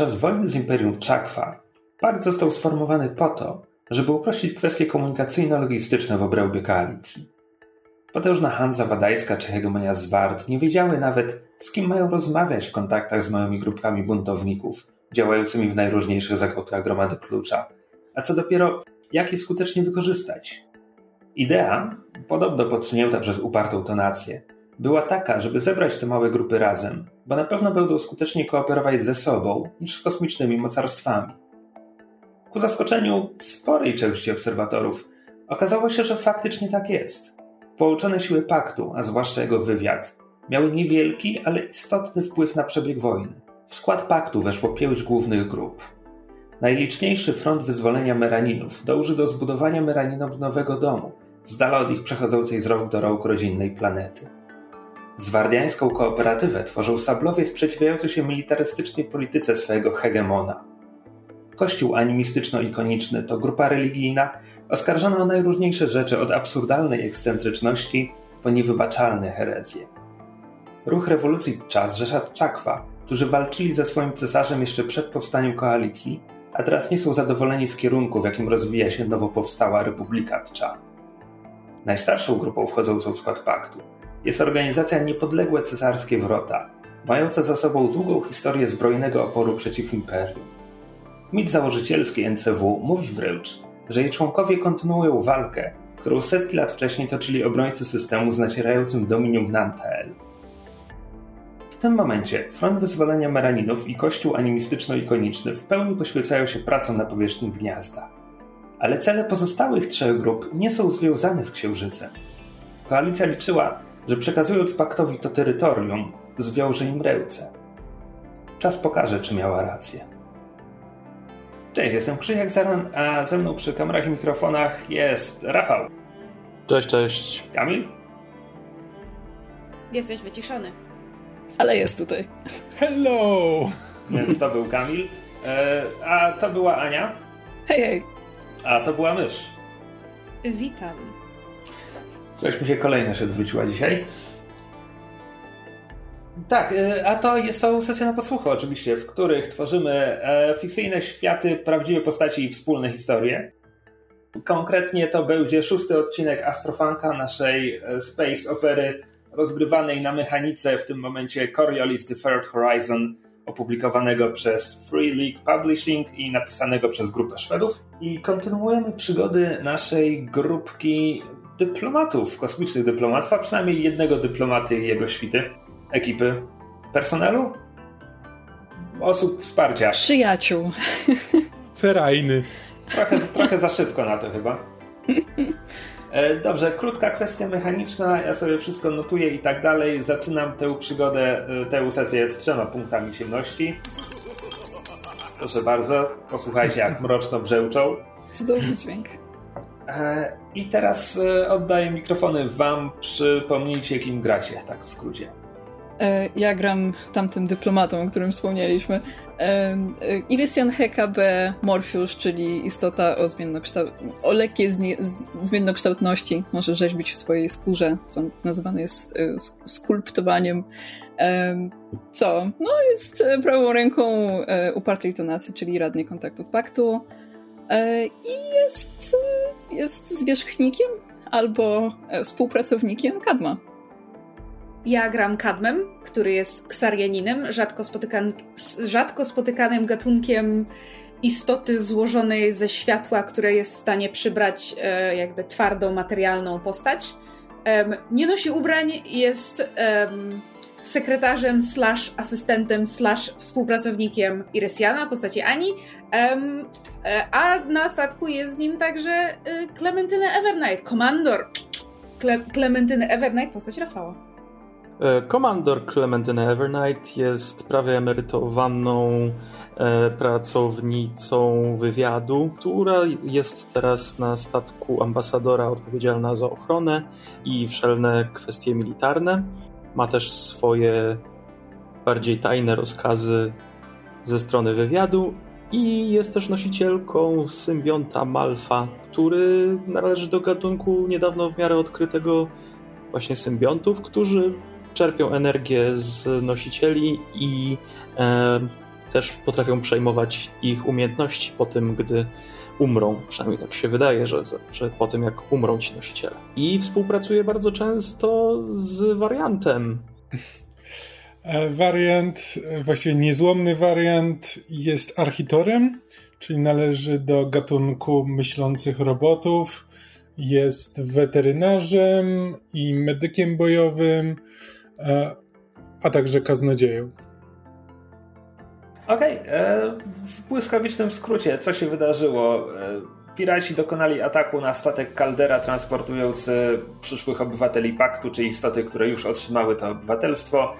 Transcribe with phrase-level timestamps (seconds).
[0.00, 1.62] Podczas wojny z Imperium Czakwa
[2.00, 7.28] pakt został sformowany po to, żeby uprościć kwestie komunikacyjno-logistyczne w obrębie koalicji.
[8.12, 13.22] Potężna Hanza Wadajska czy hegemonia Zwart nie wiedziały nawet, z kim mają rozmawiać w kontaktach
[13.22, 17.68] z małymi grupkami buntowników, działającymi w najróżniejszych zakątkach gromady klucza,
[18.14, 20.64] a co dopiero, jak je skutecznie wykorzystać.
[21.36, 21.96] Idea,
[22.28, 24.42] podobno podsunięta przez upartą tonację,
[24.80, 29.14] była taka, żeby zebrać te małe grupy razem, bo na pewno będą skutecznie kooperować ze
[29.14, 31.32] sobą niż z kosmicznymi mocarstwami.
[32.50, 35.08] Ku zaskoczeniu sporej części obserwatorów
[35.48, 37.36] okazało się, że faktycznie tak jest.
[37.76, 40.16] Połączone siły paktu, a zwłaszcza jego wywiad,
[40.50, 43.40] miały niewielki, ale istotny wpływ na przebieg wojny.
[43.66, 45.82] W skład paktu weszło pięć głównych grup.
[46.60, 51.12] Najliczniejszy front wyzwolenia Meraninów dąży do zbudowania Meraninom nowego domu,
[51.44, 54.39] z dala od ich przechodzącej z rąk do rąk rodzinnej planety.
[55.20, 60.64] Zwardiańską kooperatywę tworzył sablowie sprzeciwiający się militarystycznej polityce swojego hegemona.
[61.56, 64.30] Kościół animistyczno-ikoniczny to grupa religijna
[64.68, 68.12] oskarżona o najróżniejsze rzeczy od absurdalnej ekscentryczności
[68.42, 69.86] po niewybaczalne herezje.
[70.86, 76.20] Ruch rewolucji Czas rzesza Czakwa, którzy walczyli ze swoim cesarzem jeszcze przed powstaniem koalicji,
[76.52, 80.78] a teraz nie są zadowoleni z kierunku, w jakim rozwija się nowo powstała Republika Tcza.
[81.86, 83.78] Najstarszą grupą wchodzącą w skład paktu
[84.24, 86.70] jest organizacja Niepodległe Cesarskie Wrota,
[87.06, 90.46] mająca za sobą długą historię zbrojnego oporu przeciw imperium.
[91.32, 97.44] Mit założycielski NCW mówi wręcz, że jej członkowie kontynuują walkę, którą setki lat wcześniej toczyli
[97.44, 100.10] obrońcy systemu z nacierającym dominium Nantael.
[101.70, 107.04] W tym momencie Front Wyzwolenia Meraninów i Kościół animistyczno-ikoniczny w pełni poświęcają się pracą na
[107.04, 108.08] powierzchni gniazda.
[108.78, 112.10] Ale cele pozostałych trzech grup nie są związane z Księżycem.
[112.88, 117.52] Koalicja liczyła, że przekazując paktowi to terytorium, zwiąże im ręce.
[118.58, 120.04] Czas pokaże, czy miała rację.
[121.72, 125.88] Cześć, jestem Krzysiek Zaran, a ze mną przy kamerach i mikrofonach jest Rafał.
[126.66, 127.44] Cześć, cześć.
[127.54, 127.88] Kamil?
[129.92, 130.72] Jesteś wyciszony.
[131.58, 132.28] Ale jest tutaj.
[132.76, 133.70] Hello!
[134.10, 135.08] Więc to był Kamil.
[135.46, 137.12] E, a to była Ania.
[137.66, 138.02] Hej, hej.
[138.64, 139.48] A to była Mysz.
[140.44, 140.94] Witam.
[142.40, 144.04] Coś mi się kolejne się odwróciła dzisiaj.
[146.48, 151.56] Tak, e, a to są sesje na podsłuchu oczywiście, w których tworzymy e, fikcyjne światy,
[151.56, 153.52] prawdziwe postaci i wspólne historie.
[154.44, 159.02] Konkretnie to będzie szósty odcinek Astrofanka, naszej e, space opery
[159.32, 163.14] rozgrywanej na mechanice w tym momencie Coriolis The Third Horizon,
[163.46, 167.84] opublikowanego przez Free League Publishing i napisanego przez grupę Szwedów.
[168.00, 171.22] I kontynuujemy przygody naszej grupki
[171.60, 175.50] dyplomatów, kosmicznych dyplomatów, a przynajmniej jednego dyplomaty i jego świty,
[175.90, 176.42] ekipy
[176.92, 177.52] personelu,
[179.00, 179.90] osób wsparcia.
[179.90, 180.70] Przyjaciół.
[181.78, 182.44] Ferajny.
[182.90, 184.64] Trochę, trochę za szybko na to chyba.
[186.10, 190.02] E, Dobrze, krótka kwestia mechaniczna, ja sobie wszystko notuję i tak dalej.
[190.02, 193.80] Zaczynam tę przygodę, e, tę sesję z trzema punktami ciemności.
[195.38, 197.96] Proszę bardzo, posłuchajcie jak mroczno brzęczą.
[198.32, 199.06] Cudowny dźwięk.
[199.90, 205.28] E, I teraz e, oddaję mikrofony wam, przypomnijcie kim gracie, tak w skrócie.
[206.00, 209.00] E, Ja gram tamtym dyplomatą, o którym wspomnieliśmy.
[210.28, 211.18] Irysian HKB
[211.62, 213.26] Morpheus, czyli istota o,
[214.22, 214.70] o lekkiej
[215.42, 216.44] zmiennokształtności.
[216.52, 220.64] Może rzeźbić w swojej skórze, co nazywane jest sk- skulptowaniem.
[222.12, 222.50] Co?
[222.60, 224.02] No, jest prawą ręką
[224.74, 227.00] upartej tonacji, czyli radnej kontaktów paktu.
[227.70, 229.16] E, I jest,
[229.72, 230.88] e, jest zwierzchnikiem
[231.30, 233.56] albo e, współpracownikiem Kadma.
[234.86, 238.32] Ja gram Kadmem, który jest ksarianinem, rzadko, spotykan-
[238.86, 240.66] rzadko spotykanym gatunkiem
[241.22, 247.14] istoty złożonej ze światła, które jest w stanie przybrać e, jakby twardą, materialną postać.
[247.64, 250.40] Em, nie nosi ubrań, jest em,
[250.82, 255.68] sekretarzem slash asystentem slash współpracownikiem Irysiana, postaci Ani,
[256.12, 256.36] e,
[257.32, 259.36] a na statku jest z nim także e,
[259.78, 261.46] Clementyna Evernight, komandor
[262.20, 264.14] Cle- Clementyny Evernight, postać Rafała.
[265.00, 269.30] E, Komandor Clementyna Evernight jest prawie emerytowaną
[269.76, 277.02] e, pracownicą wywiadu, która jest teraz na statku ambasadora odpowiedzialna za ochronę
[277.44, 279.42] i wszelne kwestie militarne.
[279.94, 281.16] Ma też swoje
[282.04, 283.52] bardziej tajne rozkazy
[284.24, 285.34] ze strony wywiadu
[285.72, 292.46] i jest też nosicielką symbionta Malfa, który należy do gatunku niedawno w miarę odkrytego
[293.10, 294.54] właśnie symbiontów, którzy
[294.94, 297.76] czerpią energię z nosicieli i
[298.16, 298.60] e,
[299.12, 302.26] też potrafią przejmować ich umiejętności po tym, gdy
[302.80, 303.20] umrą.
[303.28, 304.42] Przynajmniej tak się wydaje, że,
[304.72, 306.36] że po tym jak umrą ci nosiciele.
[306.56, 309.98] I współpracuje bardzo często z wariantem.
[311.42, 312.54] E, wariant,
[312.84, 316.00] właściwie niezłomny wariant jest architorem,
[316.38, 319.88] czyli należy do gatunku myślących robotów.
[320.38, 324.36] Jest weterynarzem i medykiem bojowym,
[324.98, 325.36] e,
[326.02, 327.10] a także kaznodzieją.
[329.10, 329.50] Okej, okay,
[330.22, 332.68] w błyskawicznym skrócie, co się wydarzyło?
[333.36, 339.76] Piraci dokonali ataku na statek Caldera transportujący przyszłych obywateli paktu, czy istoty, które już otrzymały
[339.76, 340.74] to obywatelstwo.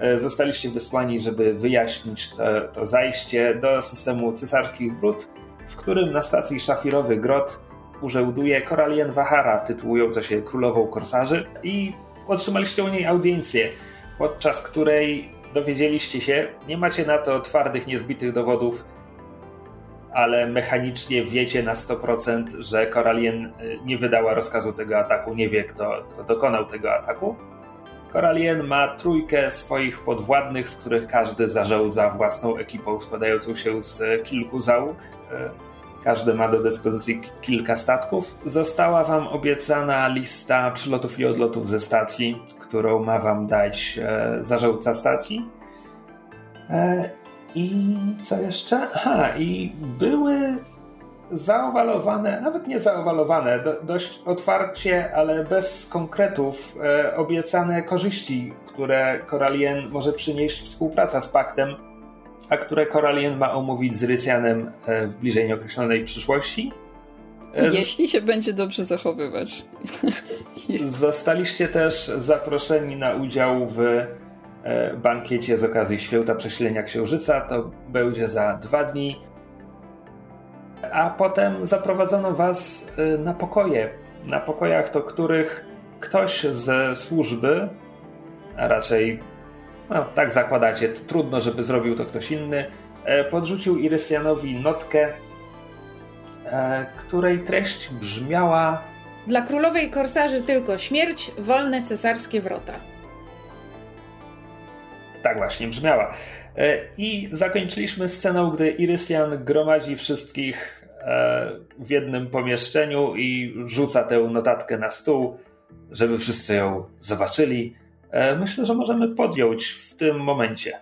[0.00, 5.28] E, zostaliście wysłani, żeby wyjaśnić to, to zajście do systemu cesarskich wrót,
[5.68, 7.60] w którym na stacji Szafirowy Grot
[8.00, 11.92] urzęduje Koralien Wahara, tytułująca się Królową Korsarzy i
[12.28, 13.68] otrzymaliście u niej audiencję,
[14.18, 18.84] podczas której dowiedzieliście się, nie macie na to twardych, niezbitych dowodów,
[20.12, 23.50] ale mechanicznie wiecie na 100%, że Koralien e,
[23.84, 27.36] nie wydała rozkazu tego ataku, nie wie kto, kto dokonał tego ataku.
[28.12, 34.60] Koralien ma trójkę swoich podwładnych, z których każdy zarządza własną ekipą składającą się z kilku
[34.60, 34.96] załóg.
[36.04, 38.34] Każdy ma do dyspozycji kilka statków.
[38.46, 44.94] Została wam obiecana lista przylotów i odlotów ze stacji, którą ma wam dać e, zarządca
[44.94, 45.48] stacji.
[46.70, 47.10] E,
[47.54, 48.88] I co jeszcze?
[48.94, 50.56] Aha, i były
[51.32, 59.88] zaowalowane, nawet nie zaowalowane, do, dość otwarcie, ale bez konkretów, e, obiecane korzyści, które Koralien
[59.90, 61.91] może przynieść współpraca z Paktem,
[62.52, 66.72] a które Koralien ma omówić z Rysjanem e, w bliżej nieokreślonej przyszłości.
[67.54, 69.64] E, Jeśli się będzie dobrze zachowywać.
[70.84, 74.06] Zostaliście też zaproszeni na udział w e,
[74.96, 77.40] bankiecie z okazji Święta Przesilenia Księżyca.
[77.40, 79.16] To będzie za dwa dni
[80.92, 82.86] a potem zaprowadzono was
[83.18, 83.90] na pokoje.
[84.26, 85.66] Na pokojach, do których
[86.00, 87.68] ktoś ze służby,
[88.56, 89.20] a raczej,
[89.92, 92.64] no tak zakładacie, trudno, żeby zrobił to ktoś inny,
[93.04, 95.08] e, podrzucił Irysjanowi notkę,
[96.46, 98.82] e, której treść brzmiała
[99.26, 102.72] Dla królowej korsarzy tylko śmierć, wolne cesarskie wrota.
[105.22, 106.14] Tak właśnie brzmiała.
[106.56, 110.78] E, I zakończyliśmy sceną, gdy Irysjan gromadzi wszystkich
[111.78, 115.38] w jednym pomieszczeniu i rzuca tę notatkę na stół,
[115.90, 117.76] żeby wszyscy ją zobaczyli.
[118.12, 120.78] E, myślę, że możemy podjąć w tym momencie.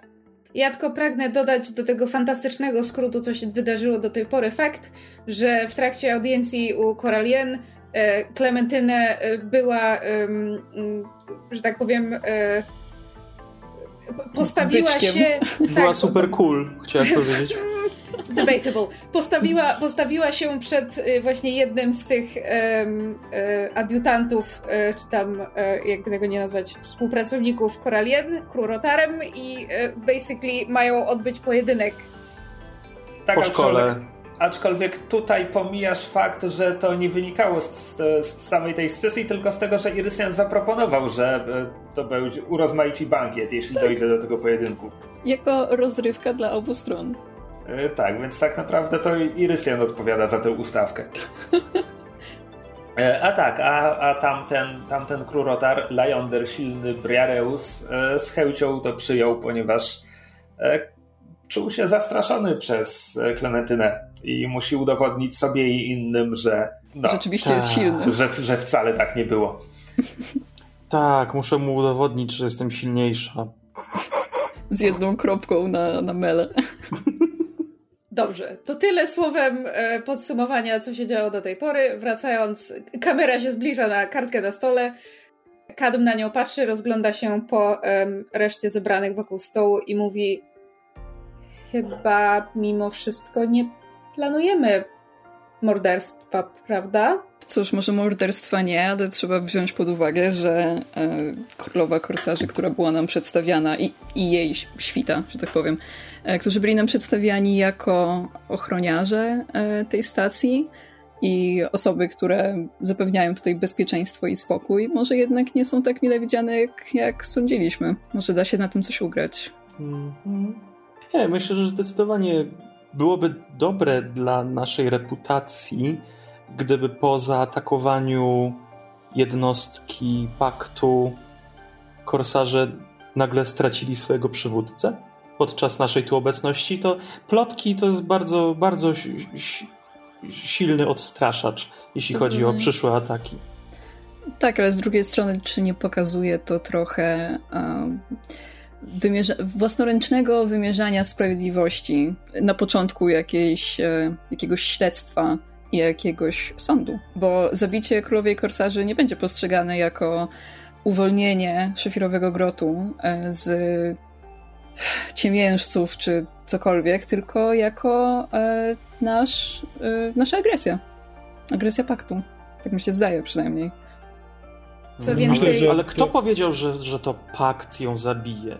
[0.55, 4.93] Ja tylko pragnę dodać do tego fantastycznego skrótu, co się wydarzyło do tej pory, fakt,
[5.29, 7.58] że w trakcie audiencji u Coralien
[8.34, 10.01] Klementynę była,
[11.51, 12.20] że tak powiem,
[14.34, 15.15] postawiła Byczkiem.
[15.15, 15.41] się.
[15.75, 17.58] Była tak, super cool, chciałem powiedzieć.
[18.31, 18.86] Debatable.
[19.12, 22.29] Postawiła, postawiła się przed y, właśnie jednym z tych
[22.84, 23.19] um,
[23.74, 25.46] adiutantów, y, czy tam,
[25.84, 31.94] jakby tego nie nazwać, współpracowników Koralien, Krurotarem i basically mają odbyć pojedynek.
[33.26, 33.82] Tak, po szkole.
[33.82, 39.52] Aczkolwiek, aczkolwiek tutaj pomijasz fakt, że to nie wynikało z, z, samej tej sesji, tylko
[39.52, 41.44] z tego, że Irysjan zaproponował, że
[41.94, 43.84] to będzie urozmaici bankiet, jeśli tak.
[43.84, 44.90] dojdzie do tego pojedynku.
[45.24, 47.14] Jako rozrywka dla obu stron.
[47.70, 51.05] E, tak, więc tak naprawdę to Irysjan odpowiada za tę ustawkę.
[52.98, 58.93] E, a tak, a, a tamten, tamten krurotar, Lajonder, silny Briareus, e, z chęcią to
[58.93, 60.00] przyjął, ponieważ
[61.48, 67.72] czuł się zastraszony przez Klementynę i musi udowodnić sobie i innym, że no, rzeczywiście jest
[67.72, 68.12] silny.
[68.12, 69.60] Że, że wcale tak nie było.
[70.89, 73.46] Tak, muszę mu udowodnić, że jestem silniejsza.
[74.70, 76.48] Z jedną kropką na, na mele.
[78.12, 81.98] Dobrze, to tyle słowem e, podsumowania, co się działo do tej pory.
[81.98, 84.94] Wracając, kamera się zbliża na kartkę na stole.
[85.76, 90.43] Kadum na nią patrzy, rozgląda się po um, reszcie zebranych wokół stołu i mówi:
[91.72, 93.69] Chyba mimo wszystko nie
[94.14, 94.84] planujemy
[95.62, 97.22] morderstwa, prawda?
[97.46, 101.17] Cóż, może morderstwa nie, ale trzeba wziąć pod uwagę, że e,
[101.56, 105.76] królowa korsarzy, która była nam przedstawiana i, i jej świta, że tak powiem,
[106.41, 110.67] którzy byli nam przedstawiani jako ochroniarze e, tej stacji
[111.22, 116.60] i osoby, które zapewniają tutaj bezpieczeństwo i spokój, może jednak nie są tak mile widziane,
[116.60, 117.96] jak, jak sądziliśmy.
[118.15, 119.50] Może da się na tym coś ugrać.
[119.81, 120.53] Mm-hmm.
[121.15, 122.44] Nie, myślę, że zdecydowanie
[122.94, 126.00] byłoby dobre dla naszej reputacji,
[126.56, 128.53] gdyby po zaatakowaniu
[129.17, 131.12] jednostki paktu
[132.05, 132.72] korsarze
[133.17, 134.96] nagle stracili swojego przywódcę
[135.41, 136.97] podczas naszej tu obecności, to
[137.29, 138.93] plotki to jest bardzo, bardzo
[140.31, 143.37] silny odstraszacz, jeśli chodzi o przyszłe ataki.
[144.39, 148.01] Tak, ale z drugiej strony, czy nie pokazuje to trochę um,
[148.82, 155.39] wymierza własnoręcznego wymierzania sprawiedliwości na początku jakiejś, e, jakiegoś śledztwa
[155.73, 156.99] i jakiegoś sądu?
[157.17, 160.29] Bo zabicie królowej korsarzy nie będzie postrzegane jako
[160.85, 163.51] uwolnienie szefirowego grotu e, z
[165.15, 170.79] ciemiężców czy cokolwiek, tylko jako e, nasz, e, nasza agresja.
[171.53, 172.22] Agresja paktu.
[172.65, 173.70] Tak mi się zdaje przynajmniej.
[174.98, 175.58] Co więcej...
[175.62, 178.58] Ale, ale kto powiedział, że, że to pakt ją zabije?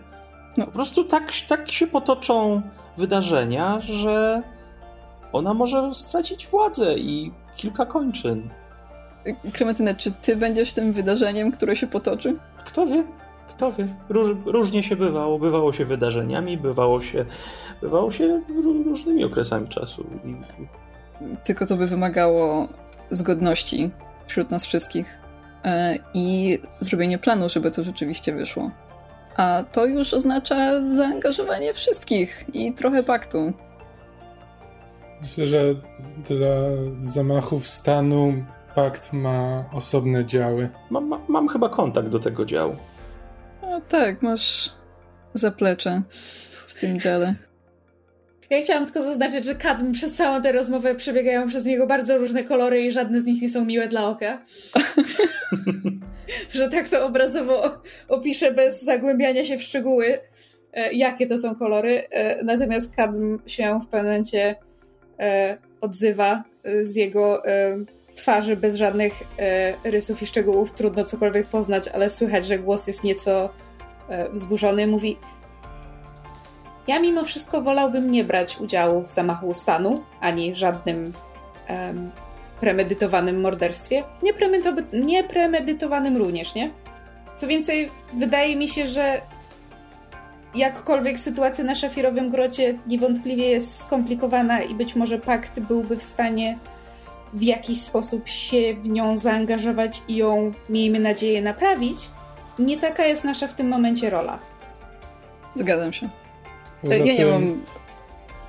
[0.57, 0.65] No.
[0.65, 2.61] Po prostu tak, tak się potoczą
[2.97, 4.41] wydarzenia, że
[5.33, 8.49] ona może stracić władzę i kilka kończyn.
[9.53, 12.35] Klementyna, czy ty będziesz tym wydarzeniem, które się potoczy?
[12.65, 13.03] Kto wie?
[13.61, 13.87] Kto wie?
[14.09, 15.39] Róż, różnie się bywało.
[15.39, 17.25] Bywało się wydarzeniami, bywało się,
[17.81, 18.41] bywało się
[18.85, 20.05] różnymi okresami czasu.
[21.43, 22.67] Tylko to by wymagało
[23.11, 23.91] zgodności
[24.27, 25.17] wśród nas wszystkich
[25.63, 28.71] e, i zrobienie planu, żeby to rzeczywiście wyszło.
[29.37, 33.53] A to już oznacza zaangażowanie wszystkich i trochę paktu.
[35.21, 35.75] Myślę, że
[36.29, 36.55] dla
[36.97, 38.33] zamachów stanu
[38.75, 40.69] pakt ma osobne działy.
[40.89, 42.75] Mam, mam, mam chyba kontakt do tego działu.
[43.71, 44.71] A tak, masz
[45.33, 46.01] zaplecze
[46.67, 47.35] w tym dziale.
[48.49, 52.43] Ja chciałam tylko zaznaczyć, że Kadm przez całą tę rozmowę przebiegają przez niego bardzo różne
[52.43, 54.45] kolory i żadne z nich nie są miłe dla oka.
[56.51, 60.19] że tak to obrazowo opiszę bez zagłębiania się w szczegóły,
[60.73, 62.09] e, jakie to są kolory.
[62.09, 64.55] E, natomiast Kadm się w pewnym momencie
[65.19, 66.43] e, odzywa
[66.81, 67.43] z jego
[68.21, 69.13] twarzy bez żadnych
[69.83, 70.71] rysów i szczegółów.
[70.71, 73.49] Trudno cokolwiek poznać, ale słychać, że głos jest nieco
[74.31, 74.87] wzburzony.
[74.87, 75.17] Mówi:
[76.87, 81.13] Ja mimo wszystko wolałbym nie brać udziału w zamachu stanu, ani żadnym
[81.69, 82.11] um,
[82.59, 84.03] premedytowanym morderstwie.
[84.93, 86.71] Niepremedytowanym również, nie?
[87.37, 89.21] Co więcej, wydaje mi się, że
[90.55, 96.57] jakkolwiek sytuacja na szafirowym grocie niewątpliwie jest skomplikowana i być może pakt byłby w stanie
[97.33, 102.09] w jakiś sposób się w nią zaangażować i ją, miejmy nadzieję, naprawić,
[102.59, 104.39] nie taka jest nasza w tym momencie rola.
[105.55, 106.09] Zgadzam się.
[106.81, 107.61] Poza ja nie mam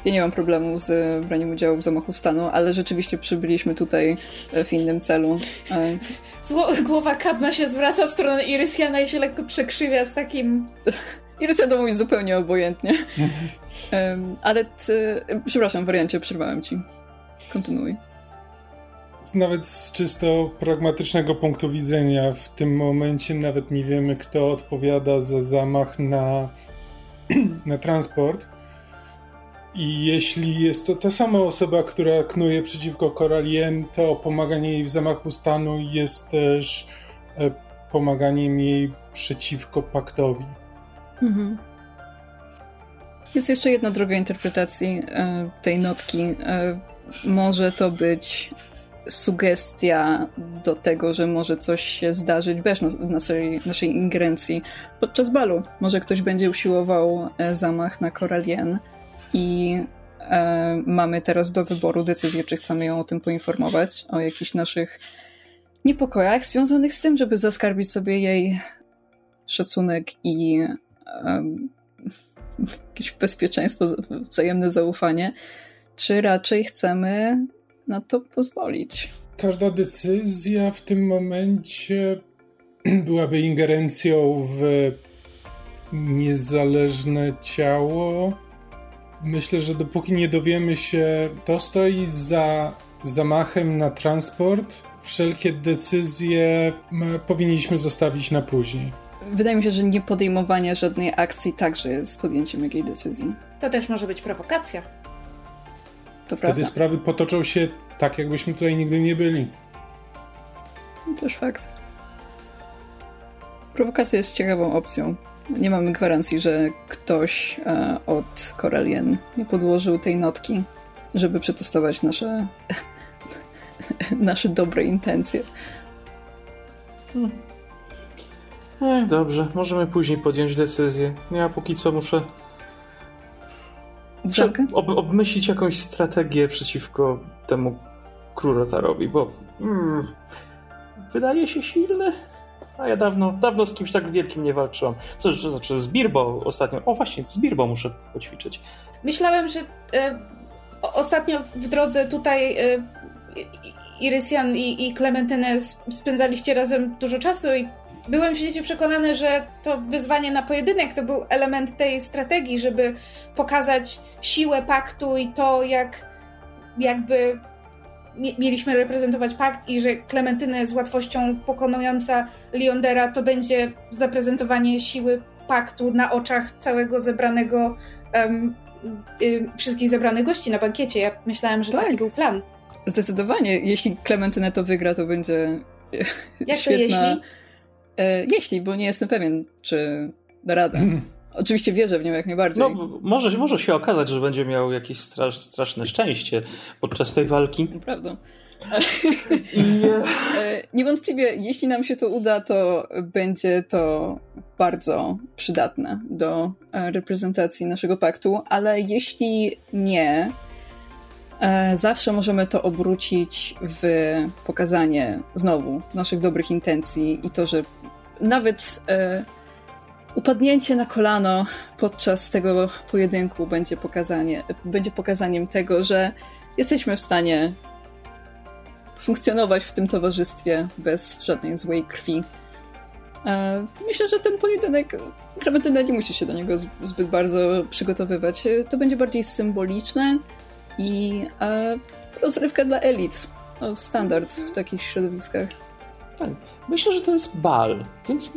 [0.05, 4.17] ja nie mam problemu z braniem udziału w zamachu stanu, ale rzeczywiście przybyliśmy tutaj
[4.65, 5.39] w innym celu.
[6.43, 10.67] Zło, głowa Kadma się zwraca w stronę Irysiana i się lekko przekrzywia z takim...
[11.41, 12.95] Irysian to mówi zupełnie obojętnie.
[14.43, 15.25] ale ty...
[15.45, 16.79] Przepraszam, wariancie, przerwałem ci.
[17.53, 17.97] Kontynuuj.
[19.35, 25.41] Nawet z czysto pragmatycznego punktu widzenia w tym momencie nawet nie wiemy, kto odpowiada za
[25.41, 26.49] zamach na,
[27.67, 28.49] na transport
[29.75, 34.89] i jeśli jest to ta sama osoba, która knuje przeciwko Coralien, to pomaganie jej w
[34.89, 36.87] zamachu stanu jest też
[37.39, 37.51] e,
[37.93, 40.45] pomaganiem jej przeciwko paktowi.
[41.23, 41.59] Mhm.
[43.35, 46.23] Jest jeszcze jedna droga interpretacji e, tej notki.
[46.23, 46.81] E,
[47.25, 48.51] może to być
[49.09, 50.29] sugestia
[50.65, 54.63] do tego, że może coś się zdarzyć bez naszej, naszej ingerencji
[55.01, 55.63] podczas balu.
[55.81, 58.79] Może ktoś będzie usiłował zamach na Coralien
[59.35, 59.77] i
[60.21, 65.01] e, mamy teraz do wyboru decyzję, czy chcemy ją o tym poinformować, o jakichś naszych
[65.85, 68.61] niepokojach związanych z tym, żeby zaskarbić sobie jej
[69.47, 70.61] szacunek i
[71.07, 71.45] e,
[72.89, 73.85] jakieś bezpieczeństwo,
[74.31, 75.33] wzajemne zaufanie,
[75.97, 77.47] czy raczej chcemy
[77.89, 79.09] na to pozwolić.
[79.37, 82.21] Każda decyzja w tym momencie
[83.07, 84.93] byłaby ingerencją w
[85.93, 88.33] niezależne ciało
[89.25, 94.83] Myślę, że dopóki nie dowiemy się, to stoi za zamachem na transport.
[95.01, 96.73] Wszelkie decyzje
[97.27, 98.93] powinniśmy zostawić na później.
[99.33, 103.35] Wydaje mi się, że nie podejmowanie żadnej akcji także jest podjęciem jakiej decyzji.
[103.61, 104.83] To też może być prowokacja.
[106.29, 106.65] To Wtedy prawda.
[106.65, 109.47] sprawy potoczą się tak, jakbyśmy tutaj nigdy nie byli.
[111.21, 111.69] Też fakt.
[113.75, 115.15] Prowokacja jest ciekawą opcją
[115.51, 120.63] nie mamy gwarancji, że ktoś e, od Corelien nie podłożył tej notki,
[121.15, 122.47] żeby przetestować nasze,
[124.21, 125.43] nasze dobre intencje.
[127.13, 127.31] Hmm.
[128.83, 131.15] Ech, dobrze, możemy później podjąć decyzję.
[131.31, 132.23] Ja póki co muszę
[134.73, 137.79] ob obmyślić jakąś strategię przeciwko temu
[138.35, 140.07] Krurotarowi, bo mm,
[141.13, 142.13] wydaje się silny,
[142.79, 144.95] A ja dawno, dawno z kimś tak wielkim nie walczyłam.
[145.19, 146.83] Co to znaczy z Birbo ostatnio?
[146.87, 148.61] O właśnie, z Birbo muszę poćwiczyć.
[149.05, 149.61] Myślałem, że
[149.93, 150.19] e,
[150.95, 152.83] ostatnio w drodze tutaj e,
[154.01, 155.61] Irysian i, i Klementynę
[155.91, 157.69] spędzaliście razem dużo czasu i
[158.09, 162.95] byłem święcie przekonany, że to wyzwanie na pojedynek to był element tej strategii, żeby
[163.37, 166.13] pokazać siłę paktu i to, jak
[166.79, 167.41] jakby
[168.39, 175.95] mieliśmy reprezentować pakt i że Klementynę z łatwością pokonująca Liondera to będzie zaprezentowanie siły paktu
[175.95, 177.77] na oczach całego zebranego
[178.15, 178.55] um,
[179.23, 181.01] y, wszystkich zebranych gości na bankiecie.
[181.01, 181.85] Ja myślałam, że tak.
[181.85, 182.43] taki był plan.
[182.87, 183.59] Zdecydowanie.
[183.59, 185.61] Jeśli Klementynę to wygra, to będzie
[186.41, 186.99] Jak świetna...
[186.99, 187.23] to jeśli?
[187.97, 190.11] E, jeśli, bo nie jestem pewien, czy
[190.45, 190.81] da radę.
[191.35, 192.65] Oczywiście wierzę w nią jak najbardziej.
[192.65, 196.43] No, może, może się okazać, że będzie miał jakieś strasz, straszne szczęście
[196.81, 197.69] podczas tej walki.
[197.85, 198.17] Prawda.
[200.39, 204.19] E, niewątpliwie, jeśli nam się to uda, to będzie to
[204.59, 210.31] bardzo przydatne do e, reprezentacji naszego paktu, ale jeśli nie,
[211.41, 213.83] e, zawsze możemy to obrócić w
[214.47, 217.65] pokazanie znowu naszych dobrych intencji i to, że
[218.21, 218.83] nawet
[220.15, 221.47] upadnięcie na kolano
[221.79, 226.13] podczas tego pojedynku będzie, pokazanie, będzie pokazaniem tego, że
[226.57, 227.53] jesteśmy w stanie
[228.99, 232.23] funkcjonować w tym towarzystwie bez żadnej złej krwi.
[233.27, 234.97] E, myślę, że ten pojedynek,
[235.41, 238.45] Klementyna nie musi się do niego zbyt bardzo przygotowywać.
[238.71, 240.19] To będzie bardziej symboliczne
[240.79, 241.79] i e,
[242.23, 243.27] rozrywka dla elit.
[243.61, 245.49] To standard w takich środowiskach.
[246.19, 246.31] Tak.
[246.69, 248.31] Myślę, że to jest bal, więc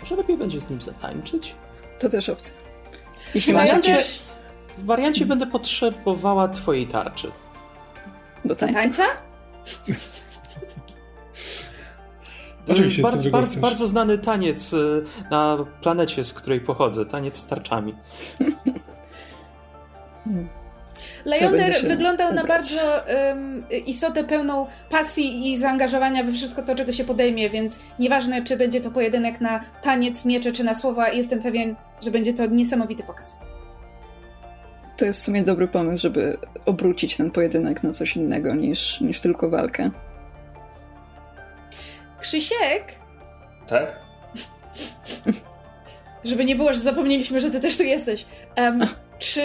[0.00, 1.54] może lepiej będzie z nim zatańczyć?
[1.98, 2.54] To też opcja.
[3.34, 4.20] Jeśli masz jakieś...
[4.78, 7.32] W wariancie będę potrzebowała twojej tarczy.
[8.44, 8.80] Do tańca?
[8.80, 9.02] tańca?
[12.68, 17.06] Oczywiście, bardzo, bardzo, bardzo znany taniec y, na planecie, z której pochodzę.
[17.06, 17.94] Taniec z tarczami.
[21.24, 22.42] Leoner wyglądał ubrać.
[22.42, 22.80] na bardzo
[23.28, 28.56] um, istotę pełną pasji i zaangażowania we wszystko to, czego się podejmie, więc nieważne, czy
[28.56, 33.02] będzie to pojedynek na taniec, miecze, czy na słowa, jestem pewien, że będzie to niesamowity
[33.02, 33.38] pokaz.
[34.96, 39.20] To jest w sumie dobry pomysł, żeby obrócić ten pojedynek na coś innego niż, niż
[39.20, 39.90] tylko walkę.
[42.20, 42.84] Krzysiek?
[43.66, 43.98] Tak?
[46.24, 48.26] żeby nie było, że zapomnieliśmy, że ty też tu jesteś.
[48.56, 48.86] Um,
[49.18, 49.42] czy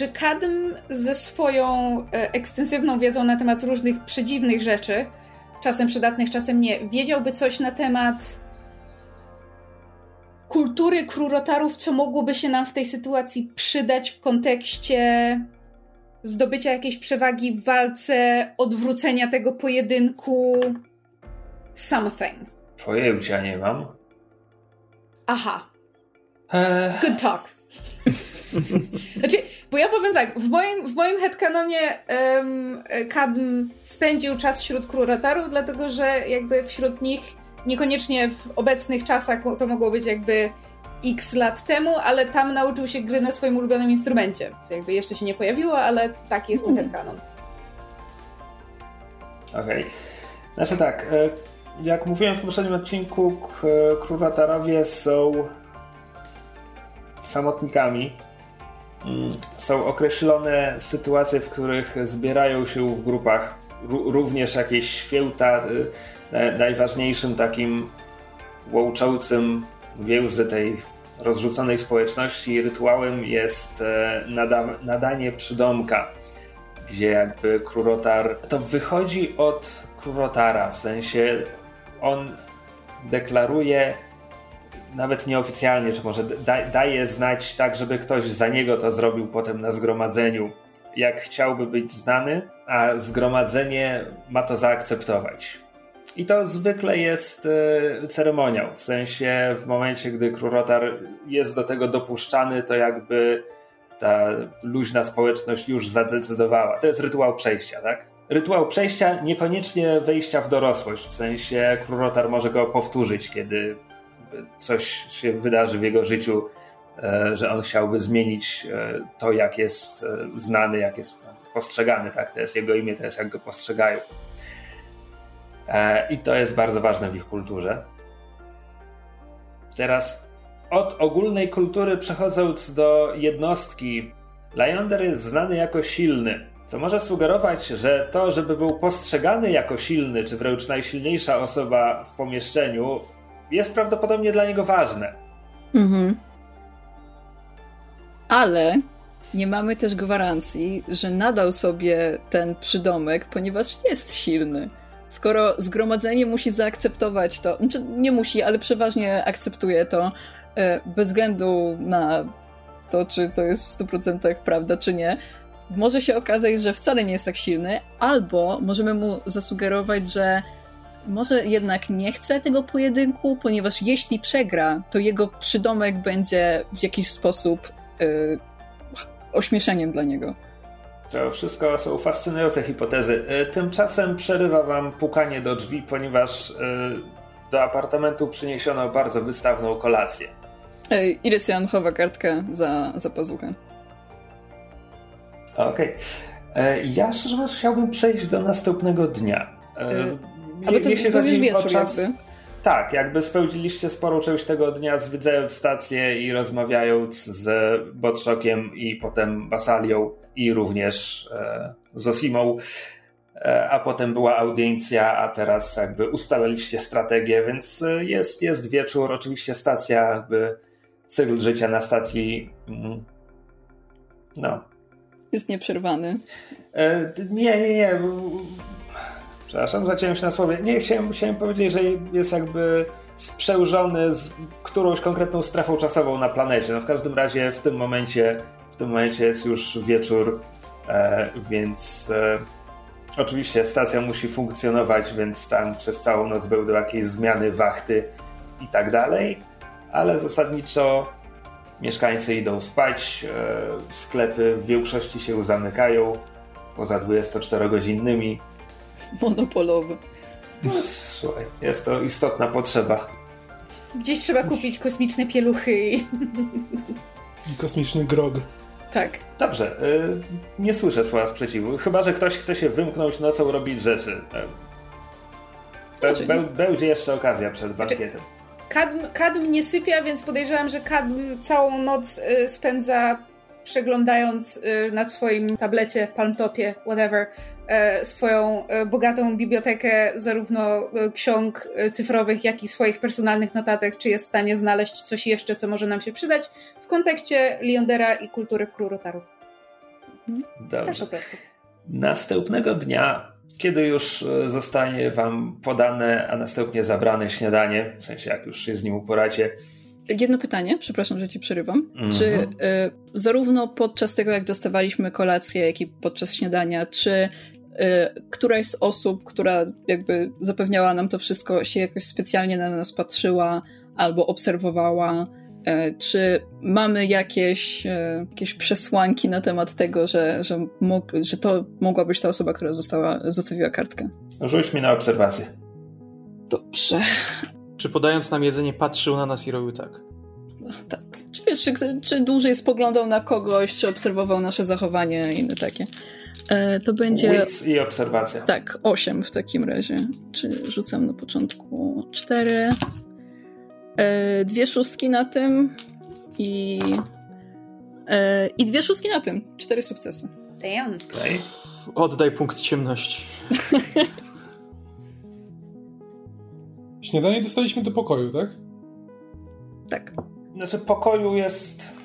[0.00, 5.06] czy Kadm ze swoją e, ekstensywną wiedzą na temat różnych przedziwnych rzeczy,
[5.62, 8.40] czasem przydatnych, czasem nie, wiedziałby coś na temat
[10.48, 15.40] kultury krurotarów, co mogłoby się nam w tej sytuacji przydać w kontekście
[16.22, 20.60] zdobycia jakiejś przewagi w walce, odwrócenia tego pojedynku.
[21.74, 22.50] Something.
[22.84, 23.86] Pojęcia nie mam.
[25.26, 25.66] Aha.
[26.52, 26.92] Eee.
[27.00, 27.48] Good talk.
[29.18, 31.98] znaczy, bo ja powiem tak, w moim, w moim headcanonie
[32.36, 37.20] um, Kadm spędził czas wśród krurotarów, dlatego że jakby wśród nich,
[37.66, 40.50] niekoniecznie w obecnych czasach, to mogło być jakby
[41.04, 45.14] x lat temu, ale tam nauczył się gry na swoim ulubionym instrumencie, co jakby jeszcze
[45.14, 46.84] się nie pojawiło, ale taki jest mój mm.
[46.84, 47.20] headcanon.
[49.48, 49.62] Okej.
[49.62, 49.84] Okay.
[50.54, 51.28] Znaczy tak, e,
[51.82, 53.36] jak mówiłem w poprzednim odcinku,
[54.00, 55.32] kruratarowie są
[57.20, 58.12] samotnikami,
[59.58, 63.54] są określone sytuacje, w których zbierają się w grupach
[63.88, 65.66] również jakieś święta.
[65.66, 65.90] Y,
[66.58, 67.90] najważniejszym takim
[68.72, 69.66] łączącym
[70.00, 70.76] więzy tej
[71.18, 76.08] rozrzuconej społeczności rytuałem jest e, nada nadanie przydomka,
[76.90, 81.42] gdzie jakby krurotar to wychodzi od krurotara, w sensie
[82.00, 82.36] on
[83.04, 83.94] deklaruje
[84.94, 89.60] nawet nieoficjalnie, czy może da, daje znać tak, żeby ktoś za niego to zrobił potem
[89.60, 90.50] na zgromadzeniu,
[90.96, 95.58] jak chciałby być znany, a zgromadzenie ma to zaakceptować.
[96.16, 101.88] I to zwykle jest y, ceremoniał, w sensie w momencie, gdy krurotar jest do tego
[101.88, 103.44] dopuszczany, to jakby
[103.98, 104.28] ta
[104.62, 106.78] luźna społeczność już zadecydowała.
[106.78, 108.06] To jest rytuał przejścia, tak?
[108.28, 113.76] Rytuał przejścia, niekoniecznie wejścia w dorosłość, w sensie krurotar może go powtórzyć, kiedy
[114.58, 116.48] coś się wydarzy w jego życiu,
[117.02, 121.18] e, że on chciałby zmienić e, to, jak jest e, znany, jak jest
[121.54, 122.34] postrzegany, tak?
[122.34, 123.98] To jest jego imię, to jest jak go postrzegają.
[126.10, 127.84] I to jest bardzo ważne w ich kulturze.
[129.76, 130.28] Teraz
[130.70, 134.12] od ogólnej kultury przechodząc do jednostki,
[134.54, 136.46] Lyonder jest znany jako silny.
[136.66, 142.16] Co może sugerować, że to, żeby był postrzegany jako silny, czy wręcz najsilniejsza osoba w
[142.16, 143.00] pomieszczeniu,
[143.50, 145.12] jest prawdopodobnie dla niego ważne.
[145.74, 146.16] Mhm.
[148.28, 148.76] Ale
[149.34, 154.70] nie mamy też gwarancji, że nadał sobie ten przydomek, ponieważ jest silny.
[155.08, 160.12] Skoro zgromadzenie musi zaakceptować to, znaczy nie musi, ale przeważnie akceptuje to,
[160.56, 162.24] e, bez względu na
[162.90, 165.16] to, czy to jest w 100% prawda, czy nie,
[165.70, 170.42] może się okazać, że wcale nie jest tak silny, albo możemy mu zasugerować, że
[171.06, 177.10] może jednak nie chce tego pojedynku, ponieważ jeśli przegra, to jego przydomek będzie w jakiś
[177.10, 178.38] sposób yy,
[179.32, 180.34] ośmieszeniem dla niego.
[181.10, 183.24] To wszystko są fascynujące hipotezy.
[183.42, 186.54] Y, tymczasem przerywa wam pukanie do drzwi, ponieważ y,
[187.50, 190.28] do apartamentu przyniesiono bardzo wystawną kolację.
[191.24, 193.54] Irysian chowa kartkę za, za pazuchę.
[195.56, 195.94] Okej.
[196.52, 196.86] Okay.
[196.86, 199.50] Ja szczerze mówiąc chciałbym przejść do następnego dnia.
[200.66, 201.98] Ale to jeśli chodzi wieczór czas...
[201.98, 202.18] jakby.
[202.62, 207.50] Tak, jakby spełniliście sporą część tego dnia zwiedzając stację i rozmawiając z
[207.94, 212.56] Botszokiem i potem Basalią i również e, z Osimą,
[213.34, 219.12] e, a potem była audiencja, a teraz jakby ustaliliście strategię, więc e, jest, jest wieczór,
[219.12, 220.56] oczywiście stacja, jakby
[221.06, 223.04] cykl życia na stacji mm,
[224.36, 224.64] no.
[225.32, 226.14] Jest nieprzerwany.
[226.74, 228.00] E, nie, nie, nie
[229.50, 230.58] Przepraszam, zaciąłem się na słowie.
[230.62, 231.80] Nie, chciałem, chciałem powiedzieć, że
[232.12, 232.86] jest jakby
[233.16, 236.72] sprzężony z którąś konkretną strefą czasową na planecie.
[236.72, 240.40] No w każdym razie w tym momencie, w tym momencie jest już wieczór,
[240.88, 242.38] e, więc e,
[243.18, 248.04] oczywiście stacja musi funkcjonować, więc tam przez całą noc będą jakieś zmiany, wachty
[248.60, 249.42] i tak dalej,
[249.92, 251.12] ale zasadniczo
[251.80, 256.12] mieszkańcy idą spać, e, sklepy w większości się zamykają
[256.76, 258.38] poza 24-godzinnymi
[259.22, 259.96] monopolowy.
[260.62, 263.06] No, słuchaj, jest to istotna potrzeba.
[263.94, 266.06] Gdzieś trzeba kupić kosmiczne pieluchy i...
[267.58, 268.34] Kosmiczny grog.
[268.92, 269.18] Tak.
[269.38, 271.78] Dobrze, y, nie słyszę słowa sprzeciwu.
[271.78, 274.20] Chyba, że ktoś chce się wymknąć nocą robić rzeczy.
[276.00, 278.20] Be, be, będzie jeszcze okazja przed znaczy, bankietem.
[278.68, 283.18] Kadm, kadm nie sypia, więc podejrzewam, że Kadm całą noc y, spędza
[283.70, 287.26] przeglądając y, na swoim tablecie, palmtopie, whatever,
[287.70, 294.24] E, swoją e, bogatą bibliotekę zarówno ksiąg cyfrowych, jak i swoich personalnych notatek, czy jest
[294.24, 296.50] w stanie znaleźć coś jeszcze, co może nam się przydać
[296.82, 299.22] w kontekście Liondera i kultury krurotarów.
[300.60, 300.86] Dobrze.
[300.86, 301.36] Tak po prostu.
[301.88, 308.60] Następnego dnia, kiedy już zostanie wam podane, a następnie zabrane śniadanie, w sensie jak już
[308.60, 309.50] się z nim uporacie,
[310.20, 311.90] Jedno pytanie, przepraszam, że ci przerywam.
[311.96, 312.18] -hmm.
[312.18, 312.48] Czy y,
[313.14, 317.28] zarówno podczas tego, jak dostawaliśmy kolację, jak i podczas śniadania, czy
[317.80, 322.92] Y, któraś z osób, która jakby zapewniała nam to wszystko, się jakoś specjalnie na nas
[322.92, 323.62] patrzyła
[323.96, 325.26] albo obserwowała.
[325.68, 330.66] Y, czy mamy jakieś, y, jakieś przesłanki na temat tego, że, że,
[331.20, 334.08] że to mogła być ta osoba, która została, zostawiła kartkę?
[334.44, 335.46] Rzuć mi na obserwację.
[336.48, 337.00] Dobrze.
[337.80, 339.88] Czy podając nam jedzenie patrzył na nas i robił tak?
[340.60, 341.00] No, tak.
[341.32, 345.84] Czy wiesz, czy, czy dłużej spoglądał na kogoś, czy obserwował nasze zachowanie i inne takie?
[346.48, 347.40] E, to będzie.
[347.40, 348.40] Wits i obserwacja.
[348.40, 349.96] Tak, 8 w takim razie.
[350.32, 352.70] Czyli rzucam na początku 4.
[353.96, 355.74] E, dwie szóstki na tym
[356.38, 356.80] i.
[358.06, 359.44] E, I dwie szóstki na tym.
[359.56, 360.28] Cztery sukcesy.
[360.62, 360.94] Damn.
[360.94, 361.38] Okay.
[361.94, 363.24] Oddaj punkt ciemności.
[367.10, 368.48] Śniadanie dostaliśmy do pokoju, tak?
[369.90, 370.12] Tak.
[370.54, 372.00] Znaczy, pokoju jest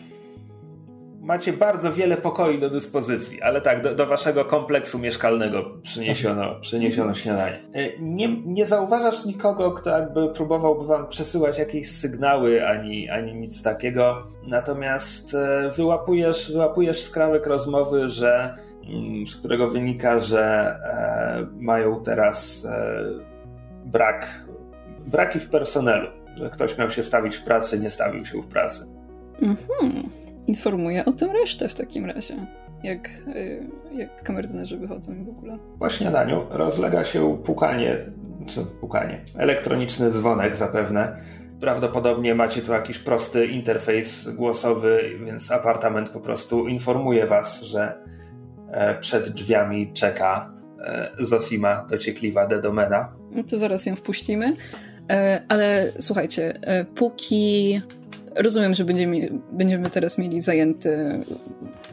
[1.25, 6.61] macie bardzo wiele pokoi do dyspozycji, ale tak, do, do waszego kompleksu mieszkalnego przyniesiono, mhm.
[6.61, 7.59] przyniesiono śniadanie.
[7.73, 13.63] E, nie, nie zauważasz nikogo, kto jakby próbowałby wam przesyłać jakieś sygnały, ani, ani nic
[13.63, 14.23] takiego.
[14.47, 18.55] Natomiast e, wyłapujesz, wyłapujesz skrawek rozmowy, że
[18.89, 20.41] mm, z którego wynika, że
[20.83, 23.35] e, mają teraz e,
[23.85, 24.44] brak,
[25.05, 28.85] braki w personelu, że ktoś miał się stawić w pracy, nie stawił się w pracy.
[29.41, 30.09] Mhm
[30.47, 32.35] informuję o tym resztę w takim razie.
[32.83, 35.55] Jak, y, jak kamerdynerzy wychodzą w ogóle.
[35.79, 37.97] Po śniadaniu rozlega się pukanie,
[38.45, 41.17] czy pukanie, elektroniczny dzwonek zapewne.
[41.59, 47.97] Prawdopodobnie macie tu jakiś prosty interfejs głosowy, więc apartament po prostu informuje was, że
[48.71, 53.13] e, przed drzwiami czeka e, Zosima dociekliwa Dedomena.
[53.31, 54.55] No to zaraz ją wpuścimy.
[55.09, 56.59] E, ale słuchajcie,
[56.95, 57.81] póki
[58.35, 61.19] rozumiem, że będziemy, będziemy teraz mieli zajęty,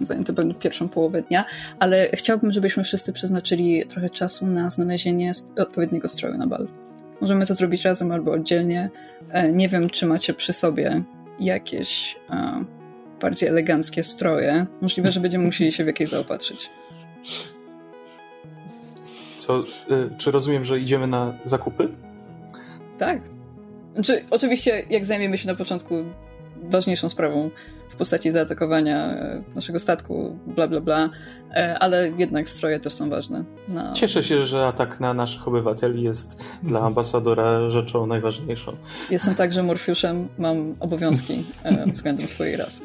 [0.00, 1.44] zajęty pierwszą połowę dnia,
[1.78, 6.68] ale chciałbym, żebyśmy wszyscy przeznaczyli trochę czasu na znalezienie odpowiedniego stroju na bal.
[7.20, 8.90] Możemy to zrobić razem albo oddzielnie.
[9.30, 11.02] E, nie wiem, czy macie przy sobie
[11.40, 12.60] jakieś a,
[13.20, 14.66] bardziej eleganckie stroje.
[14.80, 16.70] Możliwe, że będziemy musieli się w jakieś zaopatrzyć.
[19.36, 19.64] Co,
[20.18, 21.88] czy rozumiem, że idziemy na zakupy?
[23.06, 23.20] Tak.
[23.94, 25.94] Znaczy, oczywiście, jak zajmiemy się na początku
[26.62, 27.50] ważniejszą sprawą
[27.88, 31.10] w postaci zaatakowania e, naszego statku, bla bla bla,
[31.50, 33.44] e, ale jednak stroje też są ważne.
[33.68, 33.92] No.
[33.92, 38.76] Cieszę się, że atak na naszych obywateli jest dla ambasadora rzeczą najważniejszą.
[39.10, 42.82] Jestem także Morfiuszem, mam obowiązki e, względem swojej rasy.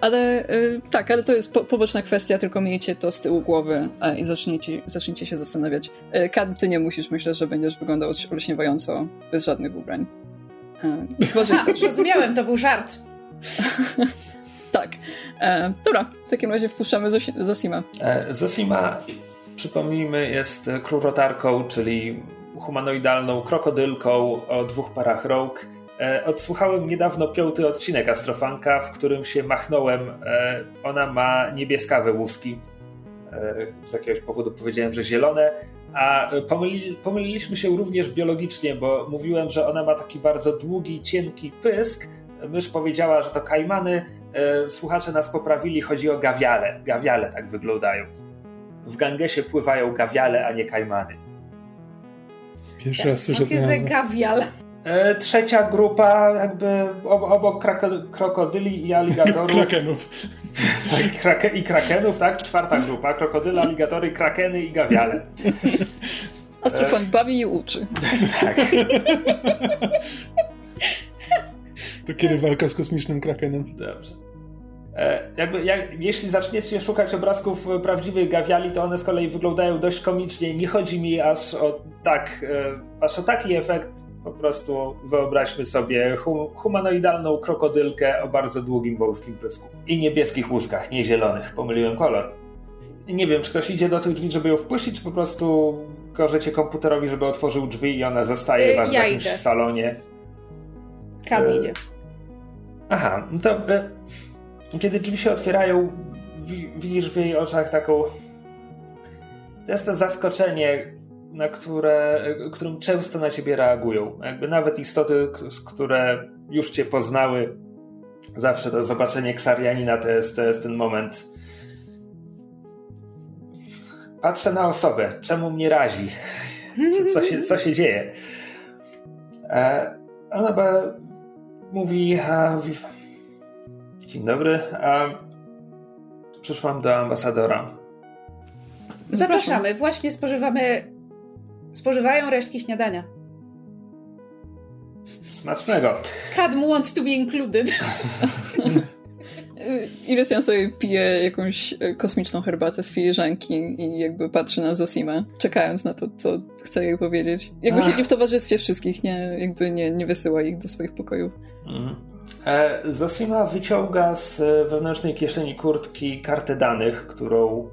[0.00, 0.44] Ale
[0.90, 5.26] tak, ale to jest poboczna kwestia, tylko miejcie to z tyłu głowy i zacznijcie, zacznijcie
[5.26, 5.90] się zastanawiać.
[6.32, 10.06] Kad, ty nie musisz, myślę, że będziesz wyglądał olśniewająco bez żadnych ubrań.
[11.28, 11.80] Chyba, że chcesz.
[11.80, 12.98] Zrozumiałem, to był żart.
[14.72, 14.90] tak.
[15.40, 17.82] E, dobra, w takim razie wpuszczamy Zosima.
[18.00, 18.98] E, Zosima,
[19.56, 22.22] przypomnijmy, jest krurotarką, czyli
[22.60, 25.66] humanoidalną krokodylką o dwóch parach rąk.
[26.00, 30.10] E, odsłuchałem niedawno piąty odcinek Astrofanka, w którym się machnąłem.
[30.26, 32.58] E, ona ma niebieskawe łuski.
[33.32, 33.54] E,
[33.86, 35.52] z jakiegoś powodu powiedziałem, że zielone,
[35.94, 41.52] a pomyli, pomyliliśmy się również biologicznie, bo mówiłem, że ona ma taki bardzo długi, cienki
[41.62, 42.08] pysk.
[42.48, 44.04] Mysz powiedziała, że to kajmany.
[44.68, 46.80] Słuchacze nas poprawili, chodzi o gawiale.
[46.84, 48.06] Gawiale tak wyglądają.
[48.86, 51.16] W Gangesie pływają gawiale, a nie kajmany.
[52.78, 53.74] Pierwszy raz słyszę ten nazwę.
[54.86, 57.64] E, trzecia grupa, jakby obok
[58.12, 59.52] krokodyli i aligatorów.
[59.56, 60.08] Krakenów.
[61.22, 62.42] Tak, I krakenów, tak?
[62.42, 63.14] Czwarta grupa.
[63.14, 65.20] Krokodyle, aligatory, krakeny i gawiale.
[66.62, 67.06] Astrofon e...
[67.06, 67.86] bawi i uczy.
[68.40, 68.56] tak.
[72.06, 73.76] To kiedy walka z kosmicznym krakenem?
[73.76, 74.14] Dobrze.
[74.96, 80.00] E, jakby, jak, jeśli zaczniecie szukać obrazków prawdziwych gawiali, to one z kolei wyglądają dość
[80.00, 80.54] komicznie.
[80.54, 83.88] Nie chodzi mi aż o tak, e, aż o taki efekt
[84.26, 89.68] po prostu wyobraźmy sobie hum humanoidalną krokodylkę o bardzo długim wąskim pysku.
[89.86, 91.54] I niebieskich łuskach, nie zielonych.
[91.54, 92.32] Pomyliłem kolor.
[93.08, 95.78] Nie wiem, czy ktoś idzie do tych drzwi, żeby ją wpuścić, czy po prostu
[96.14, 99.36] każecie komputerowi, żeby otworzył drzwi i ona zostaje yy, was ja w jakimś idę.
[99.36, 99.96] salonie.
[101.28, 101.56] Kam yy.
[101.56, 101.72] idzie.
[102.88, 105.92] Aha, no to yy, kiedy drzwi się otwierają,
[106.76, 108.02] widzisz w jej oczach taką
[109.66, 110.92] to jest to zaskoczenie,
[111.36, 114.18] na które, którym często na ciebie reagują.
[114.22, 115.28] Jakby nawet istoty,
[115.66, 117.56] które już cię poznały,
[118.36, 121.26] zawsze to zobaczenie Ksarianina to jest, to jest ten moment.
[124.22, 126.08] Patrzę na osobę, czemu mnie razi?
[127.12, 128.12] Co, się, co się dzieje?
[129.44, 129.94] E,
[130.30, 130.56] ona
[131.72, 132.60] mówi, a,
[133.98, 135.08] dzień dobry, a,
[136.42, 137.70] przyszłam do ambasadora.
[139.10, 139.74] Zapraszamy.
[139.74, 140.95] Właśnie spożywamy
[141.76, 143.04] spożywają resztki śniadania.
[145.22, 145.94] Smacznego.
[146.36, 147.72] Cadm wants to be included.
[150.08, 155.84] Irysian sobie pije jakąś e, kosmiczną herbatę z filiżanki i jakby patrzy na Zosimę, czekając
[155.84, 157.52] na to, co chce jej powiedzieć.
[157.62, 157.90] Jakby Ach.
[157.90, 161.32] siedzi w towarzystwie wszystkich, nie, jakby nie, nie wysyła ich do swoich pokojów.
[161.66, 161.96] Mhm.
[162.46, 167.68] E, Zosima wyciąga z wewnętrznej kieszeni kurtki kartę danych, którą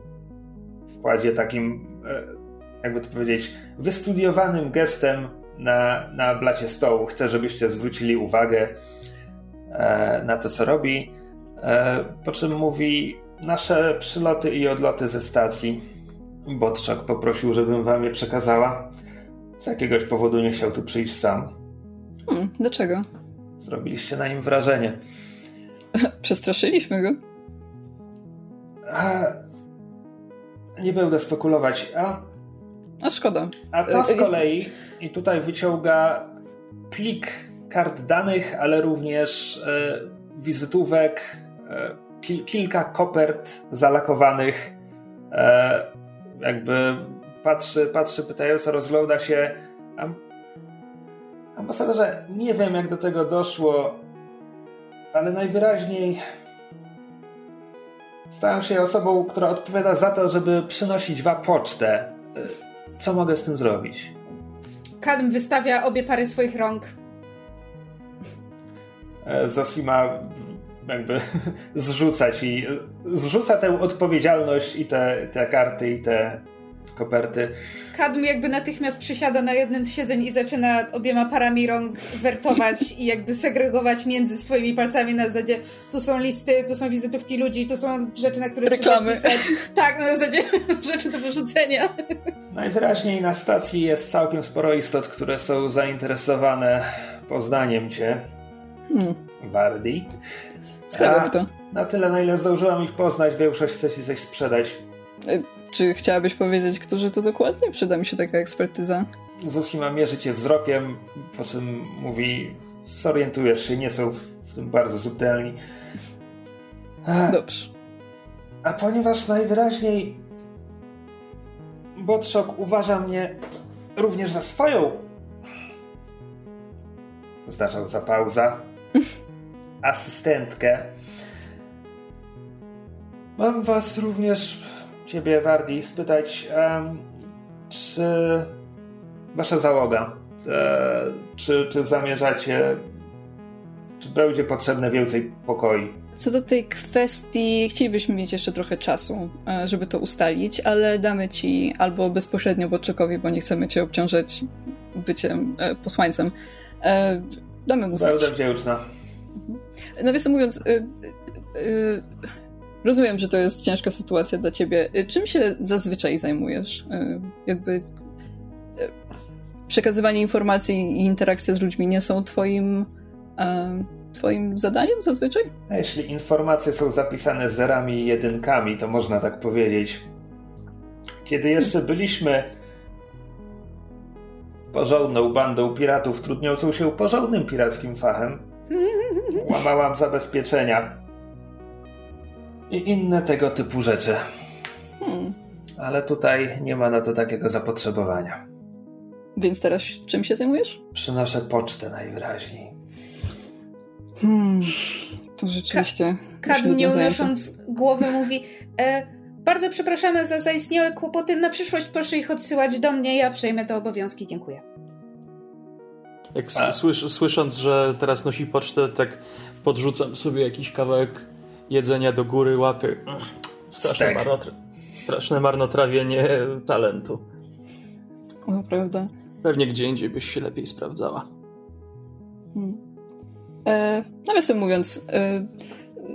[1.01, 2.42] kładzie takim e,
[2.83, 7.05] jakby to powiedzieć, wystudiowanym gestem na, na blacie stołu.
[7.05, 8.67] Chcę, żebyście zwrócili uwagę
[9.71, 11.11] e, na to, co robi.
[11.61, 15.81] E, po czym mówi nasze przyloty i odloty ze stacji.
[16.59, 18.91] Botczak poprosił, żebym wam je przekazała.
[19.59, 21.53] Z jakiegoś powodu nie chciał tu przyjść sam.
[22.29, 23.01] Hmm, dlaczego?
[23.57, 24.97] Zrobiliście na nim wrażenie.
[26.21, 27.09] Przestraszyliśmy go.
[28.91, 29.23] A,
[30.81, 31.91] nie będę spekulować.
[31.97, 32.32] A
[33.01, 33.47] a szkoda.
[33.71, 34.69] A to z y, kolei,
[35.01, 36.29] i tutaj wyciąga
[36.89, 37.27] plik
[37.69, 39.99] kart danych, ale również e,
[40.37, 41.37] wizytówek,
[42.21, 44.73] ki kilka kopert zalakowanych.
[46.39, 46.95] Jakby
[47.43, 49.55] patrzy, patrzy pytająco, rozgląda się.
[49.97, 50.15] Am
[51.55, 53.95] ambasadorze, nie wiem jak do tego doszło,
[55.13, 56.21] ale najwyraźniej
[58.29, 62.13] stałem się osobą, która odpowiada za to, żeby przynosić wa pocztę.
[62.97, 64.13] Co mogę z tym zrobić?
[65.01, 66.83] Kadm wystawia obie pary swoich rąk.
[69.25, 70.19] E, Zosima
[70.87, 71.21] jakby
[71.75, 72.67] zrzuca ci,
[73.05, 76.41] zrzuca tę odpowiedzialność i te, te karty i te
[76.95, 77.49] koperty.
[77.97, 83.05] Kadm jakby natychmiast przysiada na jednym z siedzeń i zaczyna obiema parami rąk wertować i
[83.05, 85.59] jakby segregować między swoimi palcami na zasadzie
[85.91, 89.15] tu są listy, tu są wizytówki ludzi, tu są rzeczy, na które Reklamy.
[89.17, 89.47] trzeba pisać.
[89.75, 90.43] Tak, na zasadzie
[90.93, 91.89] rzeczy do wyrzucenia.
[92.53, 96.83] Najwyraźniej na stacji jest całkiem sporo istot, które są zainteresowane
[97.29, 98.17] poznaniem cię,
[98.89, 100.05] Hmm, Wardi.
[101.23, 101.45] mi to.
[101.73, 104.77] Na tyle, na ile zdążyłam ich poznać, większość chce ci coś sprzedać.
[105.73, 107.71] Czy chciałabyś powiedzieć, którzy to dokładnie?
[107.71, 109.05] Przyda mi się taka ekspertyza.
[109.45, 110.97] Zosima mierzy cię wzrokiem,
[111.37, 112.55] po czym mówi,
[112.85, 115.53] zorientujesz się, nie są w, tym bardzo subtelni.
[117.05, 117.69] A, Dobrze.
[118.63, 120.15] a ponieważ najwyraźniej
[121.97, 123.35] Botrzok uważa mnie
[123.95, 124.91] również za swoją
[127.47, 128.57] zdarzał za pauza
[129.81, 130.79] asystentkę.
[133.37, 134.63] Mam was również,
[135.13, 136.97] ciebie Wardi, spytać, em,
[137.69, 138.05] czy
[139.35, 140.15] wasza załoga,
[140.47, 141.03] e,
[141.35, 142.75] czy, czy zamierzacie,
[143.99, 145.93] czy będzie potrzebne więcej pokoi?
[146.15, 151.29] Co do tej kwestii, chcielibyśmy mieć jeszcze trochę czasu, e, żeby to ustalić, ale damy
[151.29, 154.45] ci albo bezpośrednio Bodczakowi, bo nie chcemy cię obciążać
[154.95, 156.31] byciem e, posłańcem.
[156.83, 157.21] E,
[157.67, 158.21] Damy mu znać.
[158.21, 158.79] Będę wdzięczna.
[160.03, 160.87] Nawiasem mówiąc, y,
[161.59, 162.03] y,
[162.83, 164.89] rozumiem, że to jest ciężka sytuacja dla ciebie.
[164.95, 166.79] Y, Czym się zazwyczaj zajmujesz?
[166.79, 167.83] Y, Jakby y,
[169.67, 172.85] przekazywanie informacji i interakcja z ludźmi nie są twoim,
[174.13, 175.43] twoim zadaniem zazwyczaj?
[175.69, 180.01] A jeśli informacje są zapisane zerami i jedynkami, to można tak powiedzieć.
[181.23, 182.43] Kiedy jeszcze byliśmy
[184.73, 188.39] porządną bandą piratów trudniącą się porządnym pirackim fachem,
[189.51, 191.02] łamałam zabezpieczenia
[192.73, 194.15] i inne tego typu rzeczy.
[194.99, 195.33] Hmm.
[195.77, 198.47] Ale tutaj nie ma na to takiego zapotrzebowania.
[199.37, 200.81] Więc teraz czym się zajmujesz?
[200.93, 202.73] Przynoszę pocztę najwyraźniej.
[204.21, 204.61] Hmm.
[205.37, 206.15] To rzeczywiście.
[206.41, 208.43] Kadm nie unosząc głowy mówi
[208.81, 209.07] e,
[209.37, 211.35] bardzo przepraszamy za zaistniałe kłopoty.
[211.35, 213.17] Na przyszłość proszę ich odsyłać do mnie.
[213.17, 214.27] Ja przejmę te obowiązki.
[214.27, 214.61] Dziękuję.
[216.35, 219.17] Jak słysz, słysząc, że teraz nosi pocztę, tak
[219.63, 221.32] podrzucam sobie jakiś kawałek
[221.73, 222.97] jedzenia do góry, łapy.
[223.71, 224.17] Straszne, Stek.
[224.17, 224.51] marnotr-
[224.95, 226.29] straszne marnotrawienie
[226.65, 227.19] talentu.
[228.47, 229.07] No prawda.
[229.43, 231.27] Pewnie gdzie indziej byś się lepiej sprawdzała.
[232.53, 232.77] Hmm.
[233.67, 235.45] E, nawiasem mówiąc, e,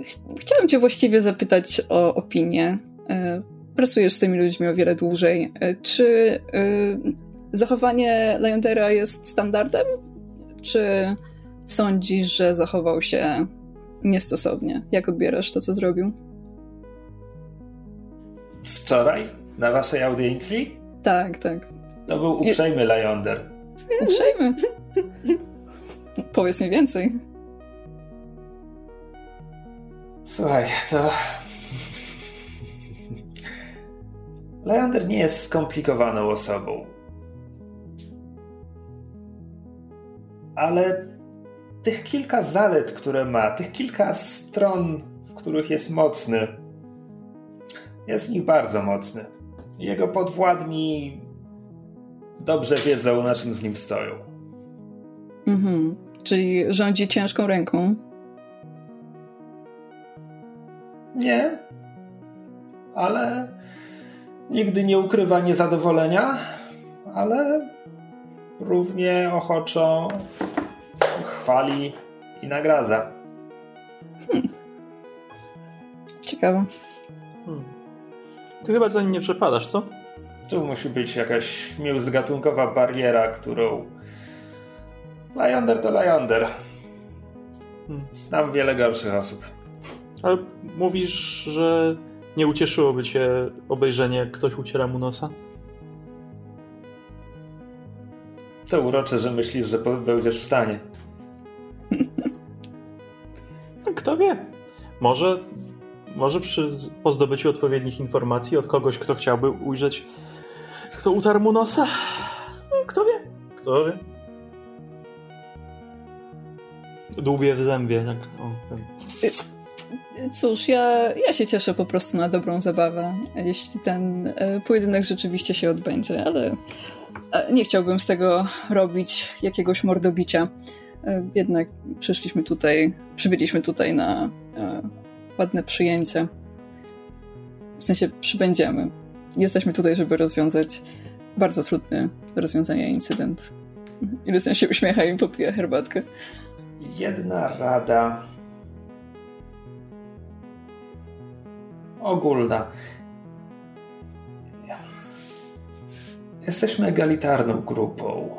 [0.03, 2.77] ch- chciałam cię właściwie zapytać o opinię.
[3.09, 3.41] E,
[3.75, 5.51] pracujesz z tymi ludźmi o wiele dłużej.
[5.59, 6.05] E, czy
[6.53, 6.97] e,
[7.53, 9.85] zachowanie Leondera jest standardem?
[10.61, 10.81] Czy
[11.65, 13.45] sądzisz, że zachował się
[14.03, 14.81] niestosownie?
[14.91, 16.11] Jak odbierasz to, co zrobił?
[18.63, 21.67] Wczoraj na waszej audiencji Tak, tak.
[22.07, 23.49] to był uprzejmy Lajonder.
[24.01, 24.53] Uprzejmy.
[26.33, 27.11] Powiedz mi więcej.
[30.23, 31.09] Słuchaj, to.
[34.65, 36.85] Leander nie jest skomplikowaną osobą.
[40.55, 41.07] Ale
[41.83, 46.47] tych kilka zalet, które ma, tych kilka stron, w których jest mocny,
[48.07, 49.25] jest w nich bardzo mocny.
[49.79, 51.21] Jego podwładni
[52.39, 54.15] dobrze wiedzą, na czym z nim stoją.
[55.47, 55.95] Mhm.
[56.23, 57.95] Czyli rządzi ciężką ręką.
[61.15, 61.59] Nie,
[62.95, 63.47] ale
[64.49, 66.37] nigdy nie ukrywa niezadowolenia,
[67.13, 67.69] ale
[68.59, 70.07] równie ochoczo
[71.49, 71.93] chwali
[72.41, 73.11] i nagradza.
[76.21, 76.65] Ciekawe.
[77.45, 77.63] Hmm.
[78.63, 79.83] Ty chyba za nim nie przepadasz, co?
[80.49, 83.85] Tu musi być jakaś międzygatunkowa bariera, którą.
[85.35, 86.45] Lajonder to Lajonder.
[87.87, 88.05] Hmm.
[88.13, 89.45] Znam wiele gorszych osób.
[90.23, 90.37] Ale
[90.77, 91.95] mówisz, że
[92.37, 93.29] nie ucieszyłoby cię
[93.69, 95.29] obejrzenie, jak ktoś uciera mu nosa?
[98.69, 100.79] To urocze, że myślisz, że będziesz w stanie.
[103.85, 104.45] No, Kto wie?
[104.99, 105.39] Może,
[106.15, 106.69] może przy,
[107.03, 110.05] po zdobyciu odpowiednich informacji od kogoś, kto chciałby ujrzeć,
[110.99, 111.87] kto utarł mu nosa?
[112.71, 113.29] No, Kto wie?
[113.55, 113.97] Kto wie?
[117.17, 118.03] Dłubię w zębie.
[118.05, 118.17] Tak.
[118.17, 118.79] O, ten.
[120.31, 125.53] Cóż, ja, ja się cieszę po prostu na dobrą zabawę, jeśli ten e, pojedynek rzeczywiście
[125.53, 126.55] się odbędzie, ale
[127.31, 130.47] e, nie chciałbym z tego robić jakiegoś mordobicia.
[131.03, 131.67] E, jednak
[131.99, 134.81] przyszliśmy tutaj, przybyliśmy tutaj na e,
[135.37, 136.27] ładne przyjęcie.
[137.79, 138.89] W sensie przybędziemy.
[139.37, 140.81] jesteśmy tutaj, żeby rozwiązać
[141.37, 143.53] bardzo trudny do rozwiązania incydent.
[144.25, 146.01] Ilusen się uśmiecha i popija herbatkę.
[146.99, 148.23] Jedna rada
[152.01, 152.67] ogólna.
[156.47, 158.29] Jesteśmy egalitarną grupą.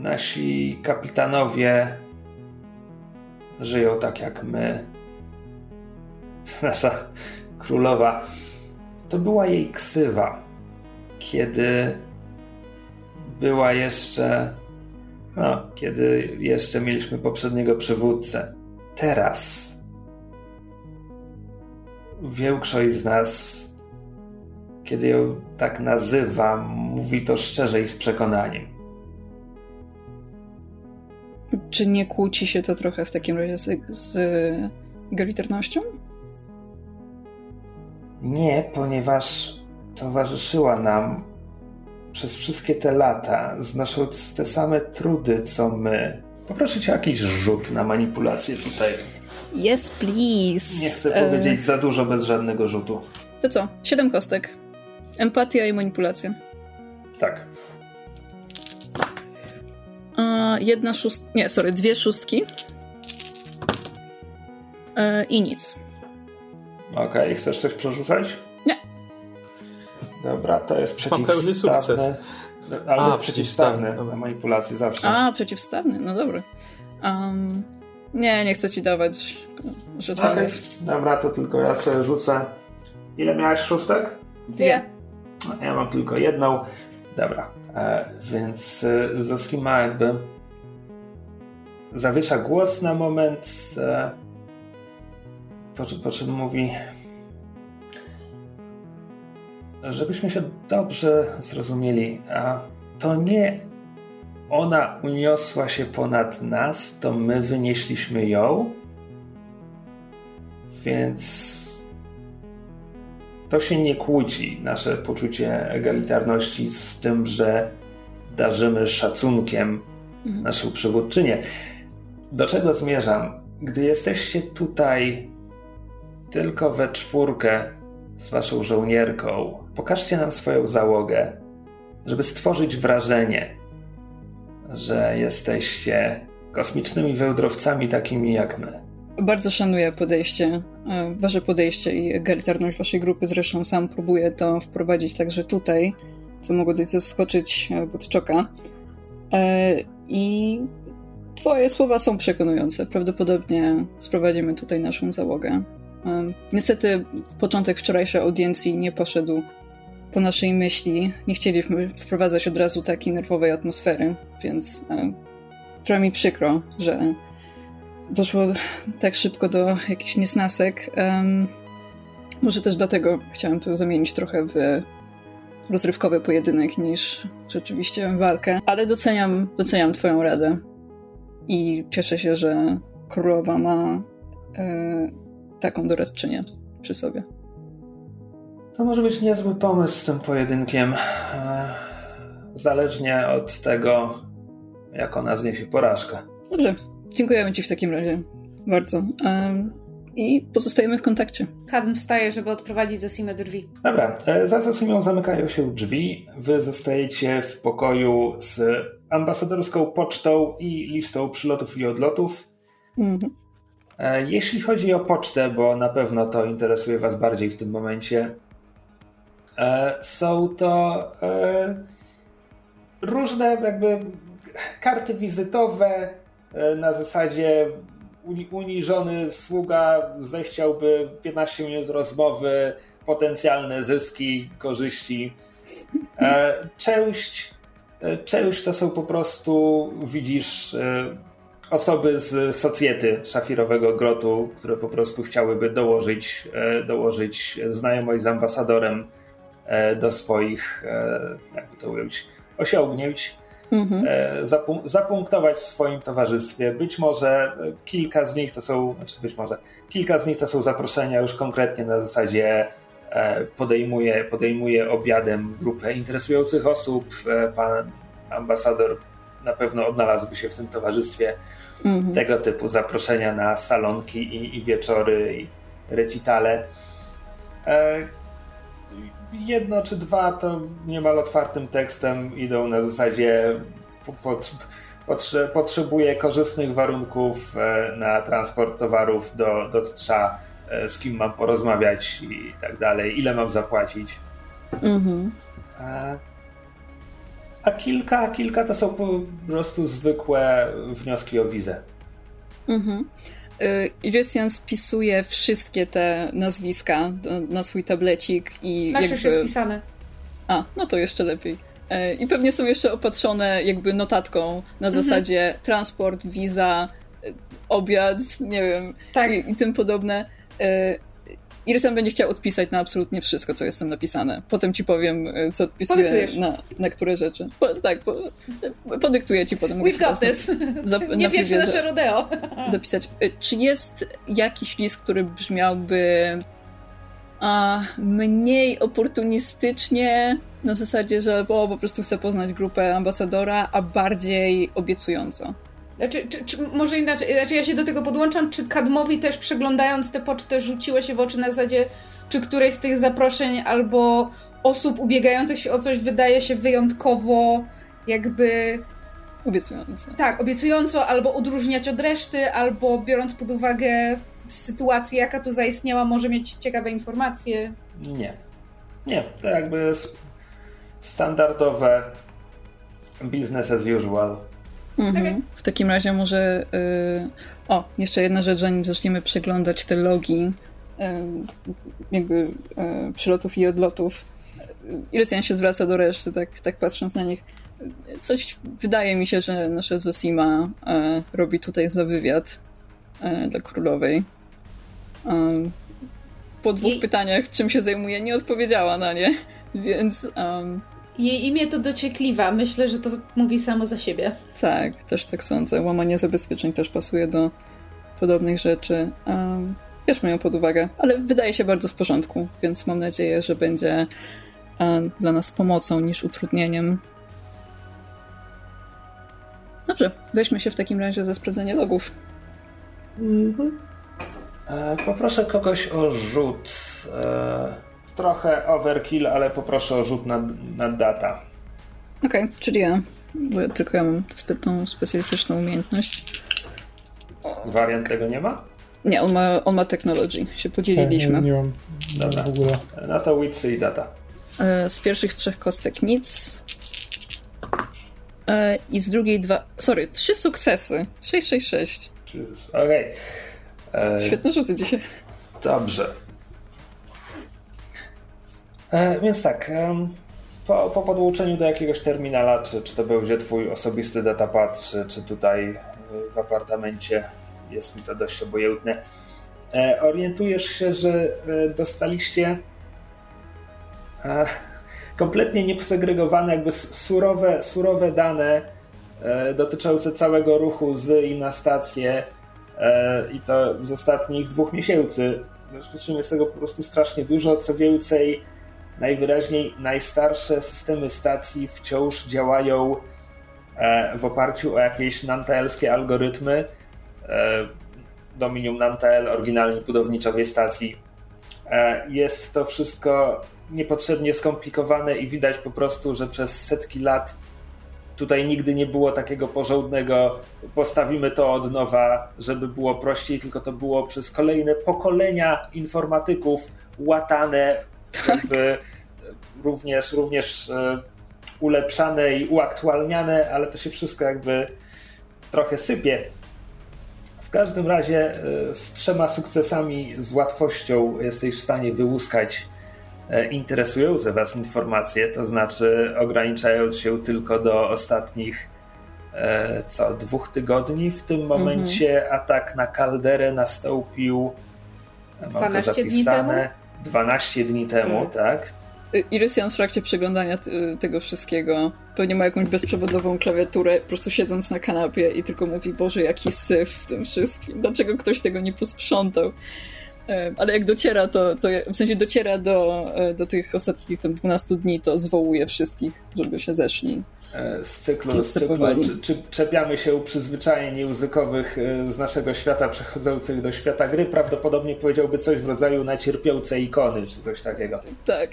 [0.00, 1.96] Nasi kapitanowie
[3.60, 4.84] żyją tak jak my.
[6.62, 6.90] Nasza
[7.58, 8.26] królowa
[9.08, 10.42] to była jej ksywa,
[11.18, 11.98] kiedy
[13.40, 14.54] była jeszcze.
[15.36, 18.54] No, kiedy jeszcze mieliśmy poprzedniego przywódcę.
[18.96, 19.70] Teraz
[22.22, 23.64] większość z nas,
[24.84, 28.79] kiedy ją tak nazywa, mówi to szczerze i z przekonaniem.
[31.70, 34.18] Czy nie kłóci się to trochę w takim razie z, z
[35.12, 35.80] egalitarnością?
[38.22, 39.54] Nie, ponieważ
[39.96, 41.22] towarzyszyła nam
[42.12, 46.22] przez wszystkie te lata, znosząc te same trudy co my.
[46.48, 48.92] Poproszę cię o jakiś rzut na manipulację tutaj.
[49.54, 50.82] Yes, please.
[50.82, 51.24] Nie chcę e...
[51.24, 53.00] powiedzieć za dużo bez żadnego rzutu.
[53.42, 53.68] To co?
[53.82, 54.48] Siedem kostek.
[55.18, 56.34] Empatia i manipulacja.
[57.18, 57.46] Tak.
[60.20, 61.30] E, jedna szóstka.
[61.34, 62.44] Nie, sorry, dwie szóstki.
[64.96, 65.78] E, I nic.
[66.92, 67.34] Okej, okay.
[67.34, 68.36] chcesz coś przerzucać?
[68.66, 68.76] Nie.
[70.24, 71.54] Dobra, to jest przeciwstawny.
[71.54, 72.00] sukces.
[72.86, 75.08] Ale A, to jest przeciwstawny na manipulacji zawsze.
[75.08, 76.42] A, przeciwstawny, no dobra.
[77.02, 77.62] Um,
[78.14, 79.44] nie, nie chcę ci dawać
[79.98, 80.32] rzucania.
[80.32, 80.46] Okay.
[80.80, 82.40] Dobra, to tylko ja sobie rzucę.
[83.18, 84.10] Ile miałeś szóstek?
[84.48, 84.82] Dwie.
[85.48, 86.64] No, ja mam tylko jedną.
[87.16, 90.14] Dobra, e, więc e, Zoskima jakby
[91.94, 94.10] zawiesza głos na moment, e,
[95.76, 96.70] po, po czym mówi
[99.82, 102.60] żebyśmy się dobrze zrozumieli, a
[102.98, 103.60] to nie
[104.50, 108.70] ona uniosła się ponad nas, to my wynieśliśmy ją.
[110.84, 111.59] Więc
[113.50, 117.70] to się nie kłóci, nasze poczucie egalitarności z tym, że
[118.36, 119.80] darzymy szacunkiem
[120.26, 120.44] mhm.
[120.44, 121.42] naszą przywódczynię.
[122.32, 123.40] Do czego zmierzam?
[123.62, 125.30] Gdy jesteście tutaj
[126.30, 127.64] tylko we czwórkę
[128.16, 131.32] z waszą żołnierką, pokażcie nam swoją załogę,
[132.06, 133.56] żeby stworzyć wrażenie,
[134.68, 138.89] że jesteście kosmicznymi wełdrowcami takimi jak my.
[139.22, 143.26] Bardzo szanuję podejście, e, wasze podejście i egalitarność waszej grupy.
[143.26, 145.92] Zresztą sam próbuję to wprowadzić także tutaj,
[146.40, 148.48] co mogło tutaj zaskoczyć e, Budczoka.
[149.32, 149.76] E,
[150.08, 150.60] I
[151.34, 152.86] twoje słowa są przekonujące.
[152.86, 155.62] Prawdopodobnie sprowadzimy tutaj naszą załogę.
[156.52, 157.04] Niestety
[157.40, 159.42] początek wczorajszej audiencji nie poszedł
[160.12, 161.12] po naszej myśli.
[161.28, 164.84] Nie chcieliśmy wprowadzać od razu takiej nerwowej atmosfery, więc
[165.84, 167.14] trochę mi przykro, że
[168.10, 168.42] doszło
[169.00, 170.90] tak szybko do jakichś niesnasek.
[170.96, 171.48] Um,
[172.42, 174.54] może też dlatego chciałam to zamienić trochę w
[175.70, 178.60] rozrywkowy pojedynek niż rzeczywiście walkę.
[178.66, 180.58] Ale doceniam, doceniam Twoją radę
[181.48, 184.02] i cieszę się, że królowa ma
[184.56, 185.10] e,
[185.60, 186.40] taką doradczynię
[186.82, 187.22] przy sobie.
[188.76, 190.94] To może być niezły pomysł z tym pojedynkiem.
[191.34, 191.74] E,
[192.54, 194.18] zależnie od tego,
[194.92, 196.18] jak ona zniesie porażkę.
[196.50, 196.74] Dobrze,
[197.14, 198.22] Dziękujemy Ci w takim razie
[198.66, 199.02] bardzo.
[199.24, 199.72] Um,
[200.16, 201.46] I pozostajemy w kontakcie.
[201.70, 203.68] Kadm wstaje, żeby odprowadzić Zosimę do drzwi.
[203.82, 206.26] Dobra, e, za Zosimą zamykają się drzwi.
[206.38, 208.62] Wy zostajecie w pokoju z
[209.10, 212.48] ambasadorską pocztą i listą przylotów i odlotów.
[212.98, 213.34] Mhm.
[213.98, 218.34] E, jeśli chodzi o pocztę, bo na pewno to interesuje Was bardziej w tym momencie,
[219.58, 221.12] e, są to
[223.02, 224.00] różne jakby
[224.80, 226.19] karty wizytowe,
[226.76, 227.66] na zasadzie
[228.50, 232.72] uniżony sługa zechciałby 15 minut rozmowy,
[233.06, 235.32] potencjalne zyski, korzyści.
[236.18, 237.54] E, część,
[238.00, 240.76] e, część to są po prostu, widzisz,
[241.70, 246.48] osoby z socjety szafirowego grotu, które po prostu chciałyby dołożyć,
[246.86, 249.06] dołożyć znajomość z ambasadorem
[250.00, 250.84] do swoich,
[251.54, 252.26] jakby to ująć,
[252.58, 253.39] osiągnięć
[253.72, 254.04] mhm.
[254.08, 254.46] E,
[254.84, 256.72] zapunktować w swoim towarzystwie.
[256.72, 257.52] Być może
[257.84, 259.58] kilka z nich to są, znaczy być może
[259.88, 262.68] kilka z nich to są zaproszenia już konkretnie na zasadzie
[263.10, 267.04] e, podejmuje, podejmuje obiadem grupę interesujących osób.
[267.26, 267.90] E, pan
[268.30, 268.96] ambasador
[269.44, 271.34] na pewno odnalazłby się w tym towarzystwie.
[271.84, 272.14] Mhm.
[272.14, 275.46] Tego typu zaproszenia na salonki i, i wieczory i
[275.94, 276.64] recitale.
[279.32, 283.60] Jedno czy dwa to niemal otwartym tekstem idą na zasadzie
[284.22, 284.52] pod,
[285.06, 290.38] potrze, potrzebuję korzystnych warunków e, na transport towarów do, do Trza,
[290.70, 294.18] e, z kim mam porozmawiać i tak dalej, ile mam zapłacić.
[294.82, 295.30] Mhm.
[295.80, 296.02] A,
[297.62, 299.08] a kilka, kilka to są po
[299.48, 301.82] prostu zwykłe wnioski o wizę.
[302.68, 303.04] Mhm.
[303.62, 307.12] Y, Irysian spisuje wszystkie te nazwiska
[307.48, 308.92] na swój tablecik i.
[308.92, 309.28] Nasze jakby...
[309.28, 309.80] jest spisane.
[310.48, 311.52] A, no to jeszcze lepiej.
[311.52, 315.04] Y, I pewnie są jeszcze opatrzone jakby notatką na mhm.
[315.04, 316.88] zasadzie transport, wiza,
[317.24, 317.34] y,
[317.68, 319.30] obiad, nie wiem, tak.
[319.30, 320.24] i, i tym podobne.
[321.66, 324.42] Irysan będzie chciał odpisać na absolutnie wszystko, co jest tam napisane.
[324.48, 327.48] Potem ci powiem, e, co odpisuję na, na które rzeczy.
[327.60, 328.16] Po, tak, po,
[329.00, 329.78] podyktuję ci potem.
[329.78, 330.50] We've got this.
[331.16, 332.28] Nie pierwsze nasze rodeo.
[332.68, 333.08] zapisać.
[333.20, 336.38] E, czy jest jakiś list, który brzmiałby
[337.40, 344.70] a, mniej oportunistycznie, na zasadzie, że o, po prostu chcę poznać grupę ambasadora, a bardziej
[344.74, 345.54] obiecująco?
[346.10, 350.10] Czy, czy, czy, może inaczej, znaczy ja się do tego podłączam, czy Kadmowi też przeglądając
[350.10, 351.86] tę pocztę rzuciło się w oczy na zasadzie,
[352.28, 354.30] czy któreś z tych zaproszeń albo
[354.62, 357.64] osób ubiegających się o coś wydaje się wyjątkowo
[358.06, 358.78] jakby...
[359.44, 360.14] Obiecująco.
[360.16, 364.16] Tak, obiecująco, albo odróżniać od reszty, albo biorąc pod uwagę
[364.48, 367.72] sytuację, jaka tu zaistniała, może mieć ciekawe informacje.
[368.08, 368.32] Nie.
[369.06, 369.92] Nie, to jakby
[371.00, 372.02] standardowe
[373.22, 374.36] business as usual.
[374.98, 375.26] Mhm.
[375.26, 375.40] Okay.
[375.54, 376.66] W takim razie może.
[376.72, 377.30] Yy...
[377.68, 380.50] O, jeszcze jedna rzecz, zanim zaczniemy przeglądać te logi
[380.98, 381.06] yy,
[382.12, 384.24] jakby yy, przylotów i odlotów.
[385.12, 387.44] Irysian się zwraca do reszty, tak, tak patrząc na nich.
[388.20, 390.68] Coś wydaje mi się, że nasza Zosima
[391.32, 392.60] robi tutaj za wywiad
[393.48, 394.22] dla królowej.
[396.62, 399.34] Po dwóch pytaniach, czym się zajmuje, nie odpowiedziała na nie,
[399.74, 400.28] więc.
[400.36, 400.80] Um,
[401.20, 402.52] jej imię to dociekliwa.
[402.52, 404.32] Myślę, że to mówi samo za siebie.
[404.60, 405.82] Tak, też tak sądzę.
[405.82, 407.50] Łamanie zabezpieczeń też pasuje do
[408.20, 409.10] podobnych rzeczy.
[409.26, 409.74] Um,
[410.06, 414.06] bierzmy ją pod uwagę, ale wydaje się bardzo w porządku, więc mam nadzieję, że będzie
[414.78, 416.98] um, dla nas pomocą niż utrudnieniem.
[419.86, 422.10] Dobrze, weźmy się w takim razie za sprawdzenie logów.
[423.18, 423.78] Mhm.
[424.68, 426.70] E, poproszę kogoś o rzut.
[427.14, 427.89] E
[428.20, 430.42] trochę overkill, ale poproszę o rzut na,
[430.76, 431.40] na data.
[432.24, 433.00] Okej, okay, czyli ja,
[433.34, 434.22] bo ja tylko ja mam
[434.60, 436.42] tą specjalistyczną umiejętność.
[437.66, 438.62] Wariant tego nie ma?
[439.04, 440.46] Nie, on ma, on ma technology.
[440.56, 441.32] Się podzieliliśmy.
[441.32, 441.72] Nie, nie mam
[442.18, 442.42] Dobra.
[442.42, 442.78] w ogóle.
[443.08, 444.06] Na to witsy i data.
[444.58, 446.58] E, z pierwszych trzech kostek nic.
[448.46, 449.64] E, I z drugiej dwa...
[449.78, 451.06] Sorry, trzy sukcesy.
[451.22, 452.10] 666.
[452.72, 453.12] Okej.
[453.92, 454.16] Okay.
[454.16, 455.00] E, Świetne rzuty dzisiaj.
[455.62, 456.06] Dobrze.
[458.90, 459.70] E, więc tak,
[460.66, 465.22] po, po podłączeniu do jakiegoś terminala, czy, czy to będzie twój osobisty datapad, czy, czy
[465.22, 465.76] tutaj e,
[466.34, 467.24] w apartamencie,
[467.70, 469.02] jest mi to dość obojętne,
[469.74, 471.28] e, orientujesz się, że
[471.76, 472.58] dostaliście
[475.16, 478.62] kompletnie nieposegregowane, jakby surowe, surowe dane
[479.56, 482.22] dotyczące całego ruchu z i na stację
[483.32, 485.40] i to z ostatnich dwóch miesięcy.
[485.68, 487.56] W związku z czym jest tego po prostu strasznie dużo.
[487.56, 488.42] Co więcej,
[489.00, 492.96] najwyraźniej najstarsze systemy stacji wciąż działają
[493.76, 496.64] e, w oparciu o jakieś nantaelskie algorytmy.
[497.28, 497.66] E,
[498.36, 500.96] Dominium Nantael, oryginalnie budowniczowie stacji.
[501.70, 503.40] E, jest to wszystko
[503.70, 507.34] niepotrzebnie skomplikowane i widać po prostu, że przez setki lat
[508.16, 510.40] tutaj nigdy nie było takiego porządnego
[510.74, 516.60] postawimy to od nowa, żeby było prościej, tylko to było przez kolejne pokolenia informatyków
[516.98, 518.28] łatane tak.
[518.28, 518.78] jakby
[519.64, 520.98] również, również e,
[521.60, 524.66] ulepszane i uaktualniane, ale to się wszystko jakby
[525.50, 526.24] trochę sypie.
[527.40, 532.68] W każdym razie e, z trzema sukcesami z łatwością jesteś w stanie wyłuskać
[533.30, 538.70] e, interesujące Was informacje, to znaczy ograniczając się tylko do ostatnich
[539.86, 541.10] co, dwóch tygodni.
[541.10, 542.34] W tym momencie mm -hmm.
[542.34, 544.52] atak na kalderę nastąpił
[545.40, 546.70] mam 12 to zapisane?
[547.04, 548.72] 12 dni temu, tak.
[549.12, 549.24] tak.
[549.30, 550.58] Irysian w trakcie przeglądania
[551.00, 555.92] tego wszystkiego pewnie ma jakąś bezprzewodową klawiaturę, po prostu siedząc na kanapie i tylko mówi,
[555.92, 559.52] Boże, jaki syf w tym wszystkim, dlaczego ktoś tego nie posprzątał.
[560.56, 564.76] Ale jak dociera, to, to w sensie dociera do, e, do tych ostatnich tam 12
[564.76, 567.22] dni, to zwołuje wszystkich, żeby się zeszli.
[567.54, 568.76] E, z cyklu, z cyklu
[569.22, 575.38] czy, czepiamy się przyzwyczajeń językowych e, z naszego świata przechodzących do świata gry, prawdopodobnie powiedziałby
[575.38, 578.00] coś w rodzaju nacierpiące ikony, czy coś takiego.
[578.26, 578.50] Tak.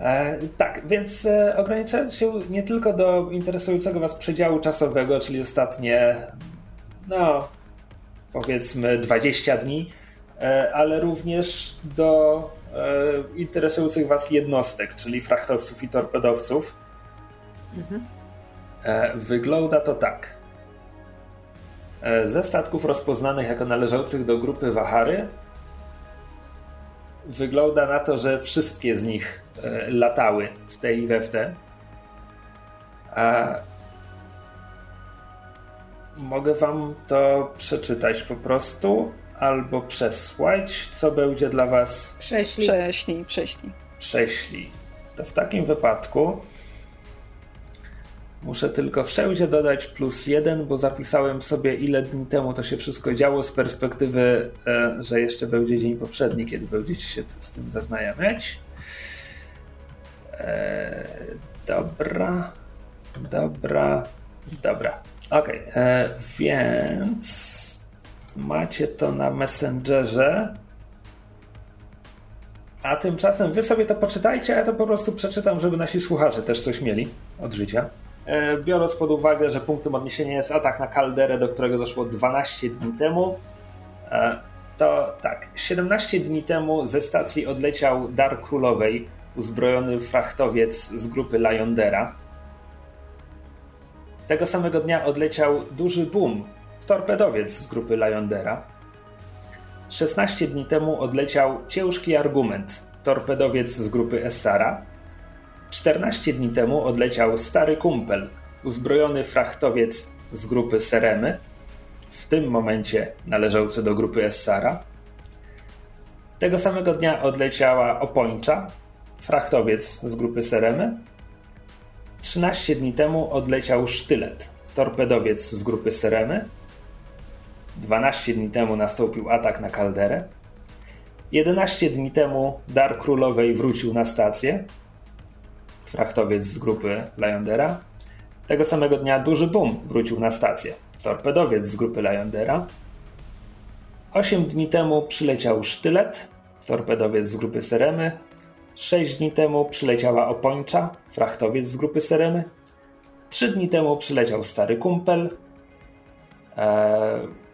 [0.00, 6.16] E, tak, więc e, ograniczając się nie tylko do interesującego Was przedziału czasowego, czyli ostatnie,
[7.08, 7.48] no
[8.32, 9.90] powiedzmy 20 dni,
[10.40, 12.50] e, ale również do
[13.36, 16.76] interesujących Was jednostek, czyli frachtowców i torpedowców.
[17.76, 18.04] Mhm.
[18.84, 20.34] E, wygląda to tak.
[22.02, 25.28] E, ze statków rozpoznanych jako należących do grupy Wahary
[27.26, 31.54] wygląda na to, że wszystkie z nich e, latały w tej i we w te.
[33.16, 33.54] A
[36.16, 42.16] mogę wam to przeczytać po prostu albo przesłać, co będzie dla was.
[42.18, 42.68] Prześlij.
[42.68, 43.72] Prześlij, prześlij.
[43.98, 44.70] Prześlij.
[45.16, 46.40] To w takim wypadku
[48.44, 53.14] Muszę tylko wszędzie dodać plus jeden, bo zapisałem sobie ile dni temu to się wszystko
[53.14, 58.58] działo z perspektywy, e, że jeszcze będzie dzień poprzedni, kiedy będziecie się z tym zaznajamiać.
[60.32, 61.06] E,
[61.66, 62.52] dobra,
[63.30, 64.02] dobra,
[64.62, 65.02] dobra.
[65.30, 67.63] Ok, e, więc
[68.36, 70.54] macie to na Messengerze.
[72.82, 76.42] A tymczasem wy sobie to poczytajcie, a ja to po prostu przeczytam, żeby nasi słuchacze
[76.42, 77.08] też coś mieli
[77.40, 77.90] od życia.
[78.26, 82.70] E, biorąc pod uwagę, że punktem odniesienia jest atak na kalderę, do którego doszło 12
[82.70, 83.38] dni temu,
[84.10, 84.38] e,
[84.78, 92.14] to tak, 17 dni temu ze stacji odleciał Dar Królowej, uzbrojony frachtowiec z grupy Lyondera.
[94.26, 96.44] Tego samego dnia odleciał duży boom,
[96.86, 98.62] torpedowiec z grupy Lyondera.
[99.90, 104.82] 16 dni temu odleciał ciężki argument, torpedowiec z grupy Essara.
[105.70, 108.30] 14 dni temu odleciał stary kumpel,
[108.64, 111.38] uzbrojony frachtowiec z grupy Seremy,
[112.10, 114.84] w tym momencie należący do grupy Essara.
[116.38, 118.66] Tego samego dnia odleciała Opończa,
[119.18, 120.98] frachtowiec z grupy Seremy.
[122.20, 126.44] 13 dni temu odleciał Sztylet, torpedowiec z grupy Seremy.
[127.76, 130.24] 12 dni temu nastąpił atak na kalderę.
[131.32, 134.64] 11 dni temu Dar Królowej wrócił na stację,
[135.84, 137.80] frachtowiec z grupy Lyondera.
[138.46, 140.74] Tego samego dnia duży boom wrócił na stację.
[141.02, 142.66] Torpedowiec z grupy Lyondera.
[144.12, 146.28] Osiem dni temu przyleciał Sztylet,
[146.66, 148.12] torpedowiec z grupy Seremy.
[148.74, 152.44] Sześć dni temu przyleciała Opończa, frachtowiec z grupy Seremy.
[153.30, 155.30] Trzy dni temu przyleciał Stary Kumpel,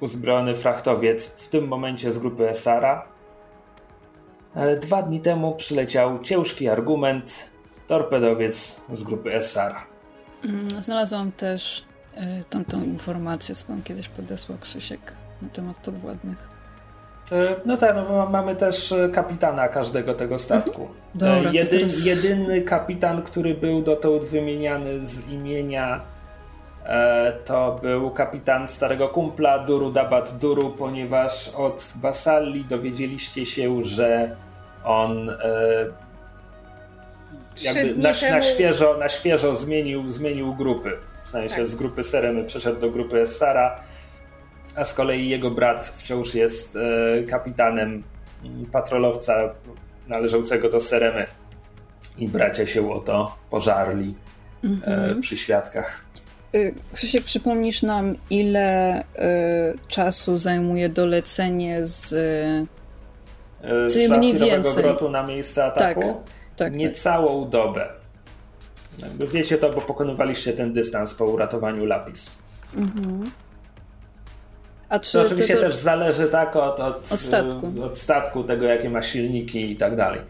[0.01, 3.05] uzbrojony frachtowiec, w tym momencie z grupy Esara.
[4.55, 7.51] E, dwa dni temu przyleciał ciężki argument,
[7.86, 9.74] torpedowiec z grupy SR.
[10.44, 11.84] Mm, znalazłam też
[12.14, 16.48] y, tamtą informację, co tam kiedyś podesłał Krzysiek na temat podwładnych.
[17.32, 20.82] E, no tak, no, mamy też e, kapitana każdego tego statku.
[20.82, 21.01] Mhm.
[21.14, 22.07] Dobra, Jedyn, teraz...
[22.07, 26.01] Jedyny kapitan, który był dotąd wymieniany z imienia
[27.45, 34.36] to był kapitan starego kumpla Duru Dabat Duru, ponieważ od Basalli dowiedzieliście się, że
[34.84, 35.30] on
[37.62, 40.93] jakby na, na, świeżo, na świeżo zmienił, zmienił grupy.
[41.22, 41.66] W sensie tak.
[41.66, 43.80] z grupy Seremy przeszedł do grupy Essara,
[44.76, 48.03] a z kolei jego brat wciąż jest e, kapitanem
[48.72, 49.55] patrolowca
[50.09, 51.26] należącego do Seremy.
[52.18, 54.14] I bracia się o to pożarli
[54.64, 55.20] e, mhm.
[55.20, 56.05] przy świadkach.
[56.55, 59.05] Y, Krzysiek, przypomnisz nam, ile y,
[59.88, 62.12] czasu zajmuje dolecenie z.
[62.12, 64.82] Y, z mniej więcej.
[64.82, 66.01] grotu na miejsce ataku?
[66.01, 67.51] Tak tak, niecałą tak.
[67.51, 67.88] dobę.
[69.32, 72.30] Wiecie to, bo pokonywaliście ten dystans po uratowaniu Lapis.
[72.76, 73.30] Mhm.
[74.88, 75.61] A czy oczywiście to...
[75.61, 77.72] też zależy tak od, od, od, statku.
[77.84, 80.20] od statku, tego jakie ma silniki i tak dalej.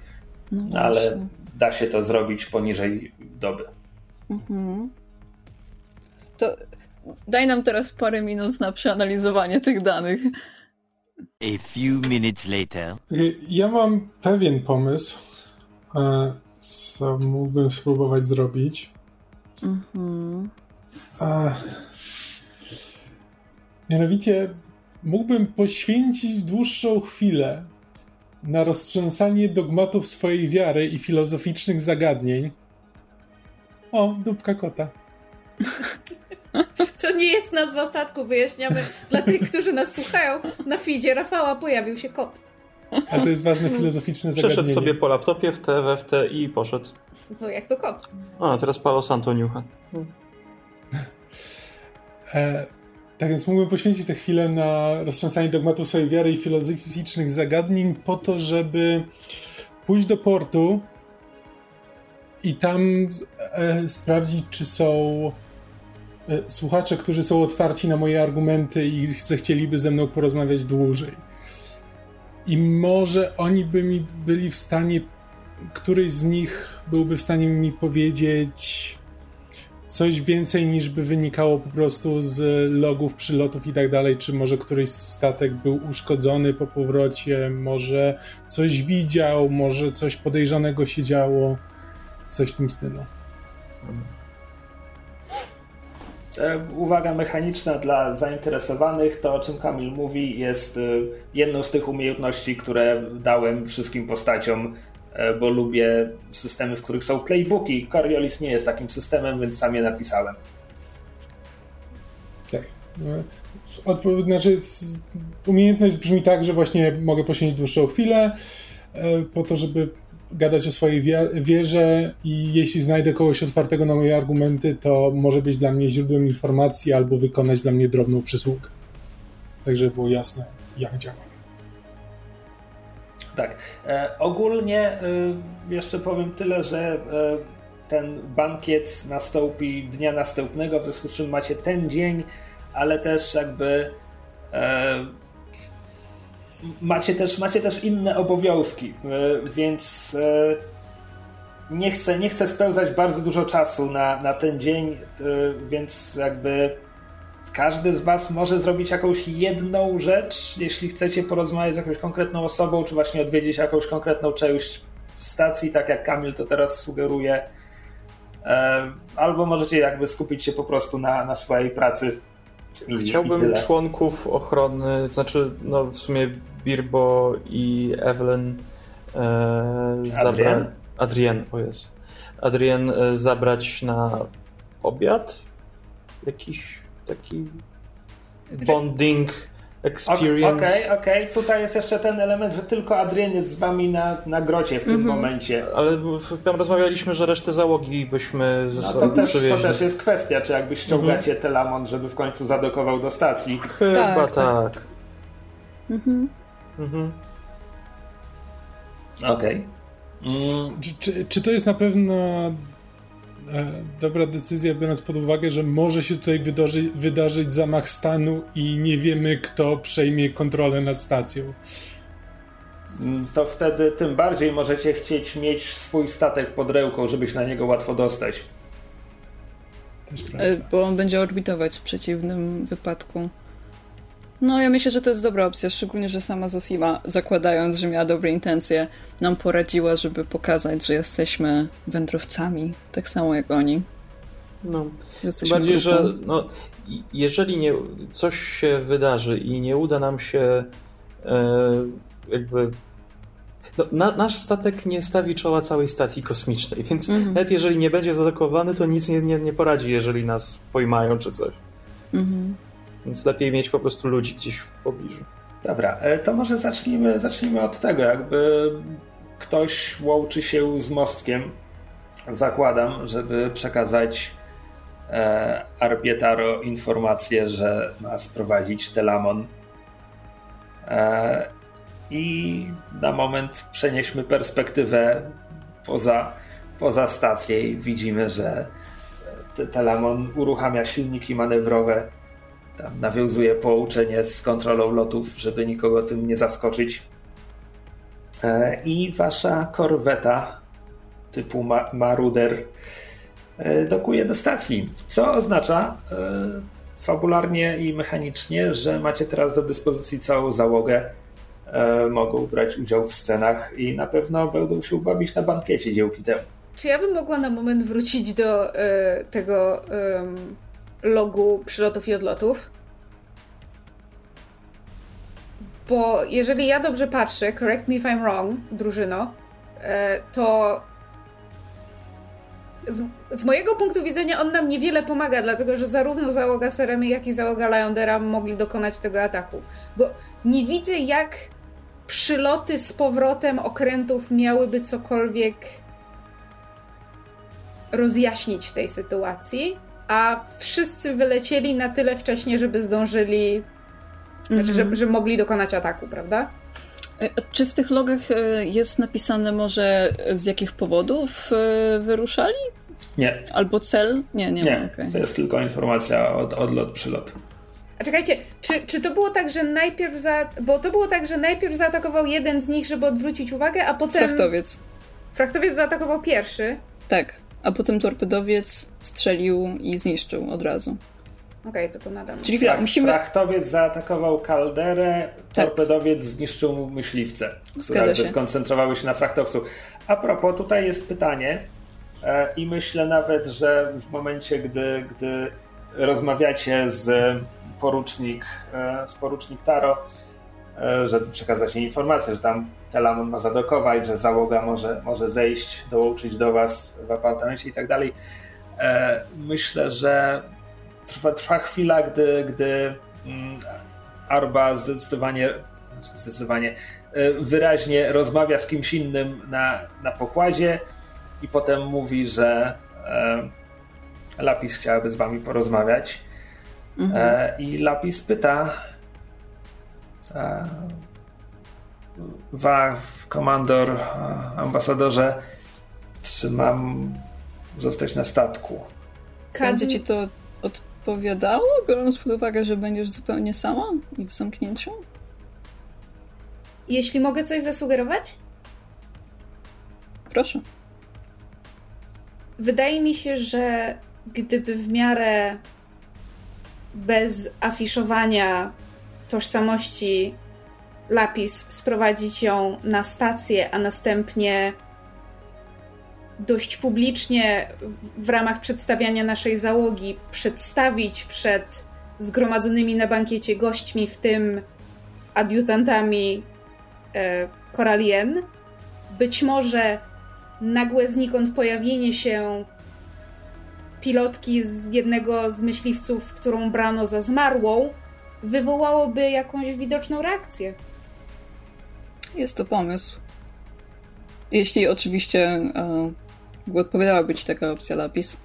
[0.53, 3.65] No Ale da się to zrobić poniżej doby.
[4.31, 4.91] Mhm.
[6.41, 6.57] To
[7.29, 10.21] daj nam teraz parę minut na przeanalizowanie tych danych.
[11.43, 12.97] A few minutes later.
[13.49, 15.31] Ja mam pewien pomysł
[15.95, 18.91] E, co mógłbym spróbować zrobić.
[19.63, 20.49] Mhm.
[21.19, 21.51] A,
[23.91, 24.49] mianowicie
[25.03, 27.65] mógłbym poświęcić dłuższą chwilę
[28.43, 32.51] na roztrząsanie dogmatów swojej wiary i filozoficznych zagadnień.
[33.93, 34.89] O, dupka kota.
[37.03, 40.41] To nie jest nazwa statku, wyjaśniamy dla tych, którzy nas słuchają.
[40.67, 42.41] Na feedzie Rafała pojawił się kot.
[43.11, 44.55] Ale to jest ważne filozoficzne zagadnienie.
[44.55, 46.91] Przeszedł sobie po laptopie w te, we w te i poszedł.
[47.41, 48.09] No jak to kot.
[48.41, 49.63] A, teraz Palo Santo niucha.
[52.35, 52.67] E,
[53.19, 58.17] tak więc mógłbym poświęcić tę chwilę na roztrząsanie dogmatów swojej wiary i filozoficznych zagadnień po
[58.17, 59.05] to, żeby
[59.87, 60.81] pójść do portu
[62.45, 63.09] i tam
[63.53, 65.33] e, sprawdzić, czy są
[66.49, 71.13] słuchacze, którzy są otwarci na moje argumenty i zechcieliby ze mną porozmawiać dłużej.
[72.47, 75.01] I może oni by mi byli w stanie,
[75.75, 78.99] któryś z nich byłby w stanie mi powiedzieć
[79.89, 84.59] coś więcej niż by wynikało po prostu z logów przylotów i tak dalej, czy może
[84.59, 88.19] któryś statek był uszkodzony po powrocie, może
[88.49, 91.57] coś widział, może coś podejrzanego się działo,
[92.29, 93.05] coś w tym stylu.
[96.39, 100.81] E, Uwaga mechaniczna dla zainteresowanych, to o czym Kamil mówi, jest e,
[101.35, 104.75] jedną z tych umiejętności, które dałem wszystkim postaciom,
[105.13, 107.89] e, bo lubię systemy, w których są playbooki.
[107.93, 110.35] Coriolis nie jest takim systemem, więc sam je napisałem.
[112.51, 112.63] Tak.
[113.85, 114.61] Odpo- znaczy,
[115.47, 118.37] umiejętność brzmi tak, że właśnie mogę poświęcić dłuższą chwilę
[119.35, 119.89] po to, żeby
[120.33, 121.03] gadać o swojej
[121.35, 126.27] wierze i jeśli znajdę kogoś otwartego na moje argumenty, to może być dla mnie źródłem
[126.27, 128.69] informacji albo wykonać dla mnie drobną przysługę.
[129.65, 130.45] Tak, żeby było jasne,
[130.79, 131.31] jak działam.
[133.37, 133.57] Tak.
[133.87, 135.01] E, ogólnie e,
[135.71, 136.99] jeszcze powiem tyle, że e,
[137.89, 142.23] ten bankiet nastąpi dnia następnego, w związku z czym macie ten dzień,
[142.73, 143.91] ale też jakby
[144.53, 145.07] e,
[146.83, 150.57] macie też, macie też inne obowiązki, e, więc e,
[151.71, 155.25] nie chcę, nie chcę spełzać bardzo dużo czasu na, na ten dzień, e,
[155.69, 156.77] więc jakby
[157.53, 162.85] każdy z Was może zrobić jakąś jedną rzecz, jeśli chcecie porozmawiać z jakąś konkretną osobą,
[162.85, 164.83] czy właśnie odwiedzić jakąś konkretną część
[165.19, 167.43] stacji, tak jak Kamil to teraz sugeruje.
[169.17, 172.21] Albo możecie jakby skupić się po prostu na, na swojej pracy.
[172.89, 173.57] I, i Chciałbym tyle.
[173.57, 176.31] członków ochrony, znaczy, no w sumie
[176.65, 178.57] Birbo i Evelyn
[179.15, 180.69] e, zabrać.
[180.99, 181.91] Adrien, o jest.
[182.41, 184.19] Adrien e, zabrać na
[184.83, 185.43] obiad?
[186.27, 187.45] Jakiś taki
[188.67, 189.31] bonding
[189.83, 190.67] experience.
[190.67, 191.29] Okej, okej.
[191.35, 194.85] Tutaj jest jeszcze ten element, że tylko Adrien jest z wami na, na grocie w
[194.85, 195.65] tym momencie.
[195.77, 195.91] Ale
[196.45, 200.41] tam rozmawialiśmy, że resztę załogi byśmy ze No sobą to, też, to też jest kwestia,
[200.41, 203.61] czy jakby ściągacie Telamon, żeby w końcu zadokował do stacji.
[203.79, 204.75] Chyba Tak, tak.
[204.75, 204.83] tak.
[205.91, 206.29] Mhm.
[206.79, 207.13] Mhm.
[209.27, 209.65] Okej.
[210.27, 212.15] Mm, Czy, czy, czy to jest na pewno
[213.53, 218.79] e, dobra decyzja, biorąc pod uwagę, że może się tutaj wydarzy, wydarzyć zamach stanu i
[218.79, 221.53] nie wiemy, kto przejmie kontrolę nad stacją?
[223.01, 227.45] Mm, to wtedy tym bardziej możecie chcieć mieć swój statek pod ręką, żeby się na
[227.45, 228.45] niego łatwo dostać.
[230.13, 230.69] E, prawda.
[230.71, 233.29] Bo on będzie orbitować w przeciwnym wypadku.
[234.43, 238.05] No, ja myślę, że to jest dobra opcja, szczególnie, że sama Zosima, zakładając, że miała
[238.05, 238.87] dobre intencje,
[239.21, 243.83] nam poradziła, żeby pokazać, że jesteśmy wędrowcami, tak samo jak oni.
[244.65, 244.87] No.
[245.25, 245.91] Jesteśmy bardziej, grupą.
[245.91, 246.49] że no,
[247.13, 247.73] jeżeli nie,
[248.11, 250.65] coś się wydarzy i nie uda nam się
[251.25, 251.73] e,
[252.29, 252.71] jakby.
[253.79, 257.35] No, na, nasz statek nie stawi czoła całej stacji kosmicznej, więc Mhm.
[257.35, 261.33] nawet jeżeli nie będzie zaatakowany, to nic nie, nie, nie poradzi, jeżeli nas pojmają czy
[261.33, 261.53] coś.
[262.15, 262.55] Mhm.
[263.07, 265.25] Więc lepiej mieć po prostu ludzi gdzieś w pobliżu.
[265.63, 268.71] Dobra, e, to może zacznijmy, zacznijmy od tego, jakby
[269.39, 271.51] ktoś łączy się z mostkiem,
[272.31, 274.31] zakładam, żeby przekazać
[275.11, 275.63] e,
[276.63, 279.47] informację, że ma sprowadzić Telamon.
[280.89, 281.51] E,
[282.11, 282.67] I
[283.01, 285.31] na moment przenieśmy perspektywę
[285.87, 286.33] poza,
[286.79, 288.67] poza stację i widzimy, że
[289.55, 292.09] te- Telamon uruchamia silniki manewrowe
[292.83, 297.03] tam nawiązuje połączenie z kontrolą lotów, żeby nikogo tym nie zaskoczyć.
[298.45, 300.61] E, I wasza korweta
[301.33, 302.65] typu ma Maruder
[303.59, 306.17] e, dokuje do stacji, co oznacza e,
[306.99, 311.11] fabularnie i mechanicznie, że macie teraz do dyspozycji całą załogę.
[312.11, 316.43] Mogą brać udział w scenach i na pewno będą się bawić na bankiecie dzięki temu.
[316.77, 320.37] Czy ja bym mogła na moment wrócić do e, tego em,
[321.03, 322.71] logu przylotów i odlotów?
[325.89, 329.33] Bo jeżeli ja dobrze patrzę, correct me if I'm wrong, drużyno,
[329.81, 330.81] e, to
[332.89, 337.27] z, z mojego punktu widzenia on nam niewiele pomaga, dlatego że zarówno załoga Seremy, jak
[337.27, 339.63] i załoga Lyondera mogli dokonać tego ataku.
[339.97, 340.11] Bo
[340.45, 341.37] nie widzę, jak
[342.07, 345.57] przyloty z powrotem okrętów miałyby cokolwiek
[347.93, 349.79] rozjaśnić w tej sytuacji,
[350.11, 353.63] a wszyscy wylecieli na tyle wcześnie, żeby zdążyli,
[354.47, 356.51] znaczy, że, że mogli dokonać ataku, prawda?
[357.21, 362.55] E, Czy w tych logach e, jest napisane może z jakich powodów e, wyruszali?
[363.19, 364.23] Nie, Albo cel?
[364.35, 364.79] Nie, nie, nie.
[364.79, 365.13] ma, okej.
[365.13, 367.33] To jest tylko informacja od odlot, przylot.
[367.99, 370.51] A czekajcie, czy, czy to było tak, że najpierw za...
[370.61, 374.29] Bo to było tak, że najpierw zaatakował jeden z nich, żeby odwrócić uwagę, a potem...
[374.29, 374.81] Frachtowiec.
[375.33, 376.77] Frachtowiec zaatakował pierwszy.
[377.09, 377.35] Tak.
[377.63, 380.97] A potem torpedowiec strzelił i zniszczył od razu.
[381.69, 382.37] Okej, to to nadal.
[382.43, 383.09] Czyli chwila, Frach, musimy...
[383.09, 385.67] Frachtowiec zaatakował kalderę, Tak.
[385.67, 387.55] torpedowiec zniszczył mu myśliwce,
[387.85, 388.27] które się.
[388.27, 389.65] skoncentrowały się na frachtowcu.
[390.07, 391.63] A propos, tutaj jest pytanie
[392.23, 395.51] e, i myślę nawet, że w momencie, gdy, gdy
[395.95, 397.37] rozmawiacie z
[397.81, 398.45] porucznik,
[398.75, 399.99] e, z porucznik Taro,
[401.07, 406.37] żeby przekazać jej informację, że tam Telamon ma zadokować, że załoga może, może zejść, dołączyć
[406.37, 408.13] do was w apartamencie i tak dalej.
[408.79, 410.43] E, Myślę, że
[411.07, 412.95] trwa, trwa chwila, gdy, gdy
[413.27, 413.59] mm,
[414.29, 415.51] Arba zdecydowanie,
[415.93, 416.75] znaczy zdecydowanie
[417.13, 420.79] e, wyraźnie rozmawia z kimś innym na, na pokładzie
[421.43, 422.75] i potem mówi, że
[423.07, 423.49] e,
[424.39, 426.21] Lapis chciałaby z wami porozmawiać.
[426.99, 427.23] Mhm.
[427.25, 428.90] E, I Lapis pyta e,
[432.53, 432.97] wa,
[433.29, 434.01] komandor, e,
[434.57, 435.43] ambasadorze,
[436.23, 437.13] czy mam
[437.79, 438.81] zostać na statku?
[439.61, 440.29] Będzie ci to
[440.63, 443.85] odpowiadało, biorąc pod uwagę, że będziesz zupełnie sama
[444.19, 444.91] i w zamknięciu?
[446.89, 448.35] Jeśli mogę coś zasugerować?
[450.31, 450.61] Proszę.
[452.59, 453.95] Wydaje mi się, że
[454.27, 455.57] gdyby w miarę
[456.95, 458.73] bez afiszowania
[459.31, 460.35] tożsamości
[461.11, 464.73] Lapis sprowadzić ją na stację, a następnie
[466.39, 467.69] dość publicznie
[468.17, 471.85] w- ramach przedstawiania naszej załogi przedstawić przed
[472.19, 474.63] zgromadzonymi na bankiecie gośćmi, w tym
[475.35, 476.43] adiutantami
[477.15, 478.43] e, Koralien,
[479.19, 479.99] być może
[480.61, 482.65] nagłe znikąd pojawienie się
[484.01, 487.93] pilotki z jednego z myśliwców, którą brano za zmarłą,
[488.43, 490.75] wywołałoby jakąś widoczną reakcję.
[492.35, 493.17] Jest to pomysł.
[494.51, 495.41] Jeśli oczywiście
[495.75, 496.13] e,
[496.67, 498.41] jakby odpowiadałaby ci taka opcja lapis.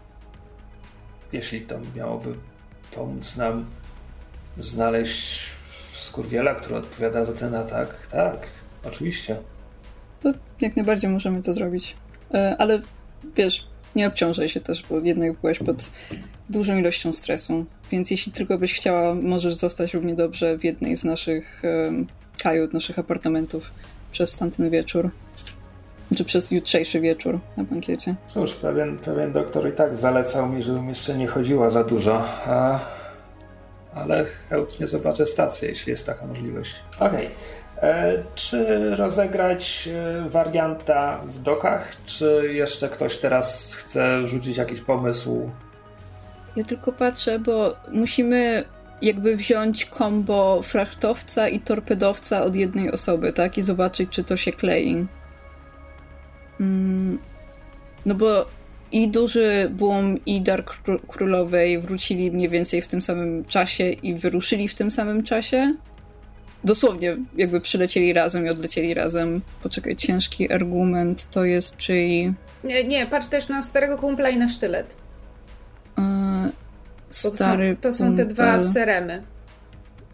[1.31, 2.35] Jeśli to miałoby
[2.95, 3.65] pomóc nam
[4.57, 5.49] znaleźć
[5.93, 8.47] skurwiela, który odpowiada za ten atak, tak,
[8.83, 9.35] oczywiście.
[10.19, 10.31] To
[10.61, 11.95] jak najbardziej możemy to zrobić.
[12.33, 12.81] E, ale
[13.35, 15.91] wiesz, nie obciążaj się też, bo jednak byłeś pod
[16.49, 17.65] dużą ilością stresu.
[17.91, 22.07] Więc jeśli tylko byś chciała, możesz zostać równie dobrze w jednej z naszych em,
[22.43, 23.71] kajut, naszych apartamentów
[24.11, 25.09] przez tamten wieczór.
[26.17, 28.15] Czy przez jutrzejszy wieczór na bankiecie.
[28.27, 32.23] Cóż, pewien, pewien doktor i tak zalecał mi, żebym jeszcze nie chodziła za dużo.
[32.47, 32.79] A,
[33.95, 36.75] ale chętnie zobaczę stację, jeśli jest taka możliwość.
[36.99, 37.27] Okej.
[37.81, 39.89] E, Czy rozegrać
[40.25, 45.49] e, warianta w dokach, czy jeszcze ktoś teraz chce rzucić jakiś pomysł?
[46.55, 48.63] Ja tylko patrzę, bo musimy
[49.01, 53.57] jakby wziąć kombo frachtowca i torpedowca od jednej osoby, tak?
[53.57, 55.05] I zobaczyć, czy to się klei.
[56.59, 57.19] Mm,
[58.05, 58.45] no bo
[58.91, 64.15] i duży boom, i Dark Kró- Królowej wrócili mniej więcej w tym samym czasie i
[64.15, 65.73] wyruszyli w tym samym czasie.
[66.63, 69.41] Dosłownie jakby przylecieli razem i odlecieli razem.
[69.63, 72.31] Poczekaj, ciężki argument to jest, czyli...
[72.63, 75.04] Nie, nie patrz też na starego kumpla i na sztylet.
[77.23, 79.21] Bo to, stary są, to są te dwa seremy.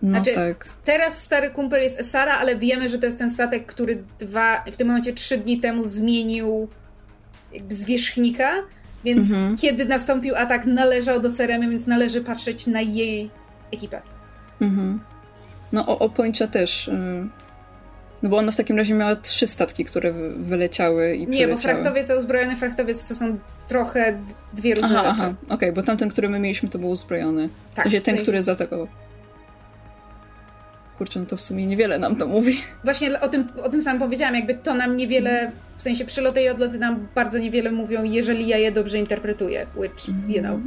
[0.02, 0.68] No Znaczy, tak.
[0.84, 4.78] teraz stary kumpel jest Esara, ale wiemy, że to jest ten statek, który dwa, w
[4.78, 6.68] tym momencie trzy dni temu zmienił
[7.54, 8.52] jakby zwierzchnika,
[9.04, 9.58] więc Mhm.
[9.58, 13.30] kiedy nastąpił atak, należał do Seremy, więc należy patrzeć na jej
[13.74, 14.02] ekipę.
[14.62, 15.00] Mhm.
[15.72, 16.90] No o, o Pończa też.
[18.24, 21.30] No bo ona w takim razie miała trzy statki, które wy- wyleciały i Nie, bo
[21.32, 21.58] przyleciały.
[21.62, 24.20] frachtowiec, a uzbrojony frachtowiec to są trochę
[24.54, 25.24] dwie różne Aha, rzeczy.
[25.24, 27.48] aha, okej, bo tamten, który my mieliśmy, to był uzbrojony.
[27.72, 28.88] W Tak, sensie ten, w sensie- który zaatakował.
[30.98, 32.62] Kurczę, no to w sumie niewiele nam to mówi.
[32.84, 36.50] Właśnie o tym, o tym samym powiedziałam, jakby to nam niewiele, w sensie przyloty i
[36.50, 40.60] odloty nam bardzo niewiele mówią, jeżeli ja je dobrze interpretuję, which, you know,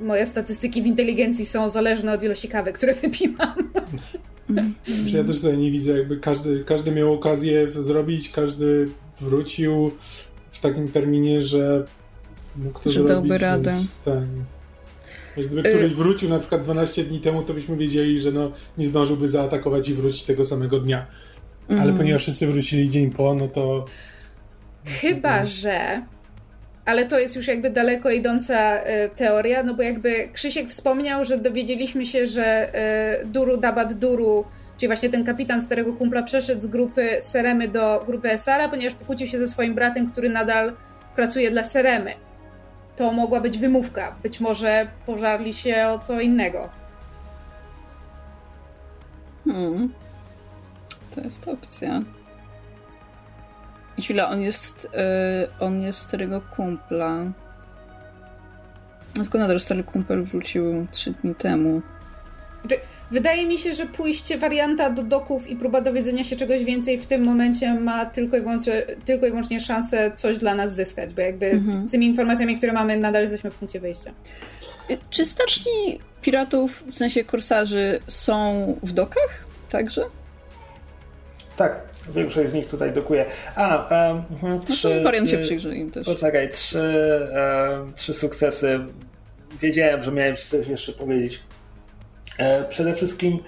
[0.00, 3.54] moje statystyki w inteligencji są zależne od ilości kawy, które wypiłam.
[5.06, 8.88] Ja też tutaj nie widzę, jakby każdy, każdy miał okazję to zrobić, każdy
[9.20, 9.90] wrócił
[10.50, 11.84] w takim terminie, że
[12.56, 13.08] mógł to Że zrobić.
[13.10, 13.74] dałby radę.
[14.04, 14.18] Tak.
[15.36, 18.52] Wiesz, Gdyby Y- któryś wrócił na przykład 12 dni temu, to byśmy wiedzieli, że no,
[18.78, 21.06] nie zdążyłby zaatakować i wrócić tego samego dnia.
[21.68, 21.96] ale Mhm.
[21.98, 23.84] ponieważ wszyscy wrócili dzień po, no to...
[24.84, 26.02] Chyba, że.
[26.84, 31.38] Ale to jest już jakby daleko idąca e, teoria, no bo jakby Krzysiek wspomniał, że
[31.38, 34.44] dowiedzieliśmy się, że e, Duru Dabat Duru,
[34.76, 39.26] czyli właśnie ten kapitan starego kumpla, przeszedł z grupy Seremy do grupy Esara, ponieważ pokłócił
[39.26, 40.72] się ze swoim bratem, który nadal
[41.16, 42.10] pracuje dla Seremy.
[42.96, 44.14] To mogła być wymówka.
[44.22, 46.68] Być może pożarli się o co innego.
[49.44, 49.92] Hmm.
[51.14, 52.00] To jest opcja.
[54.00, 54.88] Chwila, on jest.
[54.94, 57.16] e, on jest starego kumpla.
[59.16, 61.82] No Tylko nadal stary kumpel wrócił trzy dni temu.
[63.10, 67.06] Wydaje mi się, że pójście warianta do doków i próba dowiedzenia się czegoś więcej w
[67.06, 71.20] tym momencie ma tylko i wyłącznie, tylko i wyłącznie szansę coś dla nas zyskać, bo
[71.22, 71.88] jakby Mhm.
[71.88, 74.10] z tymi informacjami, które mamy, nadal jesteśmy w punkcie wyjścia.
[74.90, 79.46] E, Czy statki piratów, w sensie korsarzy, są w dokach?
[79.70, 80.02] Także?
[81.56, 81.80] Tak,
[82.14, 83.24] większość z nich tutaj dokuje.
[83.56, 85.02] A, um, No trzy...
[85.02, 86.06] wariant się y, przyjrzy im też.
[86.06, 86.80] Poczekaj, trzy,
[87.32, 88.80] em, trzy sukcesy.
[89.60, 91.40] Wiedziałem, że miałem coś jeszcze powiedzieć.
[92.38, 93.38] E, przede wszystkim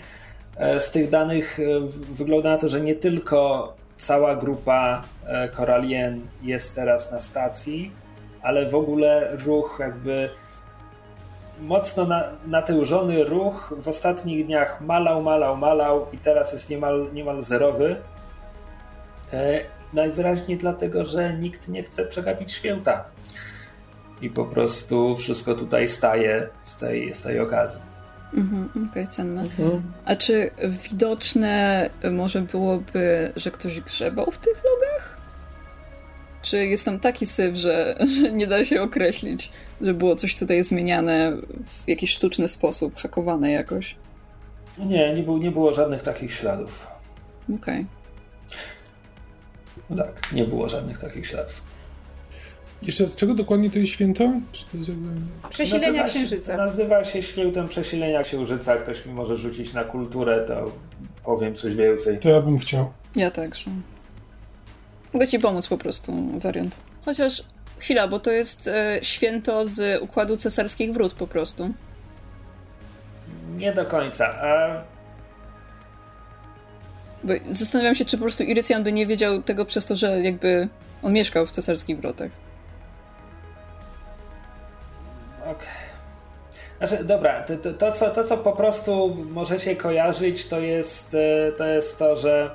[0.56, 1.62] e, z tych danych e,
[2.14, 7.92] wygląda na to, że nie tylko cała grupa e, Koralien jest teraz na stacji,
[8.42, 10.30] ale w ogóle ruch jakby
[11.60, 17.42] mocno na, natężony ruch w ostatnich dniach malał, malał, malał i teraz jest niemal, niemal
[17.42, 17.96] zerowy.
[19.32, 19.60] E,
[19.92, 23.04] Najwyraźniej dlatego, że nikt nie chce przegapić święta.
[24.22, 27.80] I po prostu wszystko tutaj staje z tej, z tej okazji.
[28.34, 29.44] Mhm, Okej, cenne.
[30.04, 30.50] A czy
[30.90, 35.20] widoczne może byłoby, że ktoś grzebał w tych logach?
[36.42, 40.64] Czy jest tam taki syf, że, że nie da się określić, że było coś tutaj
[40.64, 41.32] zmieniane
[41.66, 43.96] w jakiś sztuczny sposób, hakowane jakoś?
[44.78, 46.86] Nie, nie, był, nie było żadnych takich śladów.
[47.54, 47.80] Okej.
[47.82, 48.01] No
[49.96, 51.60] tak, nie było żadnych takich śladów.
[52.82, 54.32] Jeszcze z czego dokładnie to jest święto?
[54.52, 55.08] Czy to jest jakby...
[55.50, 56.56] Przesilenia Nazywa się- księżyca.
[56.56, 58.76] Nazywa się świętem przesilenia księżyca.
[58.76, 60.72] Ktoś mi może rzucić na kulturę, to
[61.24, 62.18] powiem coś więcej.
[62.18, 62.92] To ja bym chciał.
[63.16, 63.70] Ja także.
[65.12, 66.76] Mogę ci pomóc po prostu, wariant.
[67.04, 67.44] Chociaż
[67.78, 71.70] chwila, bo to jest e, święto z układu cesarskich wrót po prostu.
[73.56, 74.26] Nie do końca.
[74.42, 74.82] A
[77.24, 80.68] Bo zastanawiam się, czy po prostu Irysjan by nie wiedział tego przez to, że jakby
[81.02, 82.30] on mieszkał w cesarskich wrotach.
[85.42, 85.82] Okej.
[86.82, 91.52] Znaczy, dobra, to, to, to, co, to co po prostu możecie kojarzyć, to jest, e,
[91.52, 92.50] to jest to, że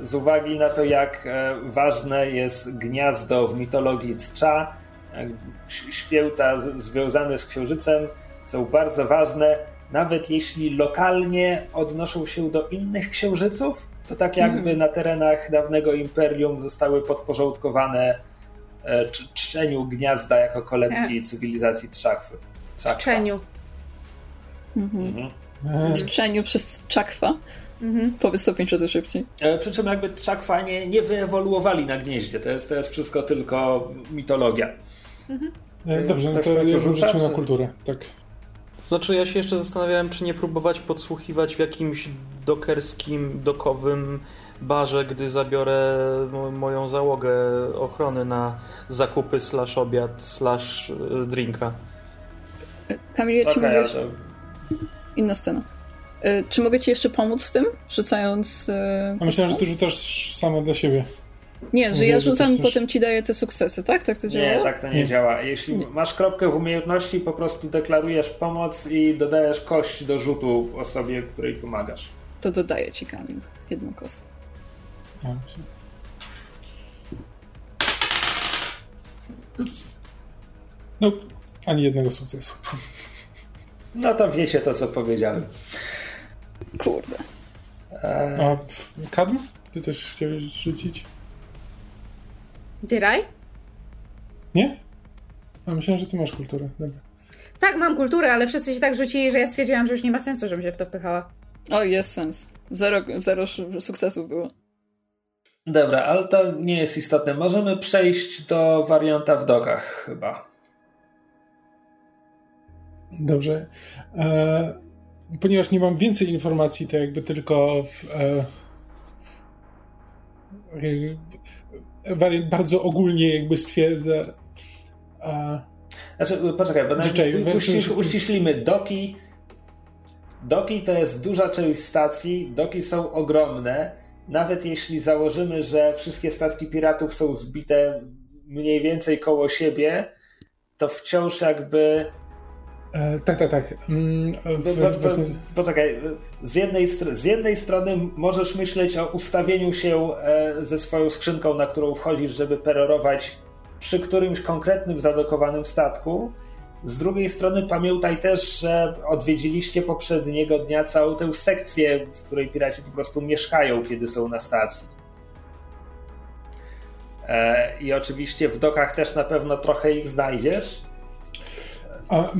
[0.00, 4.72] z uwagi na to, jak e, ważne jest gniazdo w mitologii Tcza,
[5.14, 5.28] e,
[5.68, 8.08] święta związane z księżycem
[8.44, 9.58] są bardzo ważne,
[9.92, 14.78] nawet jeśli lokalnie odnoszą się do innych księżyców, to tak jakby Mhm.
[14.78, 18.18] na terenach dawnego imperium zostały podporządkowane
[18.84, 22.36] e, cz- czczeniu gniazda jako kolebki cywilizacji Trzakwy.
[22.76, 22.98] Trzakwa.
[23.00, 23.36] Czczeniu.
[24.76, 25.06] Mhm.
[25.06, 25.30] Mhm.
[25.86, 27.34] Eee, Czczeniu przez czakwa.
[27.82, 28.12] Mhm.
[28.20, 29.26] Powiedz to pięć razy szybciej.
[29.40, 32.40] E, Przy czym jakby Trzakwa nie, nie wyewoluowali na gnieździe.
[32.40, 34.68] To jest, to jest wszystko tylko mitologia.
[35.86, 37.68] e, Dobrze, no to rzucił na kulturę.
[37.84, 37.98] Tak.
[38.88, 42.08] Znaczy, ja się jeszcze zastanawiałem, czy nie próbować podsłuchiwać w jakimś
[42.46, 44.20] dokerskim, dokowym
[44.62, 45.98] barze, gdy zabiorę
[46.32, 47.30] mo- moją załogę
[47.74, 48.58] ochrony na
[48.88, 51.72] zakupy slash obiad slash e, drinka.
[53.14, 53.84] Kamil, ja ci Okej, mogę...
[53.88, 53.98] to
[55.16, 55.62] Inna scena.
[56.22, 57.64] E, Czy mogę ci jeszcze pomóc w tym?
[57.90, 58.68] Rzucając...
[58.68, 61.04] e, A myślałem, że ty rzucasz samo dla siebie.
[61.72, 64.02] Nie, że Mówię, ja rzucam coś- i potem ci daję te sukcesy, tak?
[64.04, 64.46] Tak to działa?
[64.56, 65.06] nie, tak to nie, Nie.
[65.06, 65.42] działa.
[65.42, 65.86] Jeśli Nie.
[65.86, 71.54] masz kropkę w umiejętności, po prostu deklarujesz pomoc i dodajesz kość do rzutu osobie, której
[71.54, 72.08] pomagasz.
[72.40, 73.36] To dodaję ci, Kamil.
[73.70, 74.26] Jedną kostkę.
[81.00, 81.16] Nope.
[81.66, 82.54] Ani jednego sukcesu.
[83.94, 85.46] No to wiecie to, co powiedziałem.
[86.78, 87.16] Kurde.
[88.02, 88.56] A
[89.10, 89.38] kadm?
[89.72, 91.04] Ty też chciałeś rzucić?
[92.82, 93.20] Dyraj?
[94.54, 94.76] Nie?
[95.66, 96.68] A myślałem, że ty masz kulturę.
[96.78, 97.00] Dobra.
[97.60, 100.20] Tak, mam kulturę, ale wszyscy się tak rzucili, że ja stwierdziłam, że już nie ma
[100.20, 101.28] sensu, żebym się w to wpychała.
[101.70, 102.48] O, jest sens.
[102.70, 103.44] Zero, zero
[103.80, 104.50] sukcesów było.
[105.66, 107.34] Dobra, ale to nie jest istotne.
[107.34, 110.48] Możemy przejść do warianta w dokach chyba.
[113.12, 113.66] Dobrze.
[114.16, 114.78] E,
[115.40, 118.44] ponieważ nie mam więcej informacji, to jakby tylko w, e,
[120.76, 121.16] e,
[122.10, 124.14] wariant bardzo ogólnie jakby stwierdza.
[125.22, 125.60] E,
[126.16, 127.24] Znaczy, poczekaj, bo Życzę,
[127.56, 129.16] uścisz, uściślimy doki.
[130.42, 136.66] Doki to jest duża część stacji, doki są ogromne nawet jeśli założymy, że wszystkie statki
[136.66, 138.00] piratów są zbite
[138.46, 140.12] mniej więcej koło siebie,
[140.76, 142.06] to wciąż jakby
[142.96, 143.74] E, tak, tak, tak.
[143.88, 145.08] Mm, bo, bo, bo,
[145.54, 146.00] poczekaj,
[146.42, 151.66] z jednej, z jednej strony możesz myśleć o ustawieniu się e, ze swoją skrzynką, na
[151.66, 153.36] którą wchodzisz, żeby perorować
[153.80, 156.32] przy którymś konkretnym zadokowanym statku.
[156.82, 162.82] Z drugiej strony pamiętaj też, że odwiedziliście poprzedniego dnia całą tę sekcję, w której piraci
[162.82, 164.88] po prostu mieszkają, kiedy są na stacji.
[167.28, 170.82] E, I oczywiście w dokach też na pewno trochę ich znajdziesz.
[172.08, 172.30] A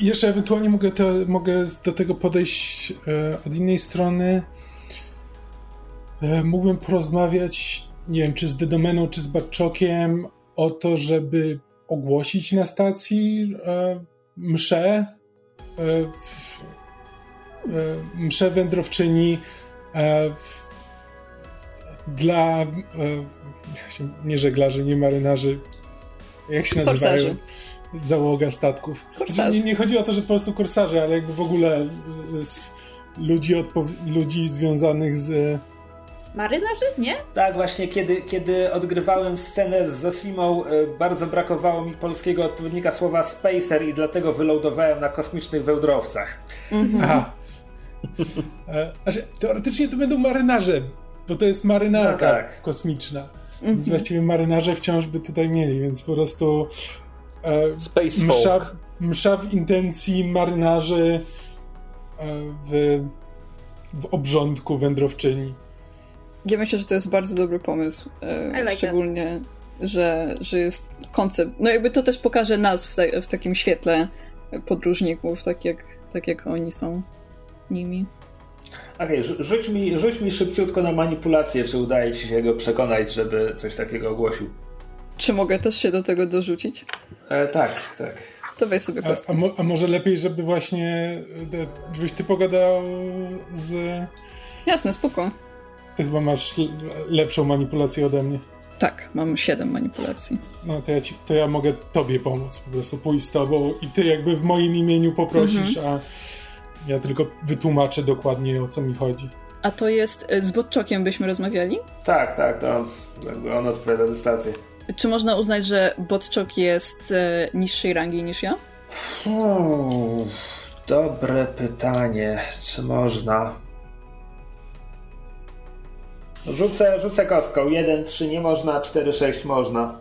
[0.00, 4.42] jeszcze ewentualnie mogę, to, mogę do tego podejść e, od innej strony.
[6.22, 10.26] E, mógłbym porozmawiać, nie wiem, czy z Dedomeną, czy z Barczokiem
[10.56, 14.04] o to, żeby ogłosić na stacji e,
[14.36, 15.06] mszę, e,
[16.22, 16.60] w,
[17.66, 17.70] e,
[18.14, 19.38] mszę wędrowczyni
[19.94, 20.68] e, w,
[22.16, 22.66] dla
[24.24, 25.58] nie żeglarzy, nie marynarzy,
[26.50, 27.16] jak się nazywają?
[27.16, 27.36] Korsarzy
[27.96, 29.06] załoga statków.
[29.50, 31.86] Nie, nie, chodzi o to, że po prostu korsarze, ale jakby w ogóle
[32.26, 32.70] z
[33.18, 33.64] ludzi,
[34.06, 35.58] ludzi związanych z...
[36.34, 36.84] Marynarzy?
[36.98, 37.14] Nie?
[37.34, 43.22] Tak, właśnie kiedy, kiedy odgrywałem scenę z Zosimą, e, bardzo brakowało mi polskiego odpowiednika słowa
[43.24, 46.38] spacer i dlatego wylądowałem na kosmicznych wełdrowcach.
[46.72, 47.04] Mhm.
[47.04, 47.32] Aha.
[48.68, 50.82] E, znaczy, teoretycznie to będą marynarze,
[51.28, 52.62] bo to jest marynarka no tak.
[52.62, 53.28] kosmiczna.
[53.62, 53.90] Więc mhm.
[53.90, 56.66] właściwie marynarze wciąż by tutaj mieli, więc po prostu
[57.42, 58.70] E, Space msza,
[59.00, 61.20] msza w intencji marynarzy
[62.18, 62.24] e,
[62.66, 63.00] w,
[63.92, 65.54] w obrządku wędrowczyni.
[66.46, 68.10] Ja myślę, że to jest bardzo dobry pomysł.
[68.20, 69.40] E, like szczególnie,
[69.80, 71.52] że, że jest koncept.
[71.60, 74.08] No jakby to też pokaże nas w, w takim świetle
[74.66, 77.02] podróżników, tak jak, tak jak oni są
[77.70, 78.06] nimi.
[78.94, 83.12] Okej, okay, rzuć, mi, rzuć mi szybciutko na manipulację, czy udaje ci się go przekonać,
[83.12, 84.50] żeby coś takiego ogłosił.
[85.18, 86.84] Czy mogę też się do tego dorzucić?
[87.28, 88.14] E, tak, tak.
[88.58, 89.32] To weź sobie kostkę.
[89.32, 91.18] A, a, mo, a, może lepiej, żeby właśnie
[91.92, 92.82] żebyś ty pogadał
[93.52, 93.74] z...
[94.66, 95.30] Jasne, spoko.
[95.96, 96.54] Ty chyba masz
[97.08, 98.38] lepszą manipulację ode mnie.
[98.78, 100.38] Tak, mam 7 manipulacji.
[100.64, 103.86] No to ja, ci, to ja mogę tobie pomóc, po prostu pójść z tobą i
[103.86, 105.86] ty jakby w moim imieniu poprosisz, mhm.
[105.94, 106.00] a
[106.90, 109.28] ja tylko wytłumaczę dokładnie o co mi chodzi.
[109.62, 111.78] A to jest e, z Botczokiem byśmy rozmawiali?
[112.04, 112.88] Tak, tak, to on,
[113.58, 114.52] on odpowiada za stację.
[114.96, 118.54] Czy można uznać, że Botczok jest e, niższej rangi niż ja?
[120.86, 122.38] Dobre pytanie.
[122.62, 123.54] Czy można?
[126.46, 127.68] Rzucę, rzucę kostką.
[127.68, 130.00] 1, 3 nie można, 4, 6 można.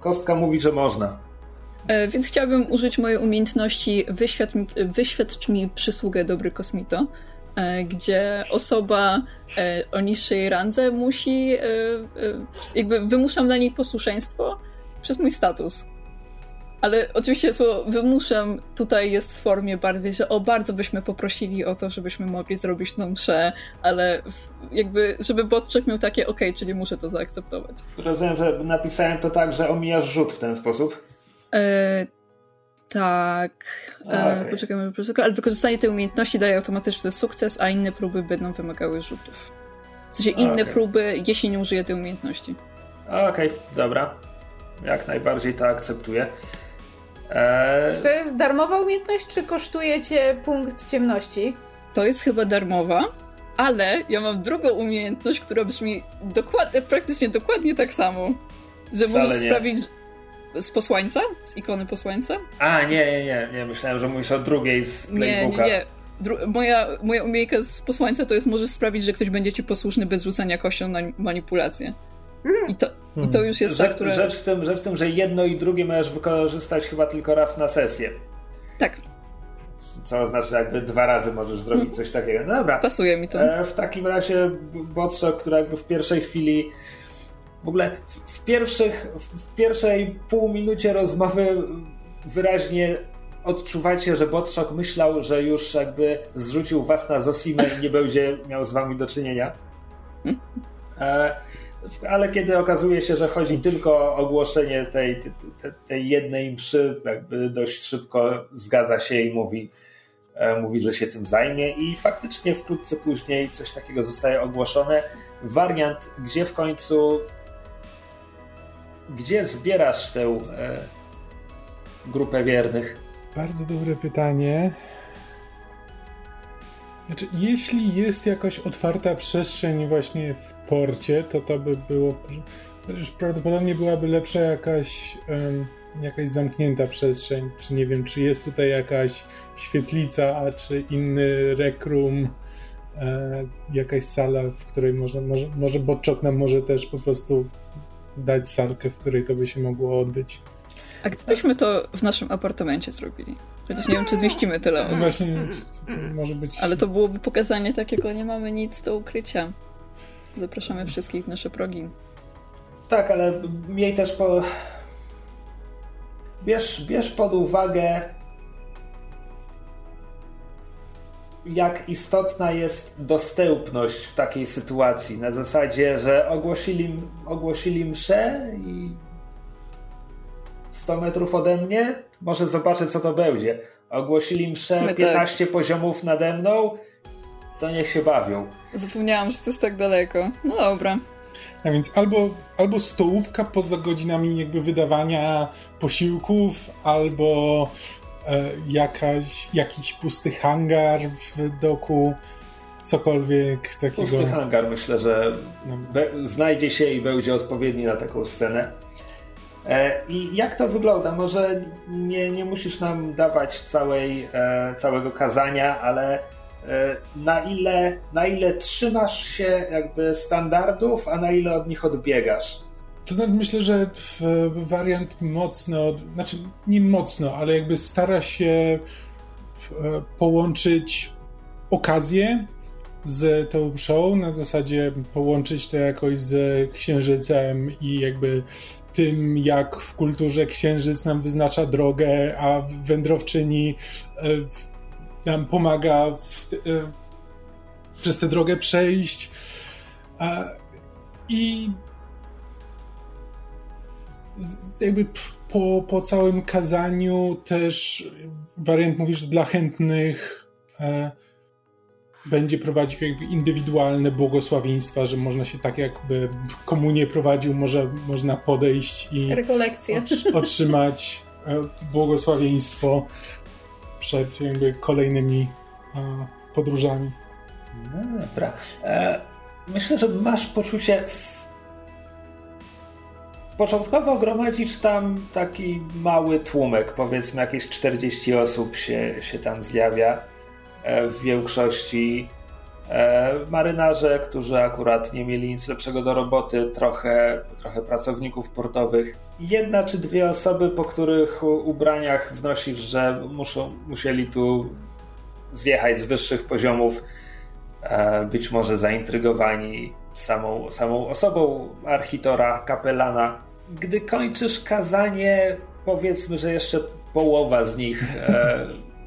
[0.00, 1.18] Kostka mówi, że można.
[1.88, 7.06] E, więc chciałabym użyć mojej umiejętności wyświadcz mi, wyświadcz mi przysługę dobry kosmito.
[7.56, 9.22] E, gdzie osoba
[9.58, 11.66] e, o niższej randze musi, e,
[12.74, 14.60] jakby wymuszam na niej posłuszeństwo
[15.02, 15.86] przez mój status.
[16.80, 21.74] Ale oczywiście słowo wymuszam tutaj jest w formie bardziej, że o bardzo byśmy poprosili o
[21.74, 23.52] to, żebyśmy mogli zrobić tą mszę,
[23.82, 24.22] ale
[24.72, 27.76] jakby, żeby Botczek miał takie ok, czyli muszę to zaakceptować.
[27.98, 31.06] Rozumiem, że napisałem to tak, że omijasz rzut w ten sposób?
[31.54, 32.06] E,
[32.88, 33.52] tak.
[34.04, 34.40] Okay.
[34.40, 34.92] E, poczekajmy,
[35.22, 39.52] ale wykorzystanie tej umiejętności daje automatyczny sukces, a inne próby będą wymagały rzutów.
[40.12, 40.66] W sensie inne okay.
[40.66, 42.54] próby, jeśli nie użyję tej umiejętności.
[43.08, 44.14] Okej, okay, dobra.
[44.84, 46.26] Jak najbardziej to akceptuję.
[47.30, 47.96] Eee...
[47.96, 51.56] Czy to jest darmowa umiejętność, czy kosztuje cię punkt ciemności?
[51.94, 53.04] To jest chyba darmowa,
[53.56, 58.28] ale ja mam drugą umiejętność, która brzmi dokładnie, praktycznie dokładnie tak samo.
[58.92, 59.48] Że Wcale możesz nie.
[59.48, 59.78] sprawić,
[60.60, 61.20] z posłańca?
[61.44, 62.36] Z ikony posłańca?
[62.58, 63.66] A, nie, nie, nie, nie.
[63.66, 65.64] Myślałem, że mówisz o drugiej z playbooka.
[65.64, 65.86] Nie, nie, nie.
[66.20, 70.06] Dru moja, moja umiejętka z posłańca to jest możesz sprawić, że ktoś będzie ci posłuszny
[70.06, 71.94] bez rzucania kością na manipulację.
[72.44, 72.68] Mm.
[72.68, 72.86] I, to,
[73.24, 74.12] I to już jest rzecz, ta, która...
[74.12, 77.58] Rzecz w, tym, rzecz w tym, że jedno i drugie możesz wykorzystać chyba tylko raz
[77.58, 78.10] na sesję.
[78.78, 78.96] Tak.
[80.04, 81.94] Co oznacza, jakby dwa razy możesz zrobić mm.
[81.94, 82.44] coś takiego.
[82.46, 82.78] No dobra.
[82.78, 83.40] Pasuje mi to.
[83.40, 86.70] E, w takim razie Botsok, która jakby w pierwszej chwili
[87.64, 87.90] w ogóle
[88.26, 91.62] w, pierwszych, w pierwszej pół minucie rozmowy
[92.24, 92.96] wyraźnie
[93.44, 98.64] odczuwacie, że Botszok myślał, że już jakby zrzucił was na Zosimę i nie będzie miał
[98.64, 99.52] z wami do czynienia.
[101.00, 101.36] E,
[102.08, 105.20] ale kiedy okazuje się, że chodzi tylko o ogłoszenie tej,
[105.62, 109.70] tej, tej jednej mszy, jakby dość szybko zgadza się i mówi,
[110.34, 115.02] e, mówi, że się tym zajmie i faktycznie wkrótce później coś takiego zostaje ogłoszone.
[115.42, 117.20] Wariant, gdzie w końcu
[119.10, 120.78] gdzie zbierasz tę e,
[122.06, 122.96] grupę wiernych?
[123.36, 124.70] Bardzo dobre pytanie.
[127.06, 132.14] Znaczy, jeśli jest jakaś otwarta przestrzeń właśnie w porcie, to to by było.
[133.18, 135.66] Prawdopodobnie byłaby lepsza jakaś, um,
[136.02, 137.50] jakaś zamknięta przestrzeń.
[137.60, 139.24] Czy nie wiem, czy jest tutaj jakaś
[139.56, 142.28] świetlica, a czy inny rekrum,
[142.96, 145.78] e, jakaś sala, w której może, może, może
[146.22, 147.44] nam może też po prostu
[148.16, 150.40] dać salkę, w której to by się mogło odbyć.
[151.04, 153.36] A gdybyśmy to w naszym apartamencie zrobili?
[153.68, 154.98] Chociaż nie wiem, czy zmieścimy tyle No osób.
[155.00, 155.26] właśnie,
[155.86, 156.58] to, to może być.
[156.60, 159.52] Ale to byłoby pokazanie takiego, nie mamy nic do ukrycia.
[160.40, 161.88] Zapraszamy wszystkich w nasze progi.
[162.88, 164.42] Tak, ale miej też po.
[166.44, 168.02] Bierz, bierz pod uwagę,
[171.46, 175.18] jak istotna jest dostępność w takiej sytuacji.
[175.18, 178.90] Na zasadzie, że ogłosili, ogłosili mszę i
[180.70, 183.58] 100 metrów ode mnie, może zobaczę, co to będzie.
[183.90, 184.96] Ogłosili mszę sumie tak.
[184.96, 186.70] 15 poziomów nade mną,
[187.60, 188.46] to niech się bawią.
[188.74, 190.30] Zapomniałam, że to jest tak daleko.
[190.44, 190.98] No dobra.
[191.64, 195.48] A więc albo, albo stołówka poza godzinami jakby wydawania
[195.80, 197.68] posiłków, albo
[198.68, 202.14] jakaś, jakiś pusty hangar w doku,
[202.82, 204.02] cokolwiek takiego.
[204.02, 205.32] Pusty hangar myślę, że
[205.66, 205.76] No.
[206.22, 208.72] znajdzie się i będzie odpowiedni na taką scenę.
[209.68, 211.12] E, I jak to wygląda?
[211.12, 218.26] Może nie, nie musisz nam dawać całej, e, całego kazania, ale e, na ile, na
[218.26, 222.60] ile trzymasz się jakby standardów, a na ile od nich odbiegasz?
[223.06, 223.90] To znaczy myślę, że
[224.56, 225.78] wariant mocno,
[226.14, 226.36] znaczy
[226.66, 228.78] nie mocno, ale jakby stara się e,
[230.18, 231.12] połączyć
[231.70, 232.46] okazję
[233.04, 238.42] z tą show, na zasadzie połączyć to jakoś z księżycem i jakby
[238.92, 243.74] tym, jak w kulturze księżyc nam wyznacza drogę, a wędrowczyni
[244.16, 244.22] e,
[245.26, 246.58] nam pomaga w, e,
[248.02, 249.30] przez tę drogę przejść.
[251.28, 251.70] I
[254.80, 255.06] jakby
[255.48, 258.08] po, po całym kazaniu też
[258.56, 260.46] wariant mówi, że dla chętnych
[260.80, 261.10] e,
[262.26, 268.36] będzie prowadził jakby indywidualne błogosławieństwa, że można się tak jakby w komunie prowadził, może, można
[268.36, 269.28] podejść i
[270.00, 271.56] otr- otrzymać e,
[271.92, 273.06] błogosławieństwo
[274.00, 275.48] przed jakby kolejnymi
[275.94, 277.10] e, podróżami.
[277.84, 278.52] No dobra.
[278.82, 279.20] E,
[279.68, 281.04] myślę, że masz poczucie.
[283.58, 290.18] Początkowo gromadzisz tam taki mały tłumek, powiedzmy jakieś 40 osób się, się tam zjawia.
[290.84, 292.28] E, w większości
[292.90, 299.18] e, marynarze, którzy akurat nie mieli nic lepszego do roboty, trochę, trochę pracowników portowych.
[299.40, 304.70] Jedna czy dwie osoby, po których ubraniach wnosisz, że muszą, musieli tu
[305.52, 307.02] zjechać z wyższych poziomów
[307.82, 313.43] e, być może zaintrygowani samą, samą osobą architora, kapelana.
[313.70, 316.80] Gdy kończysz kazanie, powiedzmy, że jeszcze
[317.12, 318.66] połowa z nich e,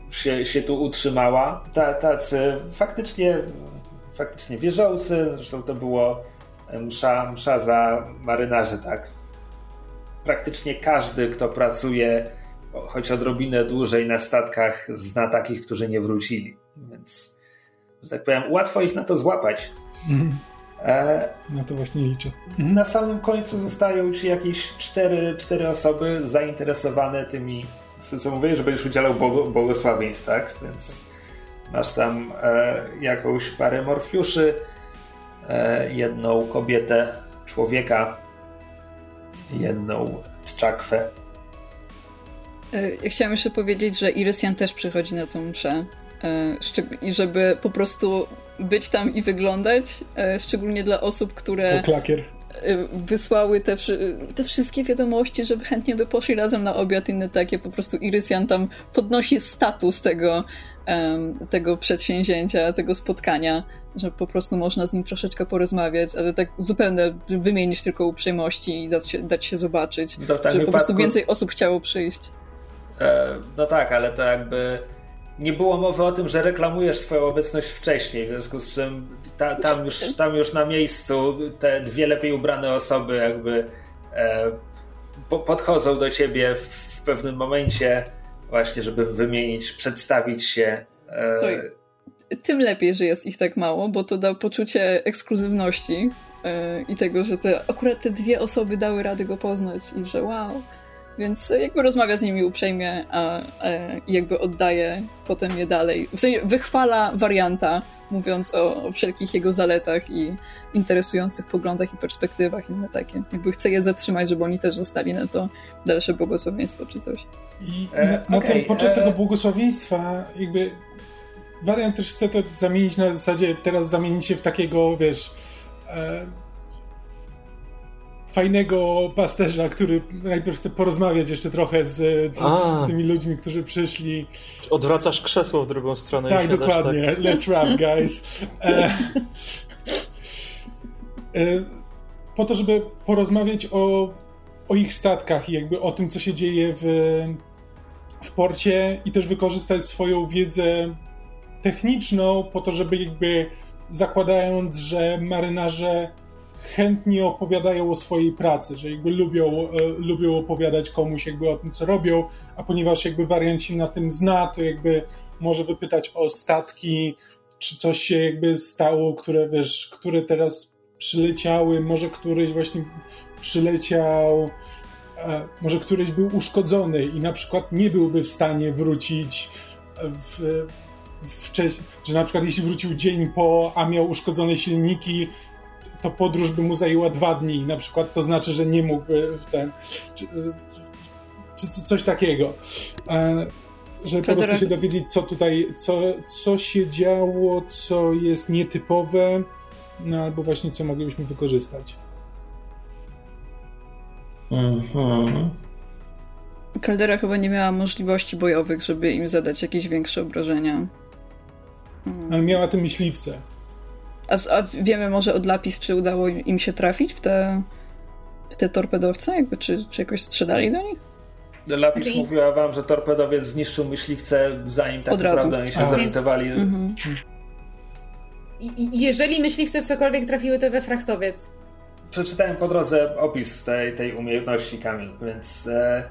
[0.10, 1.64] się, się tu utrzymała.
[1.74, 3.38] Ta, tacy faktycznie,
[4.14, 6.24] faktycznie wierzący, zresztą to było
[6.82, 9.08] msza, msza za marynarzy, tak?
[10.24, 12.30] Praktycznie każdy, kto pracuje
[12.88, 16.58] choć odrobinę dłużej na statkach, zna takich, którzy nie wrócili.
[16.78, 17.38] Więc
[18.04, 19.72] że tak powiem, łatwo ich na to złapać.
[20.84, 22.32] E, Na to właśnie liczę.
[22.58, 27.66] na samym końcu zostają ci jakieś cztery, cztery osoby zainteresowane tymi,
[28.00, 29.14] co co mówię, że będziesz udzielał
[29.54, 30.56] błogosławieństw, tak?
[30.62, 31.06] Więc
[31.74, 34.54] masz tam e, jakąś parę morfiuszy,
[35.50, 37.08] e, jedną kobietę,
[37.46, 38.18] człowieka,
[39.60, 41.10] jedną tczakwę.
[42.74, 45.86] E, Ja chciałam jeszcze powiedzieć, że Irysian też przychodzi na tą mszę.
[46.24, 46.58] e,
[47.02, 48.28] I żeby po prostu
[48.60, 51.78] być tam i wyglądać, e, szczególnie dla osób, które To
[52.64, 53.76] e, wysłały te,
[54.36, 57.60] te wszystkie wiadomości, żeby chętnie by poszli razem na obiad, inne takie.
[57.60, 60.44] Po prostu Irysian tam podnosi status tego,
[61.50, 63.64] tego przedsięwzięcia, tego spotkania,
[63.96, 68.90] że po prostu można z nim troszeczkę porozmawiać, ale tak zupełnie wymienić tylko uprzejmości i
[68.90, 70.18] dać się, dać się zobaczyć.
[70.28, 72.20] To w takim Żeby po prostu więcej osób chciało przyjść.
[73.02, 73.28] E,
[73.58, 74.80] No tak, ale to jakby
[75.40, 79.08] nie było mowy o tym, że reklamujesz swoją obecność wcześniej, w związku z czym
[79.38, 83.66] ta, tam, już, tam już na miejscu te dwie lepiej ubrane osoby jakby
[84.14, 84.52] e,
[85.30, 88.04] po, podchodzą do ciebie w, w pewnym momencie
[88.50, 90.86] właśnie, żeby wymienić, przedstawić się.
[91.10, 91.62] E, Słuchaj,
[92.44, 96.10] tym lepiej, że jest ich tak mało, bo to da poczucie ekskluzywności
[96.44, 96.52] yy,
[96.90, 100.62] i tego, że te, akurat te dwie osoby dały radę go poznać i że wow.
[101.18, 103.42] Więc jakby rozmawia z nimi uprzejmie a,
[104.08, 106.08] i jakby oddaje potem je dalej.
[106.14, 107.82] W sensie wychwala warianta,
[108.12, 110.36] mówiąc o, o, wszelkich jego zaletach i
[110.74, 113.24] interesujących poglądach i perspektywach, inne takie.
[113.32, 115.50] Jakby chce je zatrzymać, żeby oni też zostali na to
[115.86, 117.26] dalsze błogosławieństwo czy coś.
[117.62, 118.96] I na, na okay, ten, podczas e...
[118.96, 120.72] tego błogosławieństwa jakby
[121.64, 125.32] wariant też chce to zamienić na zasadzie teraz zamienić się w takiego, wiesz
[125.88, 126.26] e,
[128.38, 131.96] fajnego pasterza, który najpierw chce porozmawiać jeszcze trochę z,
[132.82, 134.28] z tymi ludźmi, którzy przyszli.
[134.70, 136.30] Odwracasz krzesło w drugą stronę.
[136.30, 137.06] Tak, dokładnie.
[137.06, 137.20] Tak.
[137.20, 138.42] Let's rap, guys.
[138.62, 138.98] E,
[141.36, 141.64] e,
[142.36, 144.14] po to, żeby porozmawiać o,
[144.68, 146.84] o ich statkach i jakby o tym, co się dzieje w,
[148.24, 150.96] w porcie i też wykorzystać swoją wiedzę
[151.62, 153.50] techniczną po to, żeby jakby
[153.90, 156.12] zakładając, że marynarze
[156.76, 161.72] chętnie opowiadają o swojej pracy, że jakby lubią, e, lubią opowiadać komuś jakby o tym,
[161.72, 162.24] co robią,
[162.56, 165.04] a ponieważ jakby wariant się na tym zna, to jakby
[165.40, 167.16] może wypytać o statki,
[167.60, 172.84] czy coś się jakby stało, które wiesz, które teraz przyleciały, może któryś właśnie
[173.42, 174.50] przyleciał,
[175.18, 179.50] e, może któryś był uszkodzony i na przykład nie byłby w stanie wrócić
[180.04, 180.66] w,
[181.22, 185.28] wcześniej, że na przykład jeśli wrócił dzień po, a miał uszkodzone silniki,
[186.02, 189.52] to podróż by mu zajęła dwa dni, na przykład to znaczy, że nie mógłby w
[189.52, 189.72] ten,
[190.16, 190.28] czy,
[191.56, 192.54] czy coś takiego.
[193.10, 193.46] E,
[194.06, 199.44] żeby po prostu się dowiedzieć, co tutaj, co, co się działo, co jest nietypowe,
[200.06, 201.96] no albo właśnie co moglibyśmy wykorzystać.
[204.52, 205.50] Mhm.
[206.82, 210.88] Kaldera chyba nie miała możliwości bojowych, żeby im zadać jakieś większe obrażenia.
[212.32, 213.42] Ale miała te myśliwce.
[214.30, 217.62] A, a, wiemy może od Lapis, czy udało im się trafić w te,
[218.50, 219.36] w te torpedowce?
[219.36, 221.00] Jakby, czy, czy jakoś strzelali do nich?
[221.68, 222.20] Lapis znaczy...
[222.20, 225.86] mówiła wam, że torpedowiec zniszczył myśliwce, zanim tak naprawdę oni się a.
[225.86, 226.52] zorientowali.
[226.52, 226.96] Mhm.
[228.60, 231.52] I, jeżeli myśliwce w cokolwiek trafiły, to we frachtowiec.
[232.12, 236.04] Przeczytałem po drodze opis tej, tej umiejętności Kamil, więc e,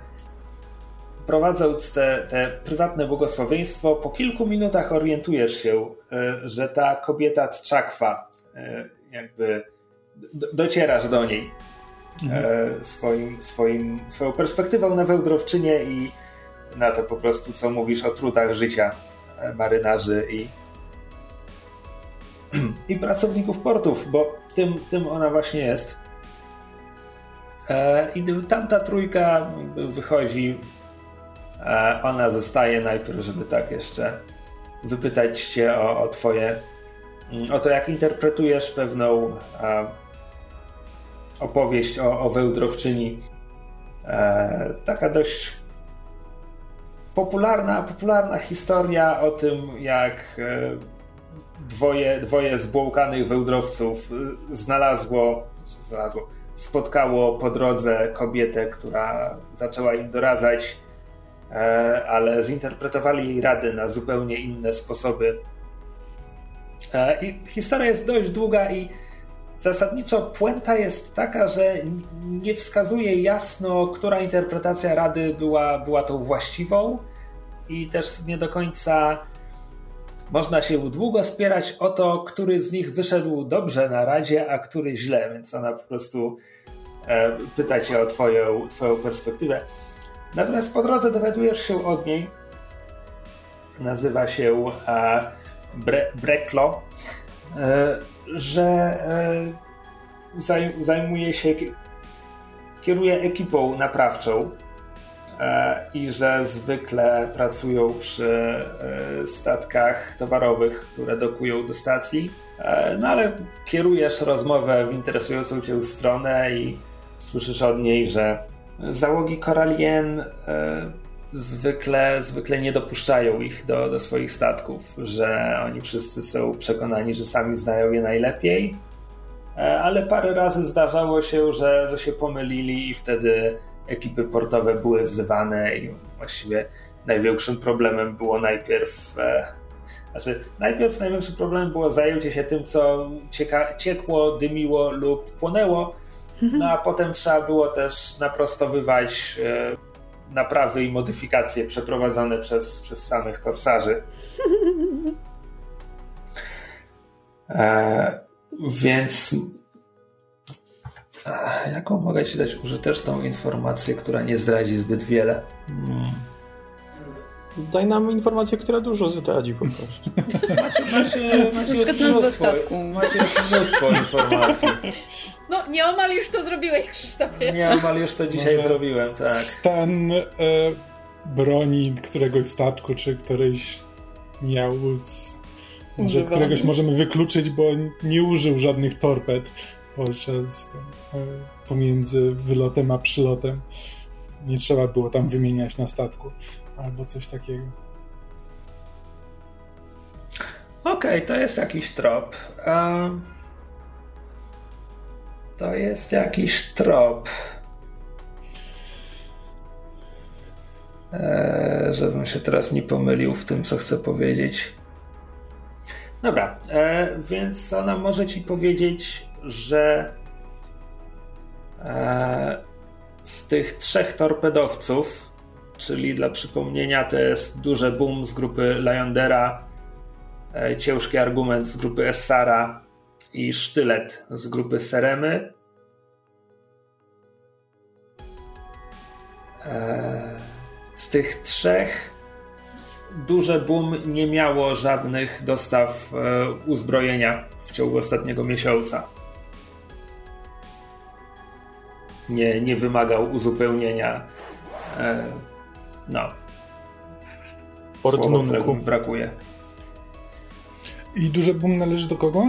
[1.26, 8.30] prowadząc te, te prywatne błogosławieństwo, po kilku minutach orientujesz się, e, że ta kobieta Tczakwa,
[8.54, 9.64] e, jakby
[10.52, 11.50] docierasz do niej
[12.22, 12.84] e, mhm.
[12.84, 16.10] swoim, swoim, swoją perspektywą na wędrowczynię i
[16.76, 18.90] na to po prostu, co mówisz o trudach życia
[19.54, 20.48] marynarzy i,
[22.92, 25.96] i pracowników portów, bo tym, tym ona właśnie jest.
[28.14, 30.58] I tamta trójka wychodzi
[32.02, 34.12] ona zostaje najpierw, żeby tak jeszcze
[34.84, 36.56] wypytać cię o, o twoje,
[37.32, 39.36] mm, o to jak interpretujesz pewną
[41.40, 43.20] opowieść o, o wełdrowczyni.
[44.04, 45.52] E, taka dość
[47.14, 50.76] popularna, popularna historia o tym, jak e,
[51.68, 54.10] dwoje, dwoje zbłąkanych wełdrowców
[54.50, 60.85] znalazło, znalazło, spotkało po drodze kobietę, która zaczęła im doradzać E,
[62.08, 65.38] ale zinterpretowali jej rady na zupełnie inne sposoby.
[66.94, 68.88] E, I historia jest dość długa i
[69.58, 71.74] zasadniczo puenta jest taka, że
[72.24, 76.98] nie wskazuje jasno, która interpretacja rady była, była tą właściwą
[77.68, 79.18] i też nie do końca
[80.30, 84.96] można się długo spierać o to, który z nich wyszedł dobrze na radzie, a który
[84.96, 86.36] źle, więc ona po prostu
[87.06, 89.60] e, pyta cię o twoją, twoją perspektywę.
[90.36, 92.30] Natomiast po drodze dowiadujesz się od niej,
[93.80, 95.20] nazywa się e,
[95.74, 96.82] Bre, Breklo,
[97.56, 97.98] e,
[98.34, 101.54] że e, zaj, zajmuje się,
[102.82, 104.50] kieruje ekipą naprawczą
[105.94, 108.64] i że zwykle pracują przy
[109.26, 112.30] statkach towarowych, które dokują do stacji.
[112.98, 113.32] No ale
[113.64, 116.78] kierujesz rozmowę w interesującą cię stronę i
[117.18, 118.38] słyszysz od niej, że
[118.80, 120.90] załogi Koralien e,
[121.32, 127.24] zwykle, zwykle nie dopuszczają ich do, do swoich statków, że oni wszyscy są przekonani, że
[127.24, 128.76] sami znają je najlepiej.
[129.56, 135.02] E, ale parę razy zdarzało się, że, że się pomylili i wtedy ekipy portowe były
[135.02, 136.66] wzywane i właściwie
[137.06, 139.46] największym problemem było najpierw e,
[140.12, 145.96] znaczy, najpierw największym problemem było zajęcie się tym, co cieka, ciekło, dymiło lub płonęło,
[146.42, 149.76] no a potem trzeba było też naprostowywać e,
[150.34, 154.02] naprawy i modyfikacje przeprowadzone przez, przez samych korsarzy.
[157.48, 158.20] E,
[158.68, 159.34] więc
[161.26, 165.42] Ach, jaką mogę ci dać użyteczną informację, która nie zdradzi zbyt wiele?
[165.66, 166.04] Hmm.
[167.72, 170.10] Daj nam informację, która dużo zdradzi po prostu.
[170.62, 172.74] Macie, macie, macie Na przykład nazwę statku.
[172.78, 174.68] Macie mnóstwo informacji.
[175.50, 177.52] No, nieomal już to zrobiłeś, Krzysztofie.
[177.52, 179.28] Nieomal już to dzisiaj Może zrobiłem, tak.
[179.28, 180.22] Stan e,
[181.26, 183.78] broni któregoś statku, czy któryś
[184.42, 184.98] miał.
[184.98, 185.34] Z,
[185.98, 187.62] może któregoś możemy wykluczyć, bo
[188.02, 189.50] nie użył żadnych torped
[189.96, 190.68] podczas
[191.14, 191.18] e,
[191.68, 193.60] pomiędzy wylotem a przylotem.
[194.46, 196.30] Nie trzeba było tam wymieniać na statku
[196.76, 197.64] albo coś takiego.
[200.84, 202.36] Okej, to jest jakiś trop.
[202.64, 203.35] Em,
[205.58, 207.28] to jest jakiś trop.
[211.12, 214.72] E, żebym się teraz nie pomylił w tym, co chcę powiedzieć.
[216.22, 220.12] Dobra, e, więc ona może ci powiedzieć, że
[221.84, 222.58] e,
[223.22, 225.30] z tych trzech torpedowców,
[225.76, 229.64] czyli dla przypomnienia to jest duże boom z grupy Lyondera,
[230.54, 232.85] e, ciężki argument z grupy Essara
[233.36, 235.52] i sztylet z grupy Seremy.
[239.64, 240.36] E,
[240.94, 242.10] Z tych trzech
[243.28, 249.06] duże boom nie miało żadnych dostaw e, uzbrojenia w ciągu ostatniego miesiąca.
[252.28, 254.26] Nie, nie wymagał uzupełnienia.
[254.98, 255.24] E,
[256.08, 256.28] no.
[258.00, 259.30] Słowo, brakuje.
[261.16, 262.48] I duży boom należy do kogo?